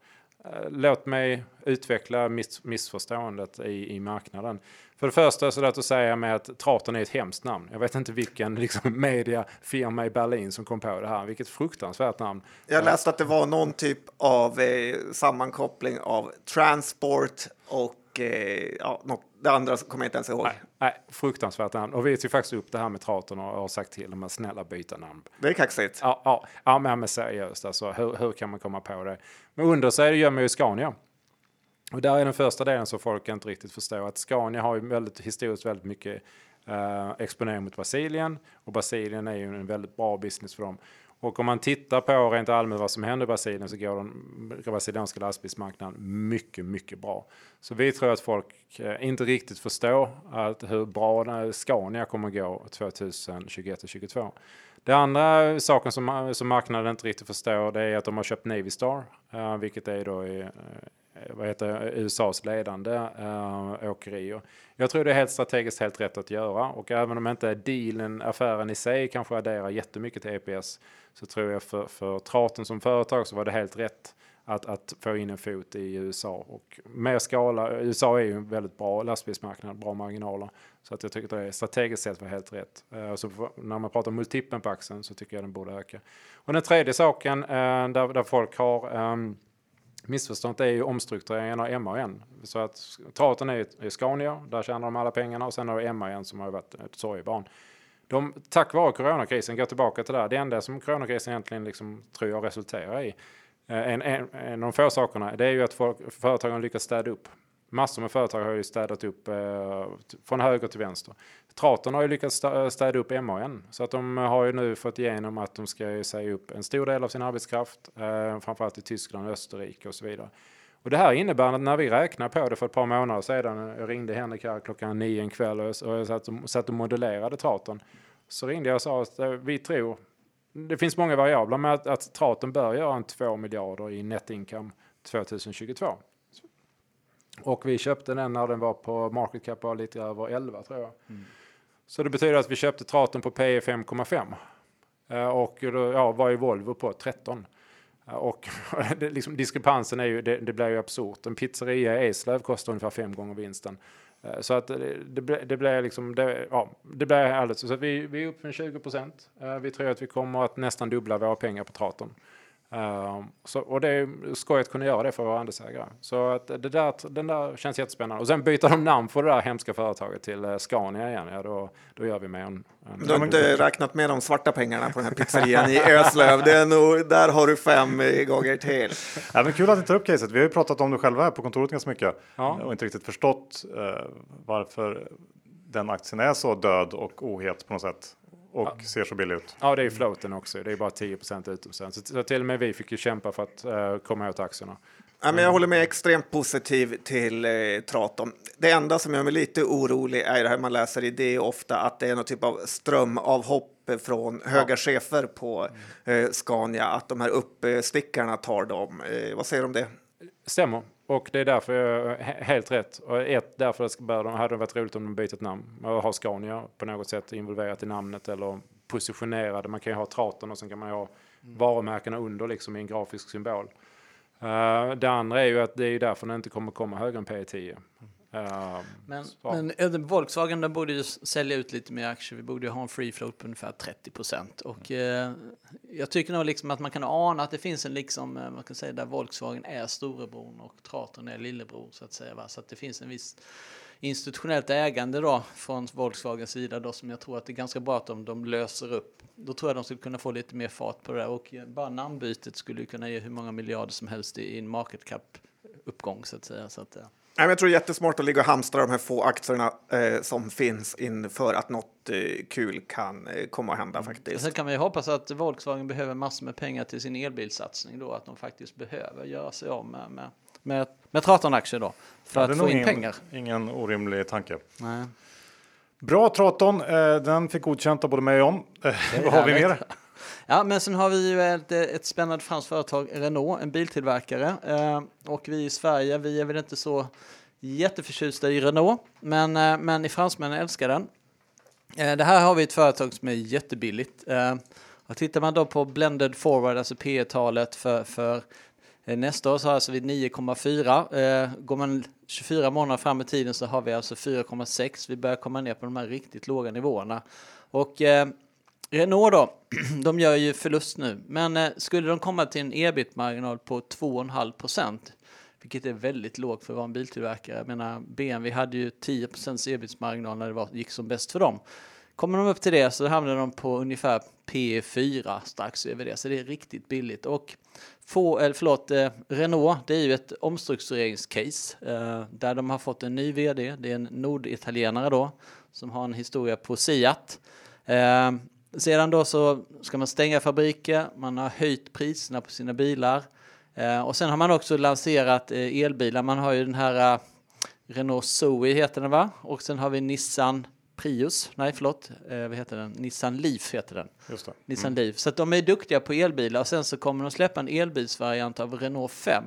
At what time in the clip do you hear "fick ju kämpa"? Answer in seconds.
192.72-193.32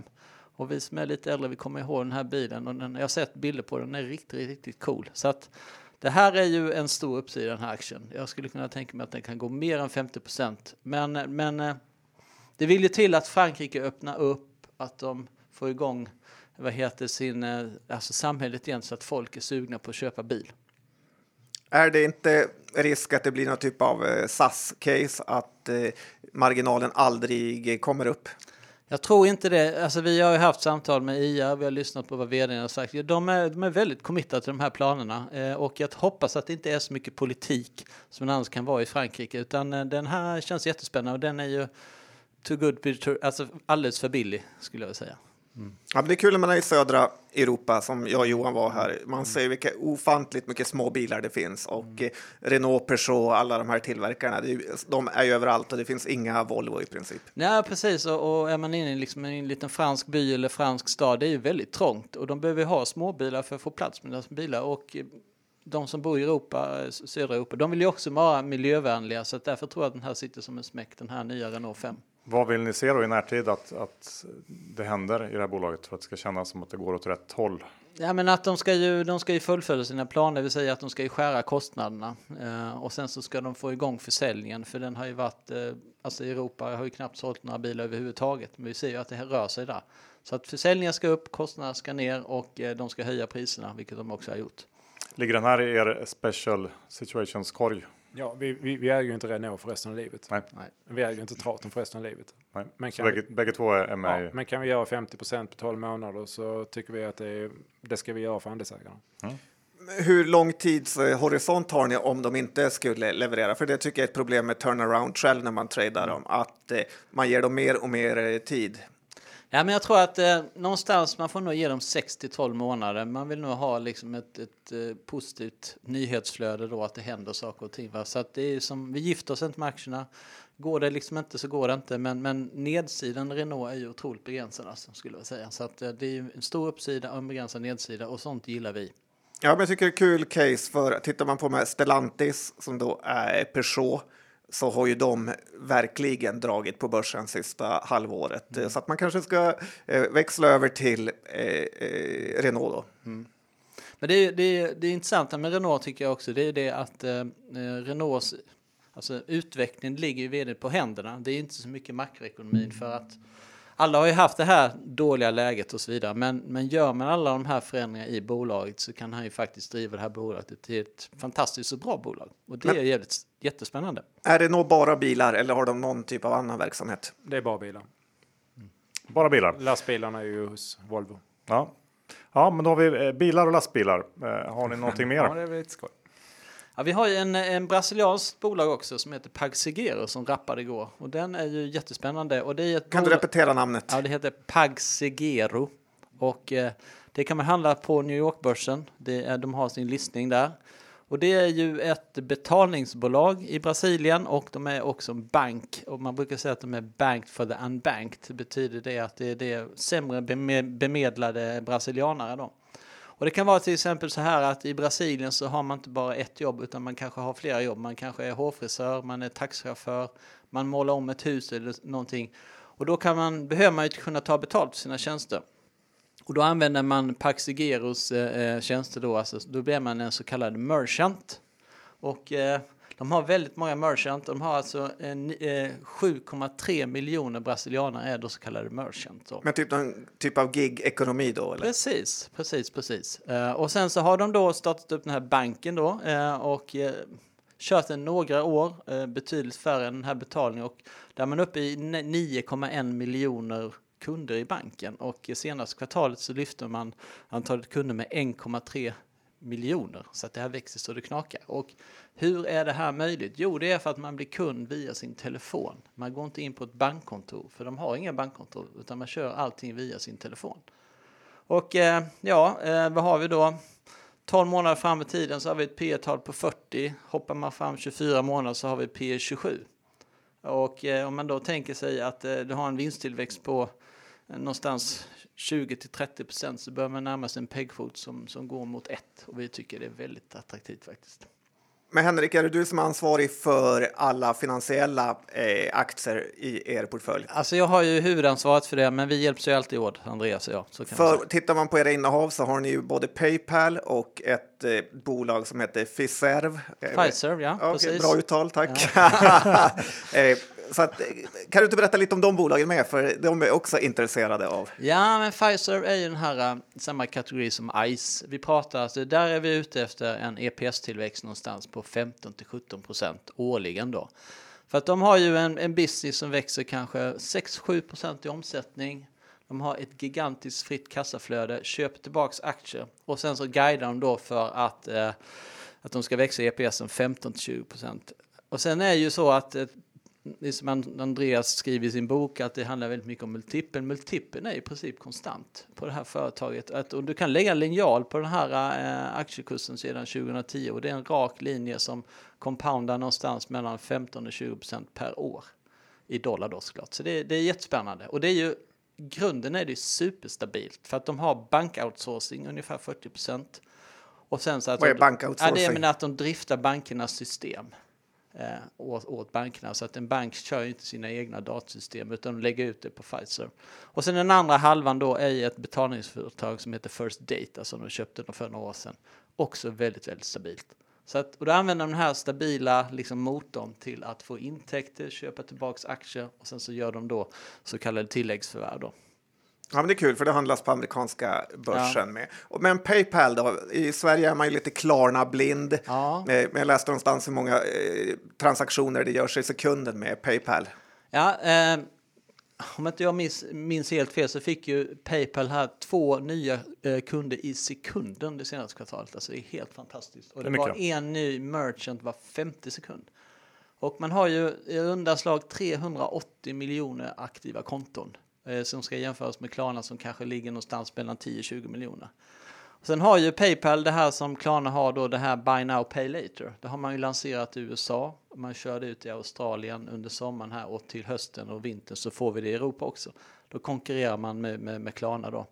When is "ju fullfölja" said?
79.34-79.86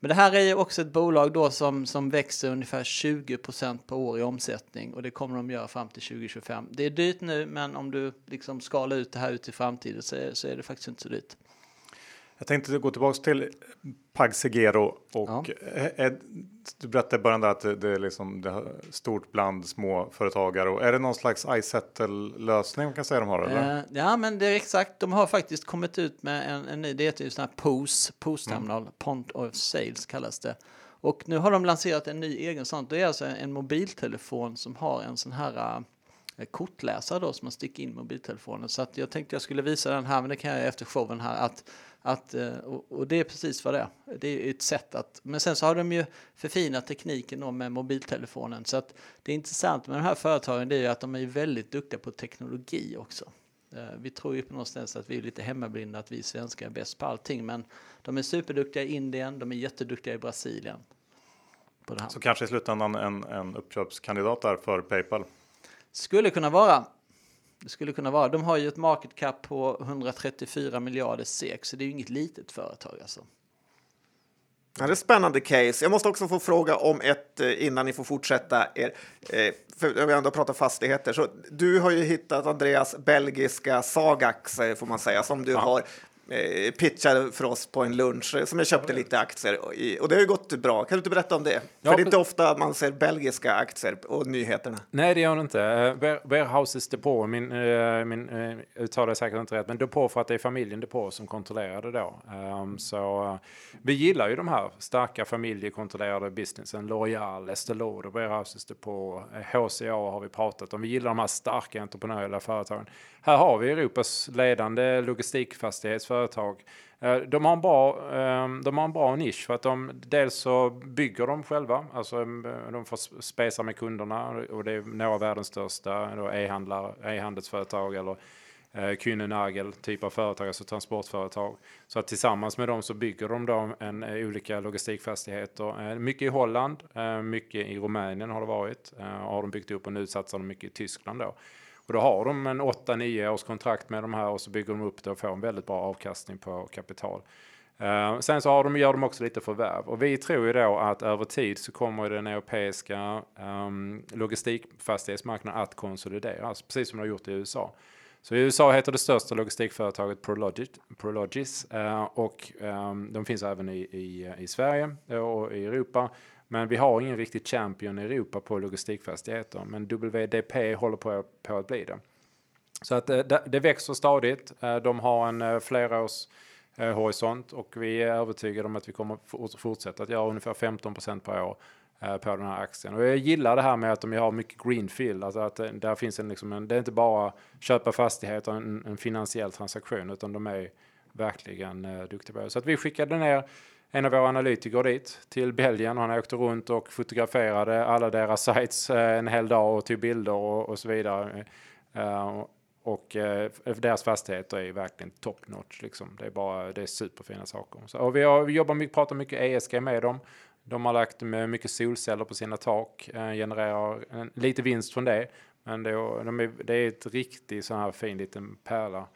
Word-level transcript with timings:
Men 0.00 0.08
det 0.08 0.14
här 0.14 0.32
är 0.32 0.40
ju 0.40 0.54
också 0.54 0.82
ett 0.82 0.92
bolag 0.92 1.32
då 1.32 1.50
som, 1.50 1.86
som 1.86 2.10
växer 2.10 2.50
ungefär 2.50 2.84
20 2.84 3.36
procent 3.36 3.86
per 3.86 3.96
år 3.96 4.18
i 4.18 4.22
omsättning 4.22 4.94
och 4.94 5.02
det 5.02 5.10
kommer 5.10 5.36
de 5.36 5.50
göra 5.50 5.68
fram 5.68 5.88
till 5.88 6.02
2025. 6.02 6.68
Det 6.70 6.84
är 6.84 6.90
dyrt 6.90 7.20
nu, 7.20 7.46
men 7.46 7.76
om 7.76 7.90
du 7.90 8.12
liksom 8.26 8.60
skalar 8.60 8.96
ut 8.96 9.12
det 9.12 9.18
här 9.18 9.32
ut 9.32 9.48
i 9.48 9.52
framtiden 9.52 10.02
så 10.02 10.16
är, 10.16 10.34
så 10.34 10.48
är 10.48 10.56
det 10.56 10.62
faktiskt 10.62 10.88
inte 10.88 11.02
så 11.02 11.08
dyrt. 11.08 11.36
Jag 12.38 12.46
tänkte 12.46 12.78
gå 12.78 12.90
tillbaks 12.90 13.20
till 13.20 13.50
Pagsegero 14.12 14.98
och 15.12 15.28
Ja. 15.28 16.10
du 16.78 16.88
berättade 16.88 17.16
i 17.16 17.22
början 17.22 17.40
där 17.40 17.48
att 17.48 17.60
det, 17.60 17.88
är 17.88 17.98
liksom 17.98 18.40
det 18.40 18.64
stort 18.90 19.32
bland 19.32 19.66
små 19.66 20.08
företagare 20.12 20.68
och 20.70 20.84
är 20.84 20.92
det 20.92 20.98
någon 20.98 21.14
slags 21.14 21.46
iSettle 21.50 22.38
lösning 22.38 22.86
man 22.86 22.94
kan 22.94 23.04
säga 23.04 23.20
de 23.20 23.28
har 23.28 23.42
eller? 23.42 23.78
Eh, 23.78 23.82
ja, 23.90 24.16
men 24.16 24.38
det 24.38 24.46
är 24.46 24.56
exakt. 24.56 25.00
De 25.00 25.12
har 25.12 25.26
faktiskt 25.26 25.64
kommit 25.64 25.98
ut 25.98 26.22
med 26.22 26.54
en, 26.54 26.68
en 26.68 26.82
ny, 26.82 26.92
det 26.92 27.04
heter 27.04 27.24
ju 27.24 27.30
sån 27.30 27.42
här 27.42 27.50
POS, 27.56 28.12
POS-terminal, 28.18 28.88
Point 28.98 29.30
of 29.30 29.54
Sales 29.54 30.06
kallas 30.06 30.38
det. 30.38 30.56
Och 31.00 31.22
nu 31.28 31.38
har 31.38 31.50
de 31.50 31.64
lanserat 31.64 32.08
en 32.08 32.20
ny 32.20 32.36
egen 32.36 32.64
sån. 32.64 32.86
Det 32.90 33.00
är 33.00 33.06
alltså 33.06 33.24
en 33.26 33.52
mobiltelefon 33.52 34.56
som 34.56 34.76
har 34.76 35.02
en 35.02 35.16
sån 35.16 35.32
här 35.32 35.82
eh, 36.36 36.44
kortläsare 36.50 37.18
då 37.18 37.32
som 37.32 37.46
man 37.46 37.52
sticker 37.52 37.82
in 37.82 37.94
mobiltelefonen. 37.94 38.68
Så 38.68 38.82
att 38.82 38.96
jag 38.96 39.10
tänkte 39.10 39.34
jag 39.34 39.42
skulle 39.42 39.62
visa 39.62 39.90
den 39.90 40.06
här, 40.06 40.20
men 40.20 40.28
det 40.30 40.36
kan 40.36 40.50
jag 40.50 40.66
efter 40.66 40.84
showen 40.84 41.20
här. 41.20 41.44
Att, 41.44 41.64
att, 42.02 42.34
eh, 42.34 42.56
och, 42.88 43.06
det 43.06 43.16
är 43.16 43.24
precis 43.24 43.64
vad 43.64 43.74
det 43.74 43.80
är. 43.80 44.16
Det 44.18 44.28
är 44.28 44.50
ett 44.50 44.62
sätt 44.62 44.94
att, 44.94 45.20
men 45.22 45.40
sen 45.40 45.56
så 45.56 45.66
har 45.66 45.74
de 45.74 45.92
ju 45.92 46.04
förfinat 46.34 46.86
tekniken 46.86 47.56
med 47.56 47.72
mobiltelefonen. 47.72 48.64
Så 48.64 48.76
att 48.76 48.94
det 49.22 49.32
är 49.32 49.34
intressant 49.34 49.86
med 49.86 49.96
de 49.96 50.02
här 50.02 50.14
företagen 50.14 50.68
det 50.68 50.76
är 50.76 50.80
ju 50.80 50.86
att 50.86 51.00
de 51.00 51.14
är 51.14 51.26
väldigt 51.26 51.70
duktiga 51.72 51.98
på 52.00 52.10
teknologi 52.10 52.96
också. 52.96 53.24
Eh, 53.72 53.84
Vi 53.98 54.10
tror 54.10 54.36
ju 54.36 54.42
på 54.42 54.52
någonstans 54.52 54.96
att 54.96 55.10
vi 55.10 55.18
är 55.18 55.22
lite 55.22 55.42
hemmablinda, 55.42 55.98
att 55.98 56.12
vi 56.12 56.22
svenskar 56.22 56.66
är 56.66 56.70
bäst 56.70 56.98
på 56.98 57.06
allting. 57.06 57.46
Men 57.46 57.64
de 58.02 58.18
är 58.18 58.22
superduktiga 58.22 58.82
i 58.82 58.94
Indien, 58.94 59.38
de 59.38 59.52
är 59.52 59.56
jätteduktiga 59.56 60.14
i 60.14 60.18
Brasilien. 60.18 60.78
Så 62.08 62.20
kanske 62.20 62.44
i 62.44 62.48
slutändan 62.48 62.94
en, 62.94 63.24
en 63.24 63.56
uppköpskandidat 63.56 64.40
där 64.40 64.56
för 64.56 64.80
Paypal. 64.80 65.24
Skulle 65.92 66.30
kunna 66.30 66.50
vara. 66.50 66.84
Det 67.60 67.68
skulle 67.68 67.92
kunna 67.92 68.10
vara. 68.10 68.28
De 68.28 68.44
har 68.44 68.56
ju 68.56 68.68
ett 68.68 68.76
market 68.76 69.14
cap 69.14 69.42
på 69.42 69.78
134 69.80 70.80
miljarder 70.80 71.24
SEK, 71.24 71.64
så 71.64 71.76
det 71.76 71.84
är 71.84 71.86
ju 71.86 71.92
inget 71.92 72.10
litet 72.10 72.52
företag 72.52 72.98
alltså. 73.02 73.20
Ja, 74.78 74.84
det 74.84 74.90
är 74.90 74.92
ett 74.92 74.98
spännande 74.98 75.40
case. 75.40 75.84
Jag 75.84 75.90
måste 75.90 76.08
också 76.08 76.28
få 76.28 76.38
fråga 76.38 76.76
om 76.76 77.00
ett 77.00 77.40
eh, 77.40 77.66
innan 77.66 77.86
ni 77.86 77.92
får 77.92 78.04
fortsätta. 78.04 78.66
Er, 78.74 78.92
eh, 79.28 79.54
för 79.76 80.06
vi 80.06 80.12
ändå 80.12 80.30
pratat 80.30 80.56
fastigheter. 80.56 81.12
Så 81.12 81.26
du 81.50 81.80
har 81.80 81.90
ju 81.90 82.04
hittat 82.04 82.46
Andreas 82.46 82.96
belgiska 82.98 83.82
Sagax, 83.82 84.58
eh, 84.58 84.74
får 84.74 84.86
man 84.86 84.98
säga, 84.98 85.22
som 85.22 85.44
du 85.44 85.52
ja. 85.52 85.58
har 85.58 85.82
pitchade 86.78 87.32
för 87.32 87.44
oss 87.44 87.66
på 87.66 87.84
en 87.84 87.96
lunch 87.96 88.34
eh, 88.34 88.44
som 88.44 88.58
jag 88.58 88.68
köpte 88.68 88.92
lite 88.92 89.18
aktier 89.18 89.74
i. 89.74 89.98
Och 90.00 90.08
det 90.08 90.14
har 90.14 90.20
ju 90.20 90.26
gått 90.26 90.52
bra. 90.52 90.84
Kan 90.84 90.96
du 90.96 90.98
inte 90.98 91.10
berätta 91.10 91.36
om 91.36 91.44
det? 91.44 91.60
Ja, 91.80 91.90
för 91.90 91.96
det 91.96 92.02
är 92.02 92.04
inte 92.04 92.16
ofta 92.16 92.58
man 92.58 92.74
ser 92.74 92.90
belgiska 92.90 93.54
aktier 93.54 93.98
och 94.06 94.26
nyheterna. 94.26 94.78
Nej, 94.90 95.14
det 95.14 95.20
gör 95.20 95.36
det 95.36 95.40
inte. 95.40 95.58
Uh, 95.58 96.16
Warehouses 96.24 96.88
Depot, 96.88 97.28
min, 97.28 97.52
uh, 97.52 98.04
min 98.04 98.28
uh, 98.28 98.58
uttalar 98.76 99.14
säkert 99.14 99.38
inte 99.38 99.54
rätt, 99.54 99.68
men 99.68 99.78
Depot 99.78 100.12
för 100.12 100.20
att 100.20 100.28
det 100.28 100.34
är 100.34 100.38
familjen 100.38 100.80
Depot 100.80 101.14
som 101.14 101.26
kontrollerar 101.26 101.82
det 101.82 101.90
då. 101.90 102.22
Um, 102.62 102.78
så 102.78 103.38
vi 103.82 103.92
gillar 103.92 104.28
ju 104.28 104.36
de 104.36 104.48
här 104.48 104.70
starka 104.78 105.24
familjekontrollerade 105.24 106.30
businessen. 106.30 106.88
L'Oreal, 106.88 107.50
Estée 107.50 107.74
Lauder, 107.74 108.10
Warehouses 108.10 108.64
Depot, 108.64 109.22
HCA 109.52 109.92
har 109.92 110.20
vi 110.20 110.28
pratat 110.28 110.74
om. 110.74 110.82
Vi 110.82 110.88
gillar 110.88 111.08
de 111.10 111.18
här 111.18 111.26
starka 111.26 111.82
entreprenöriella 111.82 112.40
företagen. 112.40 112.86
Här 113.20 113.36
har 113.36 113.58
vi 113.58 113.70
Europas 113.70 114.30
ledande 114.34 115.00
logistikfastighetsföretag 115.00 116.17
företag. 116.18 116.64
Eh, 117.00 117.16
de 117.16 117.44
har, 117.44 117.52
en 117.52 117.60
bra, 117.60 118.10
ehm, 118.12 118.62
de 118.62 118.78
har 118.78 118.84
en 118.84 118.92
bra 118.92 119.16
nisch 119.16 119.46
för 119.46 119.54
att 119.54 119.62
de 119.62 119.90
dels 119.94 120.34
så 120.34 120.70
bygger 120.70 121.26
de 121.26 121.42
själva, 121.42 121.86
alltså 121.92 122.16
ehm, 122.16 122.46
de 122.72 122.84
får 122.84 123.20
spesa 123.20 123.62
med 123.62 123.76
kunderna 123.76 124.28
och 124.50 124.64
det 124.64 124.72
är 124.72 124.80
några 124.80 125.10
av 125.14 125.20
världens 125.20 125.46
största 125.46 126.10
e-handelsföretag 127.02 127.94
eller 127.94 128.16
eh, 128.72 128.96
Kühnenagel 128.98 129.72
typ 129.72 130.04
av 130.04 130.10
företag, 130.10 130.46
alltså 130.46 130.64
transportföretag. 130.64 131.56
Så 131.86 131.98
att 131.98 132.06
tillsammans 132.06 132.58
med 132.58 132.68
dem 132.68 132.82
så 132.82 132.94
bygger 132.94 133.28
de 133.28 133.46
då 133.46 133.70
en, 133.78 134.02
eh, 134.02 134.26
olika 134.26 134.60
logistikfastigheter. 134.60 135.98
mycket 135.98 136.22
i 136.22 136.28
Holland, 136.28 136.82
mycket 137.22 137.66
i 137.66 137.78
Rumänien 137.78 138.30
har 138.30 138.40
det 138.40 138.46
varit. 138.46 138.92
har 138.98 139.42
de 139.42 139.50
byggt 139.50 139.70
upp 139.70 139.86
och 139.86 139.92
nu 139.92 140.06
satsar 140.06 140.38
de 140.38 140.46
mycket 140.46 140.64
i 140.64 140.72
Tyskland 140.72 141.18
då. 141.20 141.34
Och 141.88 141.94
då 141.94 142.00
har 142.00 142.24
de 142.24 142.46
en 142.46 142.62
8-9 142.62 143.28
års 143.28 143.42
kontrakt 143.42 143.90
med 143.90 144.02
de 144.02 144.14
här 144.14 144.28
och 144.28 144.40
så 144.40 144.50
bygger 144.50 144.72
de 144.72 144.82
upp 144.82 145.02
det 145.02 145.10
och 145.10 145.18
får 145.18 145.28
en 145.28 145.40
väldigt 145.40 145.66
bra 145.66 145.80
avkastning 145.80 146.38
på 146.38 146.68
kapital. 146.72 147.20
Uh, 147.82 148.20
sen 148.20 148.42
så 148.42 148.50
har 148.50 148.64
de, 148.64 148.76
gör 148.76 148.92
de 148.92 149.04
också 149.04 149.24
lite 149.24 149.40
förvärv 149.40 149.88
och 149.88 150.02
vi 150.02 150.16
tror 150.16 150.46
ju 150.46 150.52
då 150.52 150.78
att 150.78 151.02
över 151.02 151.24
tid 151.24 151.58
så 151.58 151.72
kommer 151.72 152.10
den 152.10 152.26
europeiska 152.26 153.22
um, 153.40 154.02
logistikfastighetsmarknaden 154.12 155.62
att 155.62 155.74
konsolideras, 155.74 156.62
precis 156.62 156.90
som 156.90 156.96
det 156.96 157.02
har 157.02 157.08
gjort 157.08 157.28
i 157.28 157.32
USA. 157.32 157.74
Så 158.22 158.34
i 158.34 158.38
USA 158.38 158.72
heter 158.72 158.92
det 158.92 158.98
största 158.98 159.34
logistikföretaget 159.34 160.22
Prologis, 160.22 160.70
Prologis 160.96 161.66
uh, 161.74 162.02
och 162.02 162.52
um, 162.60 163.12
de 163.12 163.24
finns 163.24 163.42
även 163.42 163.68
i, 163.68 163.78
i, 163.78 164.32
i 164.38 164.46
Sverige 164.46 164.96
och 165.20 165.52
i 165.52 165.64
Europa. 165.64 166.10
Men 166.48 166.68
vi 166.68 166.76
har 166.76 167.00
ingen 167.00 167.16
riktig 167.16 167.46
champion 167.46 167.98
i 167.98 168.02
Europa 168.02 168.40
på 168.40 168.58
logistikfastigheter. 168.58 169.64
Men 169.66 169.84
WDP 169.84 170.74
håller 170.74 170.96
på, 170.96 171.24
på 171.42 171.56
att 171.56 171.66
bli 171.66 171.84
det. 171.84 171.98
Så 172.82 172.94
att 172.94 173.10
eh, 173.10 173.18
det, 173.18 173.42
det 173.46 173.60
växer 173.60 173.94
stadigt. 173.94 174.52
Eh, 174.60 174.76
de 174.76 174.98
har 174.98 175.28
en 175.28 175.42
eh, 175.42 175.58
flerårs 175.58 176.28
horisont 176.94 177.52
och 177.52 177.74
vi 177.76 178.02
är 178.02 178.12
övertygade 178.12 178.66
om 178.66 178.76
att 178.76 178.88
vi 178.88 178.92
kommer 178.92 179.18
fortsätta 179.58 180.02
att 180.02 180.08
göra 180.08 180.28
ungefär 180.28 180.52
15% 180.52 181.20
per 181.20 181.42
år 181.42 181.56
på 182.18 182.36
den 182.36 182.46
här 182.46 182.62
aktien. 182.62 182.94
Och 182.94 183.04
jag 183.04 183.16
gillar 183.16 183.56
det 183.56 183.62
här 183.62 183.76
med 183.76 183.92
att 183.92 184.00
de 184.00 184.12
har 184.12 184.32
mycket 184.32 184.62
greenfield, 184.62 185.24
alltså 185.24 185.40
att 185.40 185.56
där 185.56 185.94
finns 185.94 186.20
en, 186.20 186.28
liksom 186.28 186.52
en 186.52 186.68
det 186.68 186.74
är 186.74 186.78
inte 186.78 186.92
bara 186.92 187.32
köpa 187.60 187.92
fastigheter, 187.92 188.52
en, 188.52 188.84
en 188.86 188.96
finansiell 188.96 189.52
transaktion, 189.52 190.10
utan 190.10 190.32
de 190.32 190.46
är 190.46 190.70
verkligen 191.12 192.06
duktiga 192.10 192.34
på 192.34 192.40
det. 192.40 192.50
Så 192.50 192.58
att 192.58 192.66
vi 192.66 192.76
skickade 192.76 193.18
ner 193.18 193.44
en 193.90 194.04
av 194.04 194.10
våra 194.10 194.28
analytiker 194.28 194.82
dit 194.82 195.18
till 195.28 195.52
Belgien. 195.52 195.96
Han 195.96 196.10
åkte 196.10 196.36
runt 196.36 196.70
och 196.70 196.92
fotograferade 196.92 197.84
alla 197.84 198.10
deras 198.10 198.44
sites 198.44 198.90
eh, 198.90 199.18
en 199.18 199.28
hel 199.28 199.48
dag 199.48 199.76
och 199.76 199.86
tog 199.86 199.98
bilder 199.98 200.32
och, 200.32 200.68
och 200.68 200.78
så 200.78 200.88
vidare. 200.88 201.44
Uh, 201.96 202.44
och 202.82 203.16
uh, 203.16 203.74
deras 203.76 204.02
fastigheter 204.02 204.56
är 204.56 204.72
verkligen 204.72 205.10
top 205.10 205.48
notch. 205.48 205.82
Liksom. 205.82 206.16
Det 206.18 206.26
är 206.26 206.30
bara 206.30 206.72
det 206.72 206.82
är 206.82 206.86
superfina 206.86 207.46
saker. 207.46 207.80
Så, 207.86 207.98
och 207.98 208.16
vi, 208.16 208.22
har, 208.22 208.44
vi 208.44 208.52
jobbar 208.52 208.74
mycket, 208.74 208.94
pratar 208.94 209.16
mycket 209.16 209.40
ESG 209.40 209.82
med 209.82 210.02
dem. 210.02 210.18
De 210.64 210.84
har 210.84 210.92
lagt 210.92 211.20
med 211.20 211.50
mycket 211.50 211.70
solceller 211.70 212.24
på 212.24 212.34
sina 212.34 212.56
tak, 212.56 213.10
uh, 213.14 213.32
genererar 213.32 214.04
en, 214.10 214.30
lite 214.34 214.62
vinst 214.62 214.94
från 214.94 215.04
det. 215.04 215.28
Men 215.62 215.82
det, 215.82 215.92
de 216.24 216.40
är, 216.40 216.50
det 216.64 216.74
är 216.74 216.88
ett 216.88 217.06
riktigt 217.06 217.64
så 217.64 217.74
här 217.74 217.92
fin 217.92 218.18
liten 218.18 218.56
pärla. 218.64 219.06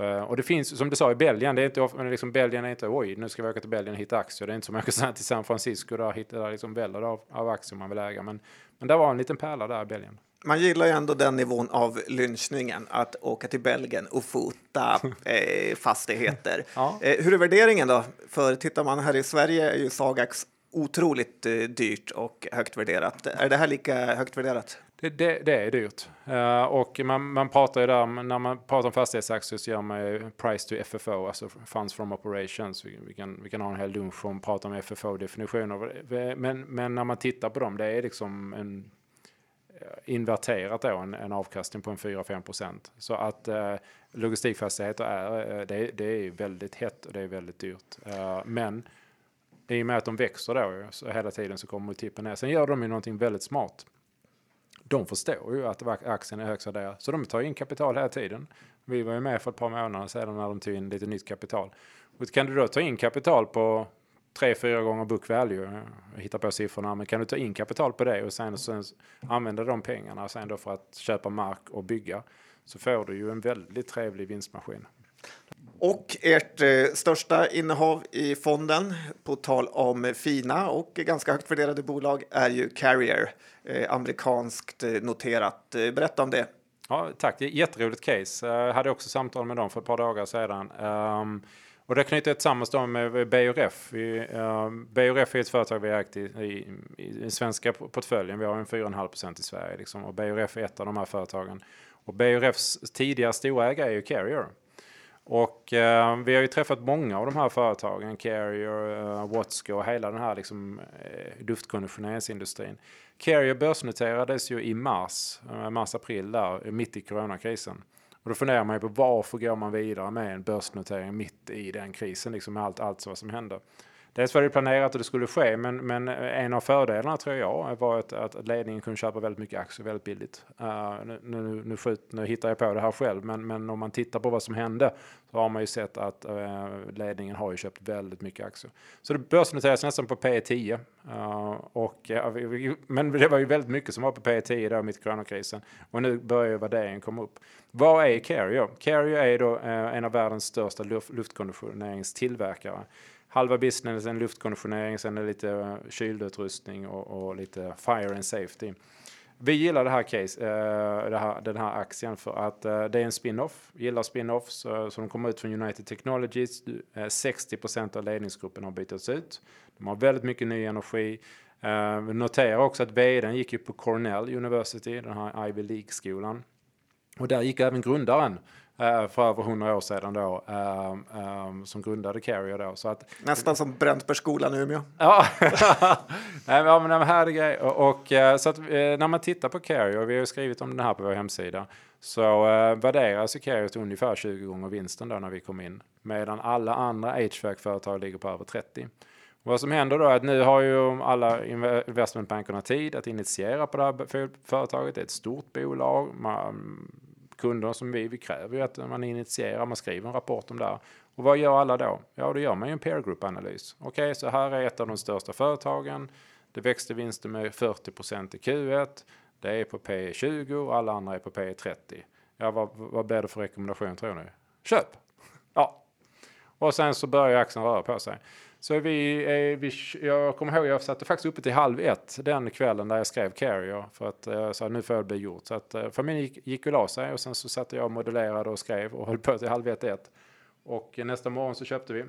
Uh, 0.00 0.22
och 0.22 0.36
det 0.36 0.42
finns, 0.42 0.78
som 0.78 0.90
du 0.90 0.96
sa, 0.96 1.10
i 1.10 1.14
Belgien, 1.14 1.56
det 1.56 1.62
är 1.62 1.66
inte, 1.66 2.04
liksom, 2.04 2.32
Belgien 2.32 2.64
är 2.64 2.70
inte 2.70 2.88
oj, 2.88 3.16
nu 3.16 3.28
ska 3.28 3.42
vi 3.42 3.48
åka 3.48 3.60
till 3.60 3.70
Belgien 3.70 3.94
och 3.94 4.00
hitta 4.00 4.18
aktier. 4.18 4.46
Det 4.46 4.52
är 4.52 4.54
inte 4.54 4.66
som 4.66 4.76
att 4.76 4.88
åka 4.88 5.12
till 5.12 5.24
San 5.24 5.44
Francisco, 5.44 5.96
där 5.96 6.12
hittar 6.12 6.50
liksom 6.50 6.74
väller 6.74 7.02
av, 7.02 7.20
av 7.30 7.48
aktier 7.48 7.78
man 7.78 7.88
vill 7.88 7.98
äga. 7.98 8.22
Men, 8.22 8.40
men 8.78 8.88
det 8.88 8.96
var 8.96 9.10
en 9.10 9.18
liten 9.18 9.36
pärla 9.36 9.66
där 9.66 9.82
i 9.82 9.86
Belgien. 9.86 10.18
Man 10.44 10.60
gillar 10.60 10.86
ju 10.86 10.92
ändå 10.92 11.14
den 11.14 11.36
nivån 11.36 11.68
av 11.70 12.00
lynchningen, 12.08 12.86
att 12.90 13.16
åka 13.20 13.48
till 13.48 13.60
Belgien 13.60 14.06
och 14.06 14.24
fota 14.24 15.00
eh, 15.24 15.76
fastigheter. 15.76 16.64
ja. 16.74 16.98
eh, 17.02 17.24
hur 17.24 17.34
är 17.34 17.38
värderingen 17.38 17.88
då? 17.88 18.04
För 18.28 18.54
tittar 18.54 18.84
man 18.84 18.98
här 18.98 19.16
i 19.16 19.22
Sverige 19.22 19.70
är 19.70 19.76
ju 19.76 19.90
Sagax 19.90 20.46
otroligt 20.72 21.46
eh, 21.46 21.52
dyrt 21.52 22.10
och 22.10 22.48
högt 22.52 22.76
värderat. 22.76 23.26
Är 23.26 23.48
det 23.48 23.56
här 23.56 23.66
lika 23.66 24.14
högt 24.14 24.36
värderat? 24.36 24.78
Det, 25.00 25.10
det, 25.10 25.42
det 25.42 25.56
är 25.56 25.70
dyrt. 25.70 26.08
Uh, 26.28 26.62
och 26.62 27.00
man, 27.04 27.32
man 27.32 27.48
pratar 27.48 27.80
ju 27.80 27.86
där, 27.86 28.06
när 28.06 28.38
man 28.38 28.58
pratar 28.58 28.88
om 28.88 28.92
fastighetsaktier 28.92 29.58
så 29.58 29.70
gör 29.70 29.82
man 29.82 30.06
ju 30.06 30.30
price 30.30 30.68
to 30.68 30.84
FFO, 30.84 31.26
alltså 31.26 31.48
funds 31.48 31.94
from 31.94 32.12
operations. 32.12 32.84
Vi, 32.84 32.98
vi, 33.06 33.14
kan, 33.14 33.42
vi 33.42 33.50
kan 33.50 33.60
ha 33.60 33.70
en 33.70 33.80
hel 33.80 33.90
lunch 33.90 34.24
om 34.24 34.40
prata 34.40 34.68
om 34.68 34.74
FFO-definitioner. 34.74 36.34
Men, 36.36 36.60
men 36.60 36.94
när 36.94 37.04
man 37.04 37.16
tittar 37.16 37.50
på 37.50 37.60
dem, 37.60 37.76
det 37.76 37.86
är 37.86 38.02
liksom 38.02 38.54
en 38.54 38.90
eh, 39.80 39.86
inverterat 40.04 40.82
då, 40.82 40.96
en, 40.96 41.14
en 41.14 41.32
avkastning 41.32 41.82
på 41.82 41.90
en 41.90 41.96
4-5 41.96 42.40
procent. 42.40 42.92
Så 42.98 43.14
att 43.14 43.48
uh, 43.48 43.74
logistikfastigheter 44.10 45.04
är, 45.04 45.66
det, 45.66 45.90
det 45.94 46.04
är 46.04 46.30
väldigt 46.30 46.74
hett 46.74 47.06
och 47.06 47.12
det 47.12 47.20
är 47.20 47.26
väldigt 47.26 47.58
dyrt. 47.58 47.98
Uh, 48.06 48.42
men 48.44 48.88
i 49.68 49.82
och 49.82 49.86
med 49.86 49.96
att 49.96 50.04
de 50.04 50.16
växer 50.16 50.54
då 50.54 50.86
så 50.90 51.10
hela 51.10 51.30
tiden 51.30 51.58
så 51.58 51.66
kommer 51.66 51.86
multipeln 51.86 52.28
ner. 52.28 52.34
Sen 52.34 52.50
gör 52.50 52.66
de 52.66 52.82
ju 52.82 52.88
någonting 52.88 53.16
väldigt 53.16 53.42
smart 53.42 53.86
de 54.90 55.06
förstår 55.06 55.56
ju 55.56 55.66
att 55.66 56.06
aktien 56.06 56.40
är 56.40 56.44
högst 56.44 56.66
värderad. 56.66 56.96
Så 56.98 57.12
de 57.12 57.24
tar 57.24 57.40
in 57.40 57.54
kapital 57.54 57.96
hela 57.96 58.08
tiden. 58.08 58.46
Vi 58.84 59.02
var 59.02 59.14
ju 59.14 59.20
med 59.20 59.42
för 59.42 59.50
ett 59.50 59.56
par 59.56 59.68
månader 59.68 60.06
sedan 60.06 60.36
när 60.36 60.42
de 60.42 60.60
tog 60.60 60.74
in 60.74 60.88
lite 60.88 61.06
nytt 61.06 61.28
kapital. 61.28 61.70
Och 62.18 62.30
kan 62.30 62.46
du 62.46 62.54
då 62.54 62.68
ta 62.68 62.80
in 62.80 62.96
kapital 62.96 63.46
på 63.46 63.86
tre, 64.32 64.54
fyra 64.54 64.82
gånger 64.82 65.04
book 65.04 65.28
value, 65.28 65.82
jag 66.14 66.22
hittar 66.22 66.38
på 66.38 66.50
siffrorna, 66.50 66.94
men 66.94 67.06
kan 67.06 67.20
du 67.20 67.26
ta 67.26 67.36
in 67.36 67.54
kapital 67.54 67.92
på 67.92 68.04
det 68.04 68.24
och 68.24 68.32
sen, 68.32 68.58
sen 68.58 68.84
använda 69.20 69.64
de 69.64 69.82
pengarna 69.82 70.28
sen 70.28 70.48
då 70.48 70.56
för 70.56 70.74
att 70.74 70.94
köpa 70.94 71.28
mark 71.28 71.70
och 71.70 71.84
bygga 71.84 72.22
så 72.64 72.78
får 72.78 73.04
du 73.04 73.16
ju 73.16 73.30
en 73.30 73.40
väldigt 73.40 73.88
trevlig 73.88 74.28
vinstmaskin. 74.28 74.86
Och 75.78 76.16
ert 76.22 76.60
eh, 76.60 76.94
största 76.94 77.48
innehav 77.48 78.04
i 78.12 78.34
fonden, 78.34 78.94
på 79.24 79.36
tal 79.36 79.68
om 79.68 80.12
fina 80.14 80.70
och 80.70 80.92
ganska 80.94 81.32
högt 81.32 81.50
värderade 81.50 81.82
bolag, 81.82 82.22
är 82.30 82.50
ju 82.50 82.68
Carrier, 82.68 83.34
eh, 83.64 83.92
amerikanskt 83.92 84.82
eh, 84.82 84.90
noterat. 84.90 85.74
Eh, 85.74 85.90
berätta 85.90 86.22
om 86.22 86.30
det. 86.30 86.46
Ja, 86.88 87.08
tack, 87.18 87.38
det 87.38 87.44
är 87.44 87.48
jätteroligt 87.48 88.00
case. 88.00 88.48
Eh, 88.48 88.52
jag 88.52 88.74
hade 88.74 88.90
också 88.90 89.08
samtal 89.08 89.46
med 89.46 89.56
dem 89.56 89.70
för 89.70 89.80
ett 89.80 89.86
par 89.86 89.96
dagar 89.96 90.26
sedan. 90.26 90.70
Um, 90.70 91.42
och 91.86 91.94
det 91.94 92.04
knyter 92.04 92.30
jag 92.30 92.36
tillsammans 92.36 92.72
med 92.88 93.28
BRF. 93.28 93.88
Vi, 93.92 94.18
ehm, 94.32 94.80
uh, 94.80 94.92
BRF 94.92 95.34
är 95.34 95.38
ett 95.38 95.48
företag 95.48 95.78
vi 95.78 95.90
har 95.90 96.00
ägt 96.00 96.16
i, 96.16 96.20
i, 96.20 96.68
i 96.98 97.12
den 97.12 97.30
svenska 97.30 97.72
portföljen. 97.72 98.38
Vi 98.38 98.44
har 98.44 98.56
en 98.56 98.66
4,5 98.66 99.08
procent 99.08 99.38
i 99.38 99.42
Sverige. 99.42 99.76
Liksom. 99.76 100.04
Och 100.04 100.14
BRF 100.14 100.56
är 100.56 100.62
ett 100.62 100.80
av 100.80 100.86
de 100.86 100.96
här 100.96 101.04
företagen. 101.04 101.64
Och 102.04 102.14
BRFs 102.14 102.92
tidigare 102.92 103.32
storägare 103.32 103.88
är 103.88 103.92
ju 103.92 104.02
Carrier. 104.02 104.46
Och 105.32 105.72
eh, 105.72 106.16
vi 106.16 106.34
har 106.34 106.42
ju 106.42 106.46
träffat 106.46 106.80
många 106.80 107.18
av 107.18 107.26
de 107.26 107.36
här 107.36 107.48
företagen, 107.48 108.16
Carrier, 108.16 108.98
eh, 108.98 109.26
Watsco 109.26 109.74
och 109.74 109.84
hela 109.84 110.10
den 110.10 110.20
här 110.20 110.36
liksom, 110.36 110.78
eh, 110.78 111.46
luftkonditioneringsindustrin. 111.46 112.78
Carrier 113.16 113.54
börsnoterades 113.54 114.50
ju 114.50 114.62
i 114.62 114.74
mars, 114.74 115.40
eh, 115.50 115.70
mars-april 115.70 116.32
där, 116.32 116.70
mitt 116.70 116.96
i 116.96 117.00
coronakrisen. 117.00 117.84
Och 118.22 118.28
då 118.28 118.34
funderar 118.34 118.64
man 118.64 118.76
ju 118.76 118.80
på 118.80 118.88
varför 118.88 119.38
går 119.38 119.56
man 119.56 119.72
vidare 119.72 120.10
med 120.10 120.34
en 120.34 120.42
börsnotering 120.42 121.16
mitt 121.16 121.50
i 121.50 121.72
den 121.72 121.92
krisen, 121.92 122.32
liksom 122.32 122.54
med 122.54 122.62
allt, 122.62 122.80
allt 122.80 123.06
vad 123.06 123.18
som 123.18 123.30
hände. 123.30 123.60
Dels 124.12 124.34
var 124.34 124.42
det 124.42 124.50
planerat 124.50 124.94
och 124.94 124.98
det 124.98 125.04
skulle 125.04 125.26
ske, 125.26 125.56
men, 125.56 125.76
men 125.76 126.08
eh, 126.08 126.44
en 126.44 126.52
av 126.52 126.60
fördelarna 126.60 127.16
tror 127.16 127.36
jag 127.36 127.76
var 127.80 127.98
att, 127.98 128.12
att 128.12 128.48
ledningen 128.48 128.80
kunde 128.80 128.96
köpa 128.96 129.20
väldigt 129.20 129.38
mycket 129.38 129.60
aktier 129.60 129.84
väldigt 129.84 130.04
billigt. 130.04 130.44
Uh, 130.60 130.94
nu, 131.04 131.18
nu, 131.22 131.62
nu, 131.64 131.76
skjut, 131.76 132.12
nu 132.12 132.26
hittar 132.26 132.48
jag 132.48 132.58
på 132.58 132.74
det 132.74 132.80
här 132.80 132.92
själv, 132.92 133.24
men, 133.24 133.46
men 133.46 133.70
om 133.70 133.78
man 133.78 133.90
tittar 133.90 134.20
på 134.20 134.30
vad 134.30 134.42
som 134.42 134.54
hände 134.54 134.94
så 135.30 135.38
har 135.38 135.48
man 135.48 135.62
ju 135.62 135.66
sett 135.66 135.96
att 135.96 136.26
uh, 136.28 136.68
ledningen 136.94 137.36
har 137.36 137.50
ju 137.50 137.56
köpt 137.56 137.88
väldigt 137.88 138.20
mycket 138.20 138.46
aktier. 138.46 138.72
Så 139.02 139.12
det 139.12 139.18
börsnoterades 139.18 139.82
nästan 139.82 140.06
på 140.06 140.16
P 140.16 140.40
10. 140.40 140.80
Uh, 141.08 141.56
och, 141.72 142.10
uh, 142.10 142.72
men 142.86 143.12
det 143.12 143.28
var 143.28 143.38
ju 143.38 143.44
väldigt 143.44 143.70
mycket 143.70 143.94
som 143.94 144.02
var 144.02 144.12
på 144.12 144.20
P 144.20 144.40
10 144.40 144.68
då 144.68 144.82
mitt 144.82 144.96
i 144.96 145.00
coronakrisen. 145.00 145.60
Och 145.90 146.02
nu 146.02 146.18
börjar 146.18 146.50
ju 146.50 146.58
värderingen 146.58 147.00
komma 147.00 147.22
upp. 147.22 147.40
Vad 147.70 148.06
är 148.06 148.18
Carrier? 148.18 148.68
Carrier 148.78 149.24
är 149.24 149.38
då 149.38 149.56
uh, 149.56 149.64
en 149.66 150.04
av 150.04 150.12
världens 150.12 150.44
största 150.44 150.82
luft 150.82 151.10
luftkonditioneringstillverkare 151.10 152.84
halva 153.30 153.58
businessen 153.58 154.18
luftkonditionering, 154.18 154.98
sen 154.98 155.18
är 155.18 155.22
det 155.22 155.28
lite 155.28 155.50
eh, 155.50 155.76
kylutrustning 155.88 156.86
och, 156.86 157.28
och 157.28 157.36
lite 157.36 157.74
fire 157.76 158.14
and 158.14 158.24
safety. 158.24 158.72
Vi 159.38 159.52
gillar 159.52 159.84
det 159.84 159.90
här 159.90 160.02
case, 160.02 160.40
eh, 160.40 161.10
det 161.10 161.18
här, 161.18 161.40
den 161.40 161.56
här 161.56 161.80
aktien 161.80 162.16
för 162.16 162.46
att 162.46 162.64
eh, 162.64 162.84
det 162.84 163.00
är 163.00 163.04
en 163.04 163.12
spin-off. 163.12 163.70
Gillar 163.74 164.02
spin-offs 164.02 164.50
så, 164.50 164.90
så 164.90 165.00
de 165.00 165.08
kommer 165.08 165.28
ut 165.28 165.40
från 165.40 165.62
United 165.62 165.86
Technologies. 165.86 166.62
60% 166.94 167.96
av 167.96 168.04
ledningsgruppen 168.04 168.64
har 168.64 168.70
bytts 168.70 169.08
ut. 169.08 169.42
De 169.78 169.86
har 169.86 169.96
väldigt 169.96 170.24
mycket 170.24 170.48
ny 170.48 170.64
energi. 170.64 171.20
Uh, 171.64 172.14
notera 172.14 172.64
också 172.64 172.82
att 172.82 172.90
vdn 172.90 173.36
gick 173.36 173.52
ju 173.52 173.58
på 173.58 173.72
Cornell 173.72 174.36
University, 174.36 175.00
den 175.00 175.12
här 175.12 175.48
Ivy 175.48 175.62
League-skolan. 175.62 176.44
Och 177.18 177.28
där 177.28 177.42
gick 177.42 177.60
även 177.60 177.80
grundaren 177.80 178.38
för 179.08 179.28
över 179.28 179.42
100 179.42 179.76
år 179.76 179.80
sedan 179.80 180.12
då, 180.12 180.44
uh, 180.48 181.46
um, 181.48 181.66
som 181.66 181.82
grundade 181.82 182.20
Carrier 182.20 182.58
då. 182.58 182.76
Så 182.76 182.88
att, 182.88 183.10
Nästan 183.22 183.56
som 183.56 183.74
Bräntbergsskolan 183.78 184.54
i 184.54 184.58
Umeå. 184.58 184.80
Ja, 184.98 185.24
Nej, 186.46 186.64
men, 186.64 186.82
men 186.82 187.02
här 187.02 187.26
är 187.26 187.30
grej. 187.30 187.58
Och, 187.58 188.12
så 188.40 188.48
att 188.48 188.58
när 188.58 189.08
man 189.08 189.20
tittar 189.20 189.48
på 189.48 189.58
Carrier, 189.58 190.04
vi 190.04 190.18
har 190.18 190.24
skrivit 190.24 190.60
om 190.60 190.76
den 190.76 190.86
här 190.86 190.94
på 190.94 191.02
vår 191.02 191.12
hemsida, 191.12 191.66
så 192.00 192.42
värderas 192.74 193.34
Carrier 193.34 193.68
till 193.68 193.80
ungefär 193.80 194.14
20 194.14 194.46
gånger 194.46 194.68
vinsten 194.68 195.08
då 195.08 195.18
när 195.18 195.30
vi 195.30 195.40
kom 195.40 195.60
in, 195.60 195.82
medan 196.02 196.40
alla 196.40 196.74
andra 196.74 197.12
HVAC-företag 197.12 198.00
ligger 198.00 198.18
på 198.18 198.28
över 198.28 198.44
30. 198.44 198.88
Vad 199.42 199.60
som 199.60 199.70
händer 199.70 199.98
då 199.98 200.04
är 200.04 200.16
att 200.16 200.22
nu 200.22 200.40
har 200.40 200.60
ju 200.60 201.02
alla 201.02 201.44
investmentbankerna 201.44 202.60
tid 202.60 202.94
att 202.94 203.06
initiera 203.06 203.66
på 203.66 203.76
det 203.76 203.82
här 203.82 204.28
företaget. 204.44 204.94
Det 204.94 205.00
är 205.00 205.04
ett 205.04 205.10
stort 205.10 205.52
bolag. 205.52 206.14
Man, 206.14 206.88
kunder 207.40 207.72
som 207.72 207.92
vi, 207.92 208.08
vi 208.08 208.18
kräver 208.18 208.56
ju 208.56 208.62
att 208.62 208.76
man 208.76 209.04
initierar, 209.04 209.66
man 209.66 209.76
skriver 209.76 210.08
en 210.08 210.14
rapport 210.14 210.50
om 210.50 210.58
det 210.58 210.64
här. 210.64 210.78
Och 211.14 211.24
vad 211.24 211.38
gör 211.38 211.60
alla 211.60 211.76
då? 211.76 212.00
Ja, 212.14 212.32
då 212.32 212.40
gör 212.40 212.54
man 212.54 212.68
ju 212.68 212.72
en 212.72 212.78
peer 212.78 213.00
group 213.00 213.24
analys. 213.24 213.76
Okej, 213.78 213.88
okay, 213.88 214.14
så 214.14 214.28
här 214.28 214.50
är 214.50 214.66
ett 214.66 214.80
av 214.80 214.86
de 214.86 214.96
största 214.96 215.32
företagen. 215.32 216.10
Det 216.52 216.60
växte 216.60 216.94
vinsten 216.94 217.32
med 217.32 217.54
40 217.54 217.90
procent 217.90 218.34
i 218.34 218.38
Q1. 218.38 219.04
Det 219.40 219.60
är 219.60 219.64
på 219.64 219.78
P 219.78 220.12
20 220.12 220.54
och 220.54 220.76
alla 220.76 220.92
andra 220.92 221.14
är 221.14 221.18
på 221.18 221.30
P 221.30 221.54
30. 221.54 222.04
Ja, 222.36 222.50
vad, 222.50 222.68
vad 222.74 223.06
blir 223.06 223.22
det 223.22 223.28
för 223.28 223.40
rekommendation 223.40 223.96
tror 223.96 224.14
ni? 224.14 224.22
Köp! 224.64 224.96
Ja. 225.54 225.84
Och 226.58 226.74
sen 226.74 226.94
så 226.94 227.06
börjar 227.06 227.40
aktien 227.40 227.64
röra 227.64 227.82
på 227.82 227.98
sig. 227.98 228.18
Så 228.60 228.80
vi, 228.80 229.24
eh, 229.24 229.58
vi, 229.58 229.72
jag 230.02 230.36
kommer 230.36 230.56
ihåg, 230.56 230.66
jag 230.66 230.82
satte 230.82 231.04
faktiskt 231.04 231.26
uppe 231.26 231.42
till 231.42 231.52
halv 231.52 231.80
ett 231.80 232.18
den 232.22 232.50
kvällen 232.50 232.88
där 232.88 232.96
jag 232.96 233.06
skrev 233.06 233.30
Carrier 233.30 233.84
för 233.92 234.08
att 234.08 234.26
jag 234.26 234.56
sa 234.56 234.68
nu 234.68 234.82
får 234.82 234.94
det 234.94 235.04
bli 235.04 235.16
gjort. 235.16 235.46
Så 235.46 235.54
att 235.54 235.74
eh, 235.74 235.90
familjen 235.90 236.22
gick, 236.22 236.46
gick 236.46 236.66
och 236.66 236.72
la 236.72 236.88
sig 236.88 237.12
och 237.12 237.20
sen 237.20 237.34
så 237.34 237.48
satte 237.48 237.76
jag 237.76 237.84
och 237.84 237.90
modellerade 237.90 238.50
och 238.50 238.58
skrev 238.58 238.94
och 238.94 239.06
höll 239.06 239.18
på 239.18 239.38
till 239.38 239.48
halv 239.48 239.68
ett, 239.68 239.84
ett. 239.84 240.10
Och 240.62 241.00
nästa 241.04 241.30
morgon 241.30 241.54
så 241.54 241.64
köpte 241.64 241.92
vi, 241.92 242.00
eh, 242.00 242.06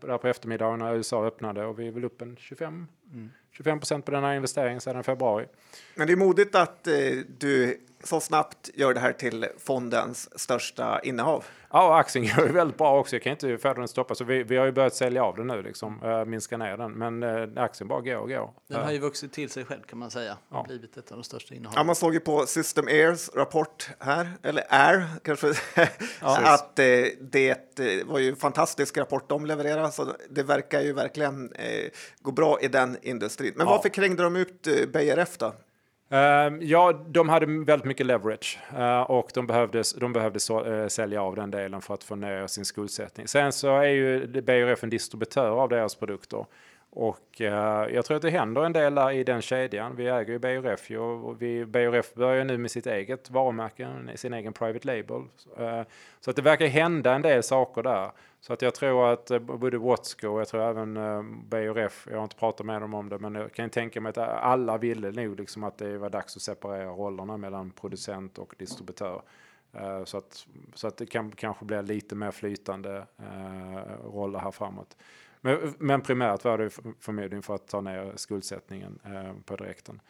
där 0.00 0.18
på 0.18 0.28
eftermiddagen 0.28 0.78
när 0.78 0.94
USA 0.94 1.26
öppnade 1.26 1.64
och 1.64 1.78
vi 1.78 1.88
är 1.88 1.92
väl 1.92 2.04
upp 2.04 2.22
en 2.22 2.36
25, 2.36 2.86
mm. 3.12 3.30
25 3.50 3.78
procent 3.78 4.04
på 4.04 4.10
den 4.10 4.24
här 4.24 4.34
investeringen 4.34 4.80
sedan 4.80 5.04
februari. 5.04 5.46
Men 5.94 6.06
det 6.06 6.12
är 6.12 6.16
modigt 6.16 6.54
att 6.54 6.86
eh, 6.86 6.94
du 7.38 7.80
så 8.04 8.20
snabbt 8.20 8.70
gör 8.74 8.94
det 8.94 9.00
här 9.00 9.12
till 9.12 9.46
fondens 9.58 10.40
största 10.40 11.00
innehav. 11.00 11.44
Ja, 11.70 11.98
aktien 11.98 12.28
går 12.36 12.46
ju 12.46 12.52
väldigt 12.52 12.78
bra 12.78 12.98
också. 12.98 13.16
Jag 13.16 13.22
kan 13.22 13.32
inte 13.32 13.58
få 13.58 13.74
den 13.74 13.88
stoppa. 13.88 14.14
Så 14.14 14.24
vi, 14.24 14.42
vi 14.42 14.56
har 14.56 14.66
ju 14.66 14.72
börjat 14.72 14.94
sälja 14.94 15.24
av 15.24 15.36
den 15.36 15.46
nu, 15.46 15.62
liksom, 15.62 16.02
äh, 16.02 16.24
minska 16.24 16.56
ner 16.56 16.76
den. 16.76 16.92
Men 16.92 17.22
äh, 17.22 17.62
aktien 17.62 17.88
bara 17.88 18.00
går 18.00 18.16
och 18.16 18.28
går. 18.28 18.50
Den 18.68 18.82
har 18.82 18.92
ju 18.92 18.98
vuxit 18.98 19.32
till 19.32 19.50
sig 19.50 19.64
själv 19.64 19.82
kan 19.82 19.98
man 19.98 20.10
säga. 20.10 20.38
Ja. 20.50 20.64
blivit 20.68 20.96
ett 20.96 21.10
av 21.10 21.16
de 21.16 21.24
största 21.24 21.54
innehaven. 21.54 21.76
Ja, 21.76 21.84
man 21.84 21.94
såg 21.94 22.14
ju 22.14 22.20
på 22.20 22.46
System 22.46 22.86
Airs 22.86 23.30
rapport 23.34 23.90
här, 24.00 24.32
eller 24.42 24.64
Air 24.68 25.04
kanske, 25.24 25.54
ja, 26.20 26.40
att 26.54 26.78
eh, 26.78 26.84
det 27.20 27.78
var 28.06 28.18
ju 28.18 28.28
en 28.28 28.36
fantastisk 28.36 28.96
rapport 28.96 29.28
de 29.28 29.46
levererade. 29.46 29.92
Så 29.92 30.14
det 30.30 30.42
verkar 30.42 30.80
ju 30.80 30.92
verkligen 30.92 31.52
eh, 31.52 31.90
gå 32.22 32.32
bra 32.32 32.60
i 32.60 32.68
den 32.68 32.96
industrin. 33.02 33.52
Men 33.56 33.66
ja. 33.66 33.72
varför 33.72 33.88
krängde 33.88 34.22
de 34.22 34.36
ut 34.36 34.66
eh, 34.66 34.86
BRF 34.92 35.38
då? 35.38 35.54
Ehm, 36.14 36.58
ja, 36.62 36.92
de 37.06 37.28
hade 37.28 37.46
väldigt 37.46 37.84
mycket 37.84 38.06
leverage 38.06 38.58
eh, 38.76 39.00
och 39.00 39.30
de 39.34 39.46
behövde, 39.46 39.82
de 40.00 40.12
behövde 40.12 40.40
så, 40.40 40.64
eh, 40.64 40.86
sälja 40.86 41.22
av 41.22 41.36
den 41.36 41.50
delen 41.50 41.80
för 41.80 41.94
att 41.94 42.04
få 42.04 42.16
ner 42.16 42.46
sin 42.46 42.64
skuldsättning. 42.64 43.28
Sen 43.28 43.52
så 43.52 43.76
är 43.76 43.88
ju 43.88 44.26
BRF 44.26 44.84
en 44.84 44.90
distributör 44.90 45.50
av 45.50 45.68
deras 45.68 45.94
produkter 45.94 46.46
och 46.94 47.40
eh, 47.40 47.94
jag 47.94 48.04
tror 48.04 48.16
att 48.16 48.22
det 48.22 48.30
händer 48.30 48.64
en 48.64 48.72
del 48.72 48.94
där 48.94 49.10
i 49.10 49.24
den 49.24 49.42
kedjan. 49.42 49.96
Vi 49.96 50.08
äger 50.08 50.32
ju 50.32 50.38
BRF 50.38 50.90
ju, 50.90 50.98
och 50.98 51.42
vi, 51.42 51.64
BRF 51.64 52.14
börjar 52.14 52.44
nu 52.44 52.58
med 52.58 52.70
sitt 52.70 52.86
eget 52.86 53.30
varumärke, 53.30 53.88
sin 54.14 54.34
egen 54.34 54.52
private 54.52 54.86
label. 54.86 55.22
Eh, 55.58 55.82
så 56.20 56.30
att 56.30 56.36
det 56.36 56.42
verkar 56.42 56.66
hända 56.66 57.14
en 57.14 57.22
del 57.22 57.42
saker 57.42 57.82
där. 57.82 58.10
Så 58.40 58.52
att 58.52 58.62
jag 58.62 58.74
tror 58.74 59.12
att 59.12 59.30
eh, 59.30 59.38
både 59.38 59.78
Watsco 59.78 60.28
och 60.28 60.40
jag 60.40 60.48
tror 60.48 60.62
även 60.62 60.96
uh, 60.96 61.22
BRF, 61.48 62.08
jag 62.10 62.16
har 62.16 62.24
inte 62.24 62.36
pratat 62.36 62.66
med 62.66 62.80
dem 62.80 62.94
om 62.94 63.08
det, 63.08 63.18
men 63.18 63.34
jag 63.34 63.52
kan 63.52 63.70
tänka 63.70 64.00
mig 64.00 64.10
att 64.10 64.18
alla 64.18 64.78
ville 64.78 65.10
nog 65.10 65.40
liksom 65.40 65.64
att 65.64 65.78
det 65.78 65.98
var 65.98 66.10
dags 66.10 66.36
att 66.36 66.42
separera 66.42 66.90
rollerna 66.90 67.36
mellan 67.36 67.70
producent 67.70 68.38
och 68.38 68.54
distributör. 68.58 69.22
Så 70.04 70.18
att, 70.18 70.46
så 70.74 70.88
att 70.88 70.96
det 70.96 71.06
kan 71.06 71.30
kanske 71.32 71.64
bli 71.64 71.82
lite 71.82 72.14
mer 72.14 72.30
flytande 72.30 73.06
roller 74.04 74.38
här 74.38 74.50
framåt. 74.50 74.96
Men, 75.44 75.74
men 75.78 76.00
primärt 76.00 76.44
var 76.44 76.58
det 76.58 76.70
förmodligen 77.00 77.42
för 77.42 77.54
att 77.54 77.68
ta 77.68 77.80
ner 77.80 78.12
skuldsättningen 78.16 78.98
eh, 79.04 79.32
på 79.44 79.56
direkten. 79.56 80.00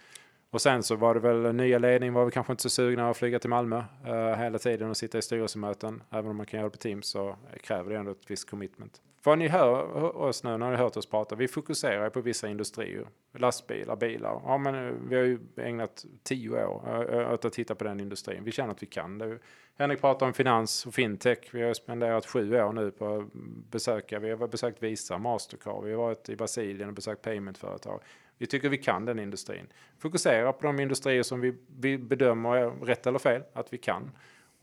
Och 0.51 0.61
sen 0.61 0.83
så 0.83 0.97
var 0.97 1.15
det 1.15 1.21
väl 1.21 1.45
eh, 1.45 1.53
nya 1.53 1.79
ledningen 1.79 2.15
var 2.15 2.25
vi 2.25 2.31
kanske 2.31 2.53
inte 2.53 2.63
så 2.63 2.71
sugna 2.71 3.11
att 3.11 3.17
flyga 3.17 3.39
till 3.39 3.51
Malmö 3.51 3.85
eh, 4.07 4.37
hela 4.37 4.59
tiden 4.59 4.91
och 4.91 4.97
sitta 4.97 5.19
i 5.19 5.23
styrelsemöten. 5.23 6.03
Även 6.11 6.31
om 6.31 6.37
man 6.37 6.47
kan 6.47 6.61
göra 6.61 6.69
det 6.69 6.77
på 6.77 6.83
Teams 6.83 7.07
så 7.07 7.37
kräver 7.61 7.91
det 7.91 7.99
ändå 7.99 8.11
ett 8.11 8.31
visst 8.31 8.51
commitment. 8.51 9.01
Vad 9.25 9.39
ni 9.39 9.49
hör 9.49 10.17
oss 10.17 10.45
nu 10.45 10.57
när 10.57 10.71
ni 10.71 10.77
hört 10.77 10.97
oss 10.97 11.07
prata, 11.07 11.35
vi 11.35 11.49
fokuserar 11.49 12.11
på 12.11 12.21
vissa 12.21 12.49
industrier. 12.49 13.07
Lastbilar, 13.33 13.97
bilar. 13.97 14.41
Ja, 14.45 14.59
men 14.59 14.75
eh, 14.75 14.95
vi 15.09 15.17
har 15.17 15.23
ju 15.23 15.39
ägnat 15.57 16.05
tio 16.23 16.67
år 16.67 17.13
eh, 17.13 17.33
åt 17.33 17.45
att 17.45 17.53
titta 17.53 17.75
på 17.75 17.85
den 17.85 18.01
industrin. 18.01 18.45
Vi 18.45 18.53
känner 18.53 18.71
att 18.73 18.83
vi 18.83 18.87
kan 18.87 19.19
det. 19.19 19.39
Henrik 19.79 20.01
pratar 20.01 20.27
om 20.27 20.33
finans 20.33 20.87
och 20.87 20.95
fintech. 20.95 21.39
Vi 21.53 21.63
har 21.63 21.75
spenderat 21.75 22.27
sju 22.27 22.55
år 22.55 22.73
nu 22.73 22.91
på 22.91 23.17
att 23.17 23.33
besöka. 23.71 24.19
Vi 24.19 24.31
har 24.31 24.49
besökt 24.49 24.83
Visa, 24.83 25.19
Mastercard. 25.19 25.85
Vi 25.85 25.91
har 25.91 25.99
varit 25.99 26.29
i 26.29 26.37
Brasilien 26.37 26.89
och 26.89 26.95
besökt 26.95 27.23
paymentföretag. 27.23 28.01
Vi 28.39 28.47
tycker 28.47 28.69
vi 28.69 28.79
kan 28.79 29.05
den 29.05 29.19
industrin. 29.19 29.67
Fokusera 29.99 30.53
på 30.53 30.67
de 30.67 30.81
industrier 30.81 31.23
som 31.23 31.41
vi, 31.41 31.55
vi 31.79 31.99
bedömer 31.99 32.57
är 32.57 32.71
rätt 32.71 33.07
eller 33.07 33.19
fel 33.19 33.43
att 33.53 33.73
vi 33.73 33.79
kan. 33.79 34.11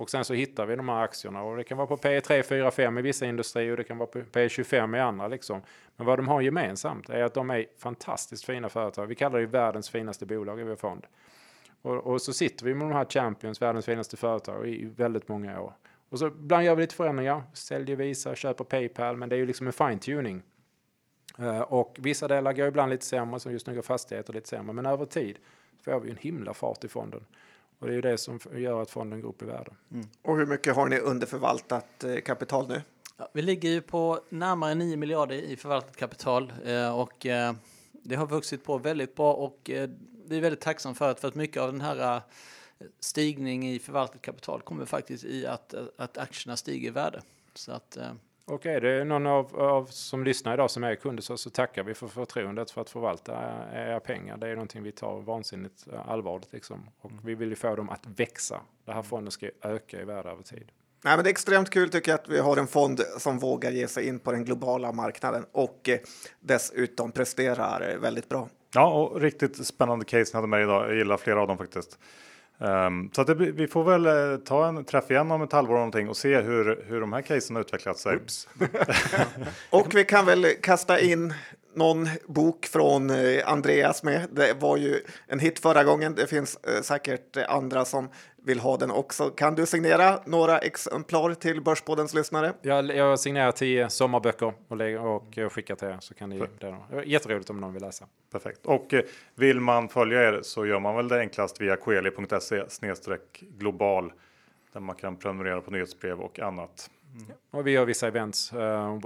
Och 0.01 0.09
sen 0.09 0.25
så 0.25 0.33
hittar 0.33 0.65
vi 0.65 0.75
de 0.75 0.89
här 0.89 1.03
aktierna 1.03 1.43
och 1.43 1.57
det 1.57 1.63
kan 1.63 1.77
vara 1.77 1.87
på 1.87 1.97
P3, 1.97 2.43
4, 2.43 2.71
5 2.71 2.97
i 2.97 3.01
vissa 3.01 3.25
industrier 3.25 3.71
och 3.71 3.77
det 3.77 3.83
kan 3.83 3.97
vara 3.97 4.07
på 4.07 4.19
P25 4.19 4.97
i 4.97 4.99
andra 4.99 5.27
liksom. 5.27 5.61
Men 5.95 6.07
vad 6.07 6.19
de 6.19 6.27
har 6.27 6.41
gemensamt 6.41 7.09
är 7.09 7.23
att 7.23 7.33
de 7.33 7.49
är 7.49 7.65
fantastiskt 7.77 8.45
fina 8.45 8.69
företag. 8.69 9.07
Vi 9.07 9.15
kallar 9.15 9.39
det 9.39 9.45
världens 9.45 9.89
finaste 9.89 10.25
bolag 10.25 10.59
i 10.59 10.63
vår 10.63 10.75
fond. 10.75 11.05
Och, 11.81 11.97
och, 11.97 12.21
så 12.21 12.33
sitter 12.33 12.65
vi 12.65 12.73
med 12.73 12.87
de 12.87 12.93
här 12.93 13.05
champions, 13.05 13.61
världens 13.61 13.85
finaste 13.85 14.17
företag 14.17 14.67
i 14.67 14.85
väldigt 14.85 15.27
många 15.27 15.61
år. 15.61 15.73
Och 16.09 16.19
så 16.19 16.27
ibland 16.27 16.63
gör 16.63 16.75
vi 16.75 16.81
lite 16.81 16.95
förändringar, 16.95 17.43
säljer 17.53 17.95
Visa, 17.95 18.35
köper 18.35 18.63
Paypal, 18.63 19.17
men 19.17 19.29
det 19.29 19.35
är 19.35 19.39
ju 19.39 19.45
liksom 19.45 19.67
en 19.67 19.73
fine 19.73 19.99
tuning. 19.99 20.43
Uh, 21.39 21.47
eh, 21.47 21.61
och 21.61 21.97
vissa 21.99 22.27
delar 22.27 22.53
går 22.53 22.67
ibland 22.67 22.89
lite 22.89 23.05
sämre, 23.05 23.39
som 23.39 23.51
just 23.51 23.67
nu 23.67 23.75
går 23.75 23.81
fastigheter 23.81 24.33
lite 24.33 24.49
sämre, 24.49 24.73
men 24.73 24.85
över 24.85 25.05
tid 25.05 25.39
får 25.85 25.99
vi 25.99 26.09
en 26.09 26.17
himla 26.17 26.53
fart 26.53 26.83
i 26.83 26.87
fonden. 26.87 27.25
Och 27.82 27.88
det 27.88 27.93
är 27.93 27.95
ju 27.95 28.01
det 28.01 28.17
som 28.17 28.39
gör 28.53 28.82
att 28.82 28.89
fonden 28.89 29.21
går 29.21 29.29
upp 29.29 29.41
i 29.41 29.45
värde. 29.45 29.71
Mm. 29.91 30.07
Och 30.21 30.38
hur 30.38 30.45
mycket 30.45 30.75
har 30.75 30.88
ni 30.88 30.99
underförvaltat 30.99 32.03
eh, 32.03 32.15
kapital 32.15 32.67
nu? 32.67 32.82
Ja, 33.17 33.29
vi 33.34 33.41
ligger 33.41 33.69
ju 33.69 33.82
på 33.82 34.19
närmare 34.29 34.75
9 34.75 34.97
miljarder 34.97 35.36
i 35.36 35.57
förvaltat 35.57 35.95
kapital 35.95 36.53
eh, 36.65 36.99
och 36.99 37.25
eh, 37.25 37.53
det 37.91 38.15
har 38.15 38.27
vuxit 38.27 38.63
på 38.63 38.77
väldigt 38.77 39.15
bra 39.15 39.34
och 39.34 39.59
vi 40.25 40.38
är 40.38 40.41
väldigt 40.41 40.61
tacksamma 40.61 40.95
för 40.95 41.11
att, 41.11 41.19
för 41.19 41.27
att 41.27 41.36
mycket 41.36 41.61
av 41.61 41.71
den 41.71 41.82
här 41.82 42.15
eh, 42.15 42.21
stigning 42.99 43.69
i 43.69 43.79
förvaltat 43.79 44.21
kapital 44.21 44.61
kommer 44.61 44.86
faktiskt 44.86 45.23
i 45.23 45.45
att, 45.45 45.73
att 45.97 46.17
aktierna 46.17 46.57
stiger 46.57 46.88
i 46.88 46.91
värde. 46.91 47.21
Så 47.53 47.71
att, 47.71 47.97
och 48.51 48.65
är 48.65 48.81
det 48.81 49.03
någon 49.03 49.27
av, 49.27 49.59
av 49.59 49.85
som 49.85 50.23
lyssnar 50.23 50.53
idag 50.53 50.71
som 50.71 50.83
är 50.83 50.95
kunder 50.95 51.23
så, 51.23 51.37
så 51.37 51.49
tackar 51.49 51.83
vi 51.83 51.93
för 51.93 52.07
förtroendet 52.07 52.71
för 52.71 52.81
att 52.81 52.89
förvalta 52.89 53.33
era 53.73 53.99
pengar. 53.99 54.37
Det 54.37 54.47
är 54.47 54.55
någonting 54.55 54.83
vi 54.83 54.91
tar 54.91 55.21
vansinnigt 55.21 55.87
allvarligt 56.05 56.53
liksom. 56.53 56.89
Och 57.01 57.11
vi 57.23 57.36
vill 57.36 57.49
ju 57.49 57.55
få 57.55 57.75
dem 57.75 57.89
att 57.89 58.07
växa. 58.15 58.61
Det 58.86 58.91
här 58.91 59.01
fonden 59.01 59.32
ska 59.32 59.49
öka 59.61 60.01
i 60.01 60.05
värde 60.05 60.29
över 60.29 60.43
tid. 60.43 60.71
Nej, 61.03 61.15
men 61.15 61.23
det 61.23 61.29
är 61.29 61.32
extremt 61.32 61.69
kul 61.69 61.89
tycker 61.89 62.11
jag 62.11 62.19
att 62.19 62.29
vi 62.29 62.39
har 62.39 62.57
en 62.57 62.67
fond 62.67 63.01
som 63.17 63.39
vågar 63.39 63.71
ge 63.71 63.87
sig 63.87 64.07
in 64.07 64.19
på 64.19 64.32
den 64.32 64.45
globala 64.45 64.91
marknaden 64.91 65.45
och 65.51 65.89
eh, 65.89 65.99
dessutom 66.39 67.11
presterar 67.11 67.97
väldigt 67.97 68.29
bra. 68.29 68.49
Ja, 68.73 68.93
och 68.93 69.21
riktigt 69.21 69.65
spännande 69.65 70.05
case 70.05 70.32
ni 70.33 70.37
hade 70.37 70.47
med 70.47 70.61
idag. 70.61 70.89
Jag 70.89 70.97
gillar 70.97 71.17
flera 71.17 71.41
av 71.41 71.47
dem 71.47 71.57
faktiskt. 71.57 71.99
Um, 72.62 73.09
så 73.13 73.24
det, 73.24 73.33
vi 73.33 73.67
får 73.67 73.83
väl 73.83 74.08
uh, 74.08 74.38
ta 74.38 74.67
en 74.67 74.86
träff 74.86 75.12
igen 75.12 75.32
om 75.32 75.42
ett 75.42 75.51
halvår 75.51 75.74
någonting 75.74 76.09
och 76.09 76.17
se 76.17 76.42
hur, 76.42 76.83
hur 76.88 77.01
de 77.01 77.13
här 77.13 77.21
casen 77.21 77.55
har 77.55 77.63
utvecklat 77.63 77.97
sig. 77.97 78.20
och 79.70 79.96
vi 79.96 80.05
kan 80.05 80.25
väl 80.25 80.46
kasta 80.62 81.00
in 81.00 81.33
någon 81.75 82.09
bok 82.28 82.66
från 82.66 83.09
eh, 83.09 83.47
Andreas 83.50 84.04
med. 84.04 84.28
Det 84.32 84.54
var 84.54 84.78
ju 84.78 85.00
en 85.28 85.39
hit 85.39 85.59
förra 85.59 85.83
gången. 85.83 86.16
Det 86.16 86.28
finns 86.28 86.55
eh, 86.55 86.82
säkert 86.82 87.38
andra 87.38 87.86
som 87.86 88.09
vill 88.43 88.59
ha 88.59 88.78
den 88.78 88.92
också. 88.92 89.30
Kan 89.30 89.55
du 89.55 89.66
signera 89.66 90.20
några 90.26 90.58
exemplar 90.58 91.34
till 91.34 91.62
Börspoddens 91.62 92.13
lyssnare? 92.13 92.54
Jag, 92.62 92.96
jag 92.96 93.20
signerar 93.20 93.51
tio 93.51 93.89
sommarböcker 93.89 94.54
och, 94.68 94.78
lägger, 94.78 95.05
och 95.05 95.39
skickar 95.51 95.76
till 95.76 95.88
er 95.88 95.97
så 96.00 96.13
kan 96.13 96.30
ni. 96.30 96.43
Det 96.59 96.68
är 96.68 97.01
jätteroligt 97.01 97.50
om 97.50 97.58
någon 97.58 97.74
vill 97.74 97.82
läsa. 97.82 98.05
Perfekt. 98.32 98.66
Och 98.66 98.93
eh, 98.93 99.01
vill 99.36 99.59
man 99.59 99.89
följa 99.89 100.30
er 100.30 100.39
så 100.43 100.66
gör 100.66 100.80
man 100.80 100.96
väl 100.96 101.08
det 101.08 101.20
enklast 101.20 101.62
via 101.62 101.76
koeli.se 101.76 102.63
global 103.39 104.13
där 104.74 104.80
man 104.80 104.96
kan 104.96 105.18
prenumerera 105.18 105.62
på 105.62 105.72
nyhetsbrev 105.72 106.20
och 106.20 106.39
annat. 106.39 106.89
Mm. 107.13 107.28
Och 107.51 107.67
vi 107.67 107.71
gör 107.71 107.86
vissa 107.86 108.08
events, 108.08 108.54
eh, 108.54 109.00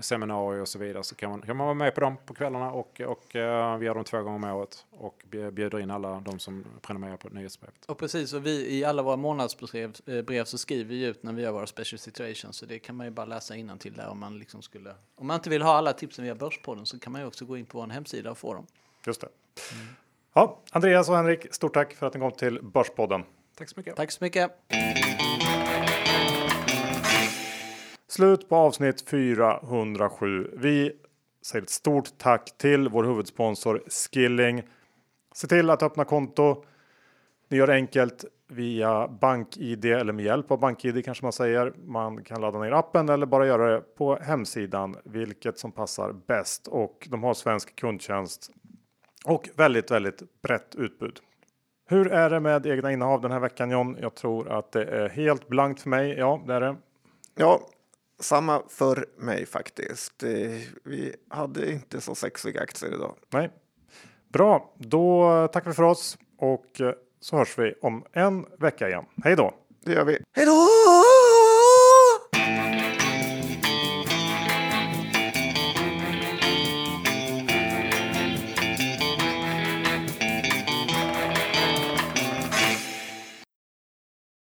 seminarier 0.00 0.60
och 0.60 0.68
så 0.68 0.78
vidare. 0.78 1.04
Så 1.04 1.14
kan 1.14 1.30
man, 1.30 1.42
kan 1.42 1.56
man 1.56 1.66
vara 1.66 1.74
med 1.74 1.94
på 1.94 2.00
dem 2.00 2.16
på 2.26 2.34
kvällarna 2.34 2.72
och, 2.72 3.00
och 3.00 3.36
eh, 3.36 3.78
vi 3.78 3.86
gör 3.86 3.94
dem 3.94 4.04
två 4.04 4.22
gånger 4.22 4.50
om 4.50 4.56
året 4.56 4.86
och 4.90 5.24
bjuder 5.28 5.80
in 5.80 5.90
alla 5.90 6.20
de 6.20 6.38
som 6.38 6.64
prenumererar 6.82 7.16
på 7.16 7.28
nyhetsbrevet. 7.28 7.84
Och 7.86 7.98
precis, 7.98 8.32
och 8.32 8.46
vi 8.46 8.78
i 8.78 8.84
alla 8.84 9.02
våra 9.02 9.16
månadsbrev 9.16 9.94
eh, 10.06 10.22
brev 10.22 10.44
så 10.44 10.58
skriver 10.58 10.84
vi 10.84 11.04
ut 11.04 11.22
när 11.22 11.32
vi 11.32 11.42
gör 11.42 11.52
våra 11.52 11.66
special 11.66 11.98
situations. 11.98 12.56
Så 12.56 12.66
det 12.66 12.78
kan 12.78 12.96
man 12.96 13.06
ju 13.06 13.10
bara 13.10 13.26
läsa 13.26 13.56
innan 13.56 13.78
till 13.78 13.92
där 13.92 14.08
om 14.08 14.18
man 14.18 14.38
liksom 14.38 14.62
skulle. 14.62 14.94
Om 15.14 15.26
man 15.26 15.34
inte 15.34 15.50
vill 15.50 15.62
ha 15.62 15.72
alla 15.72 15.92
tipsen 15.92 16.24
via 16.24 16.34
Börspodden 16.34 16.86
så 16.86 16.98
kan 16.98 17.12
man 17.12 17.20
ju 17.20 17.26
också 17.26 17.44
gå 17.44 17.56
in 17.56 17.66
på 17.66 17.78
vår 17.78 17.86
hemsida 17.86 18.30
och 18.30 18.38
få 18.38 18.54
dem. 18.54 18.66
Just 19.06 19.20
det. 19.20 19.28
Mm. 19.72 19.86
Ja, 20.34 20.58
Andreas 20.70 21.08
och 21.08 21.16
Henrik, 21.16 21.54
stort 21.54 21.74
tack 21.74 21.94
för 21.94 22.06
att 22.06 22.14
ni 22.14 22.20
kom 22.20 22.32
till 22.32 22.62
Börspodden. 22.62 23.24
Tack 23.56 23.68
så 23.68 23.74
mycket. 23.76 23.96
Tack 23.96 24.10
så 24.10 24.24
mycket. 24.24 24.50
Slut 28.12 28.48
på 28.48 28.56
avsnitt 28.56 29.08
407. 29.08 30.50
Vi 30.56 30.92
säger 31.42 31.62
ett 31.62 31.70
stort 31.70 32.18
tack 32.18 32.58
till 32.58 32.88
vår 32.88 33.04
huvudsponsor 33.04 33.82
Skilling. 33.88 34.62
Se 35.34 35.46
till 35.46 35.70
att 35.70 35.82
öppna 35.82 36.04
konto. 36.04 36.64
Ni 37.48 37.56
gör 37.56 37.66
det 37.66 37.72
enkelt 37.72 38.24
via 38.48 39.08
BankID 39.08 39.84
eller 39.84 40.12
med 40.12 40.24
hjälp 40.24 40.50
av 40.50 40.60
BankID 40.60 41.04
kanske 41.04 41.24
man 41.24 41.32
säger. 41.32 41.72
Man 41.84 42.24
kan 42.24 42.40
ladda 42.40 42.58
ner 42.58 42.72
appen 42.72 43.08
eller 43.08 43.26
bara 43.26 43.46
göra 43.46 43.74
det 43.74 43.80
på 43.80 44.16
hemsidan, 44.16 44.96
vilket 45.04 45.58
som 45.58 45.72
passar 45.72 46.12
bäst. 46.26 46.66
Och 46.66 47.08
de 47.10 47.22
har 47.22 47.34
svensk 47.34 47.76
kundtjänst 47.76 48.50
och 49.24 49.48
väldigt, 49.56 49.90
väldigt 49.90 50.42
brett 50.42 50.74
utbud. 50.74 51.20
Hur 51.88 52.12
är 52.12 52.30
det 52.30 52.40
med 52.40 52.66
egna 52.66 52.92
innehav 52.92 53.20
den 53.20 53.32
här 53.32 53.40
veckan 53.40 53.70
John? 53.70 53.96
Jag 54.00 54.14
tror 54.14 54.48
att 54.48 54.72
det 54.72 54.84
är 54.84 55.08
helt 55.08 55.48
blankt 55.48 55.80
för 55.80 55.88
mig. 55.88 56.18
Ja, 56.18 56.42
det 56.46 56.54
är 56.54 56.60
det. 56.60 56.76
Ja, 57.34 57.60
samma 58.22 58.62
för 58.68 59.06
mig 59.18 59.46
faktiskt. 59.46 60.22
Vi 60.84 61.14
hade 61.28 61.72
inte 61.72 62.00
så 62.00 62.14
sexiga 62.14 62.60
aktier 62.60 62.94
idag. 62.94 63.14
Nej. 63.30 63.50
Bra, 64.28 64.74
då 64.78 65.48
tackar 65.52 65.70
vi 65.70 65.74
för 65.74 65.82
oss 65.82 66.18
och 66.38 66.66
så 67.20 67.36
hörs 67.36 67.58
vi 67.58 67.74
om 67.82 68.04
en 68.12 68.46
vecka 68.58 68.88
igen. 68.88 69.04
Hej 69.24 69.36
då! 69.36 69.54
Det 69.84 69.92
gör 69.92 70.04
vi. 70.04 70.18
Hej 70.32 70.46
då! 70.46 70.68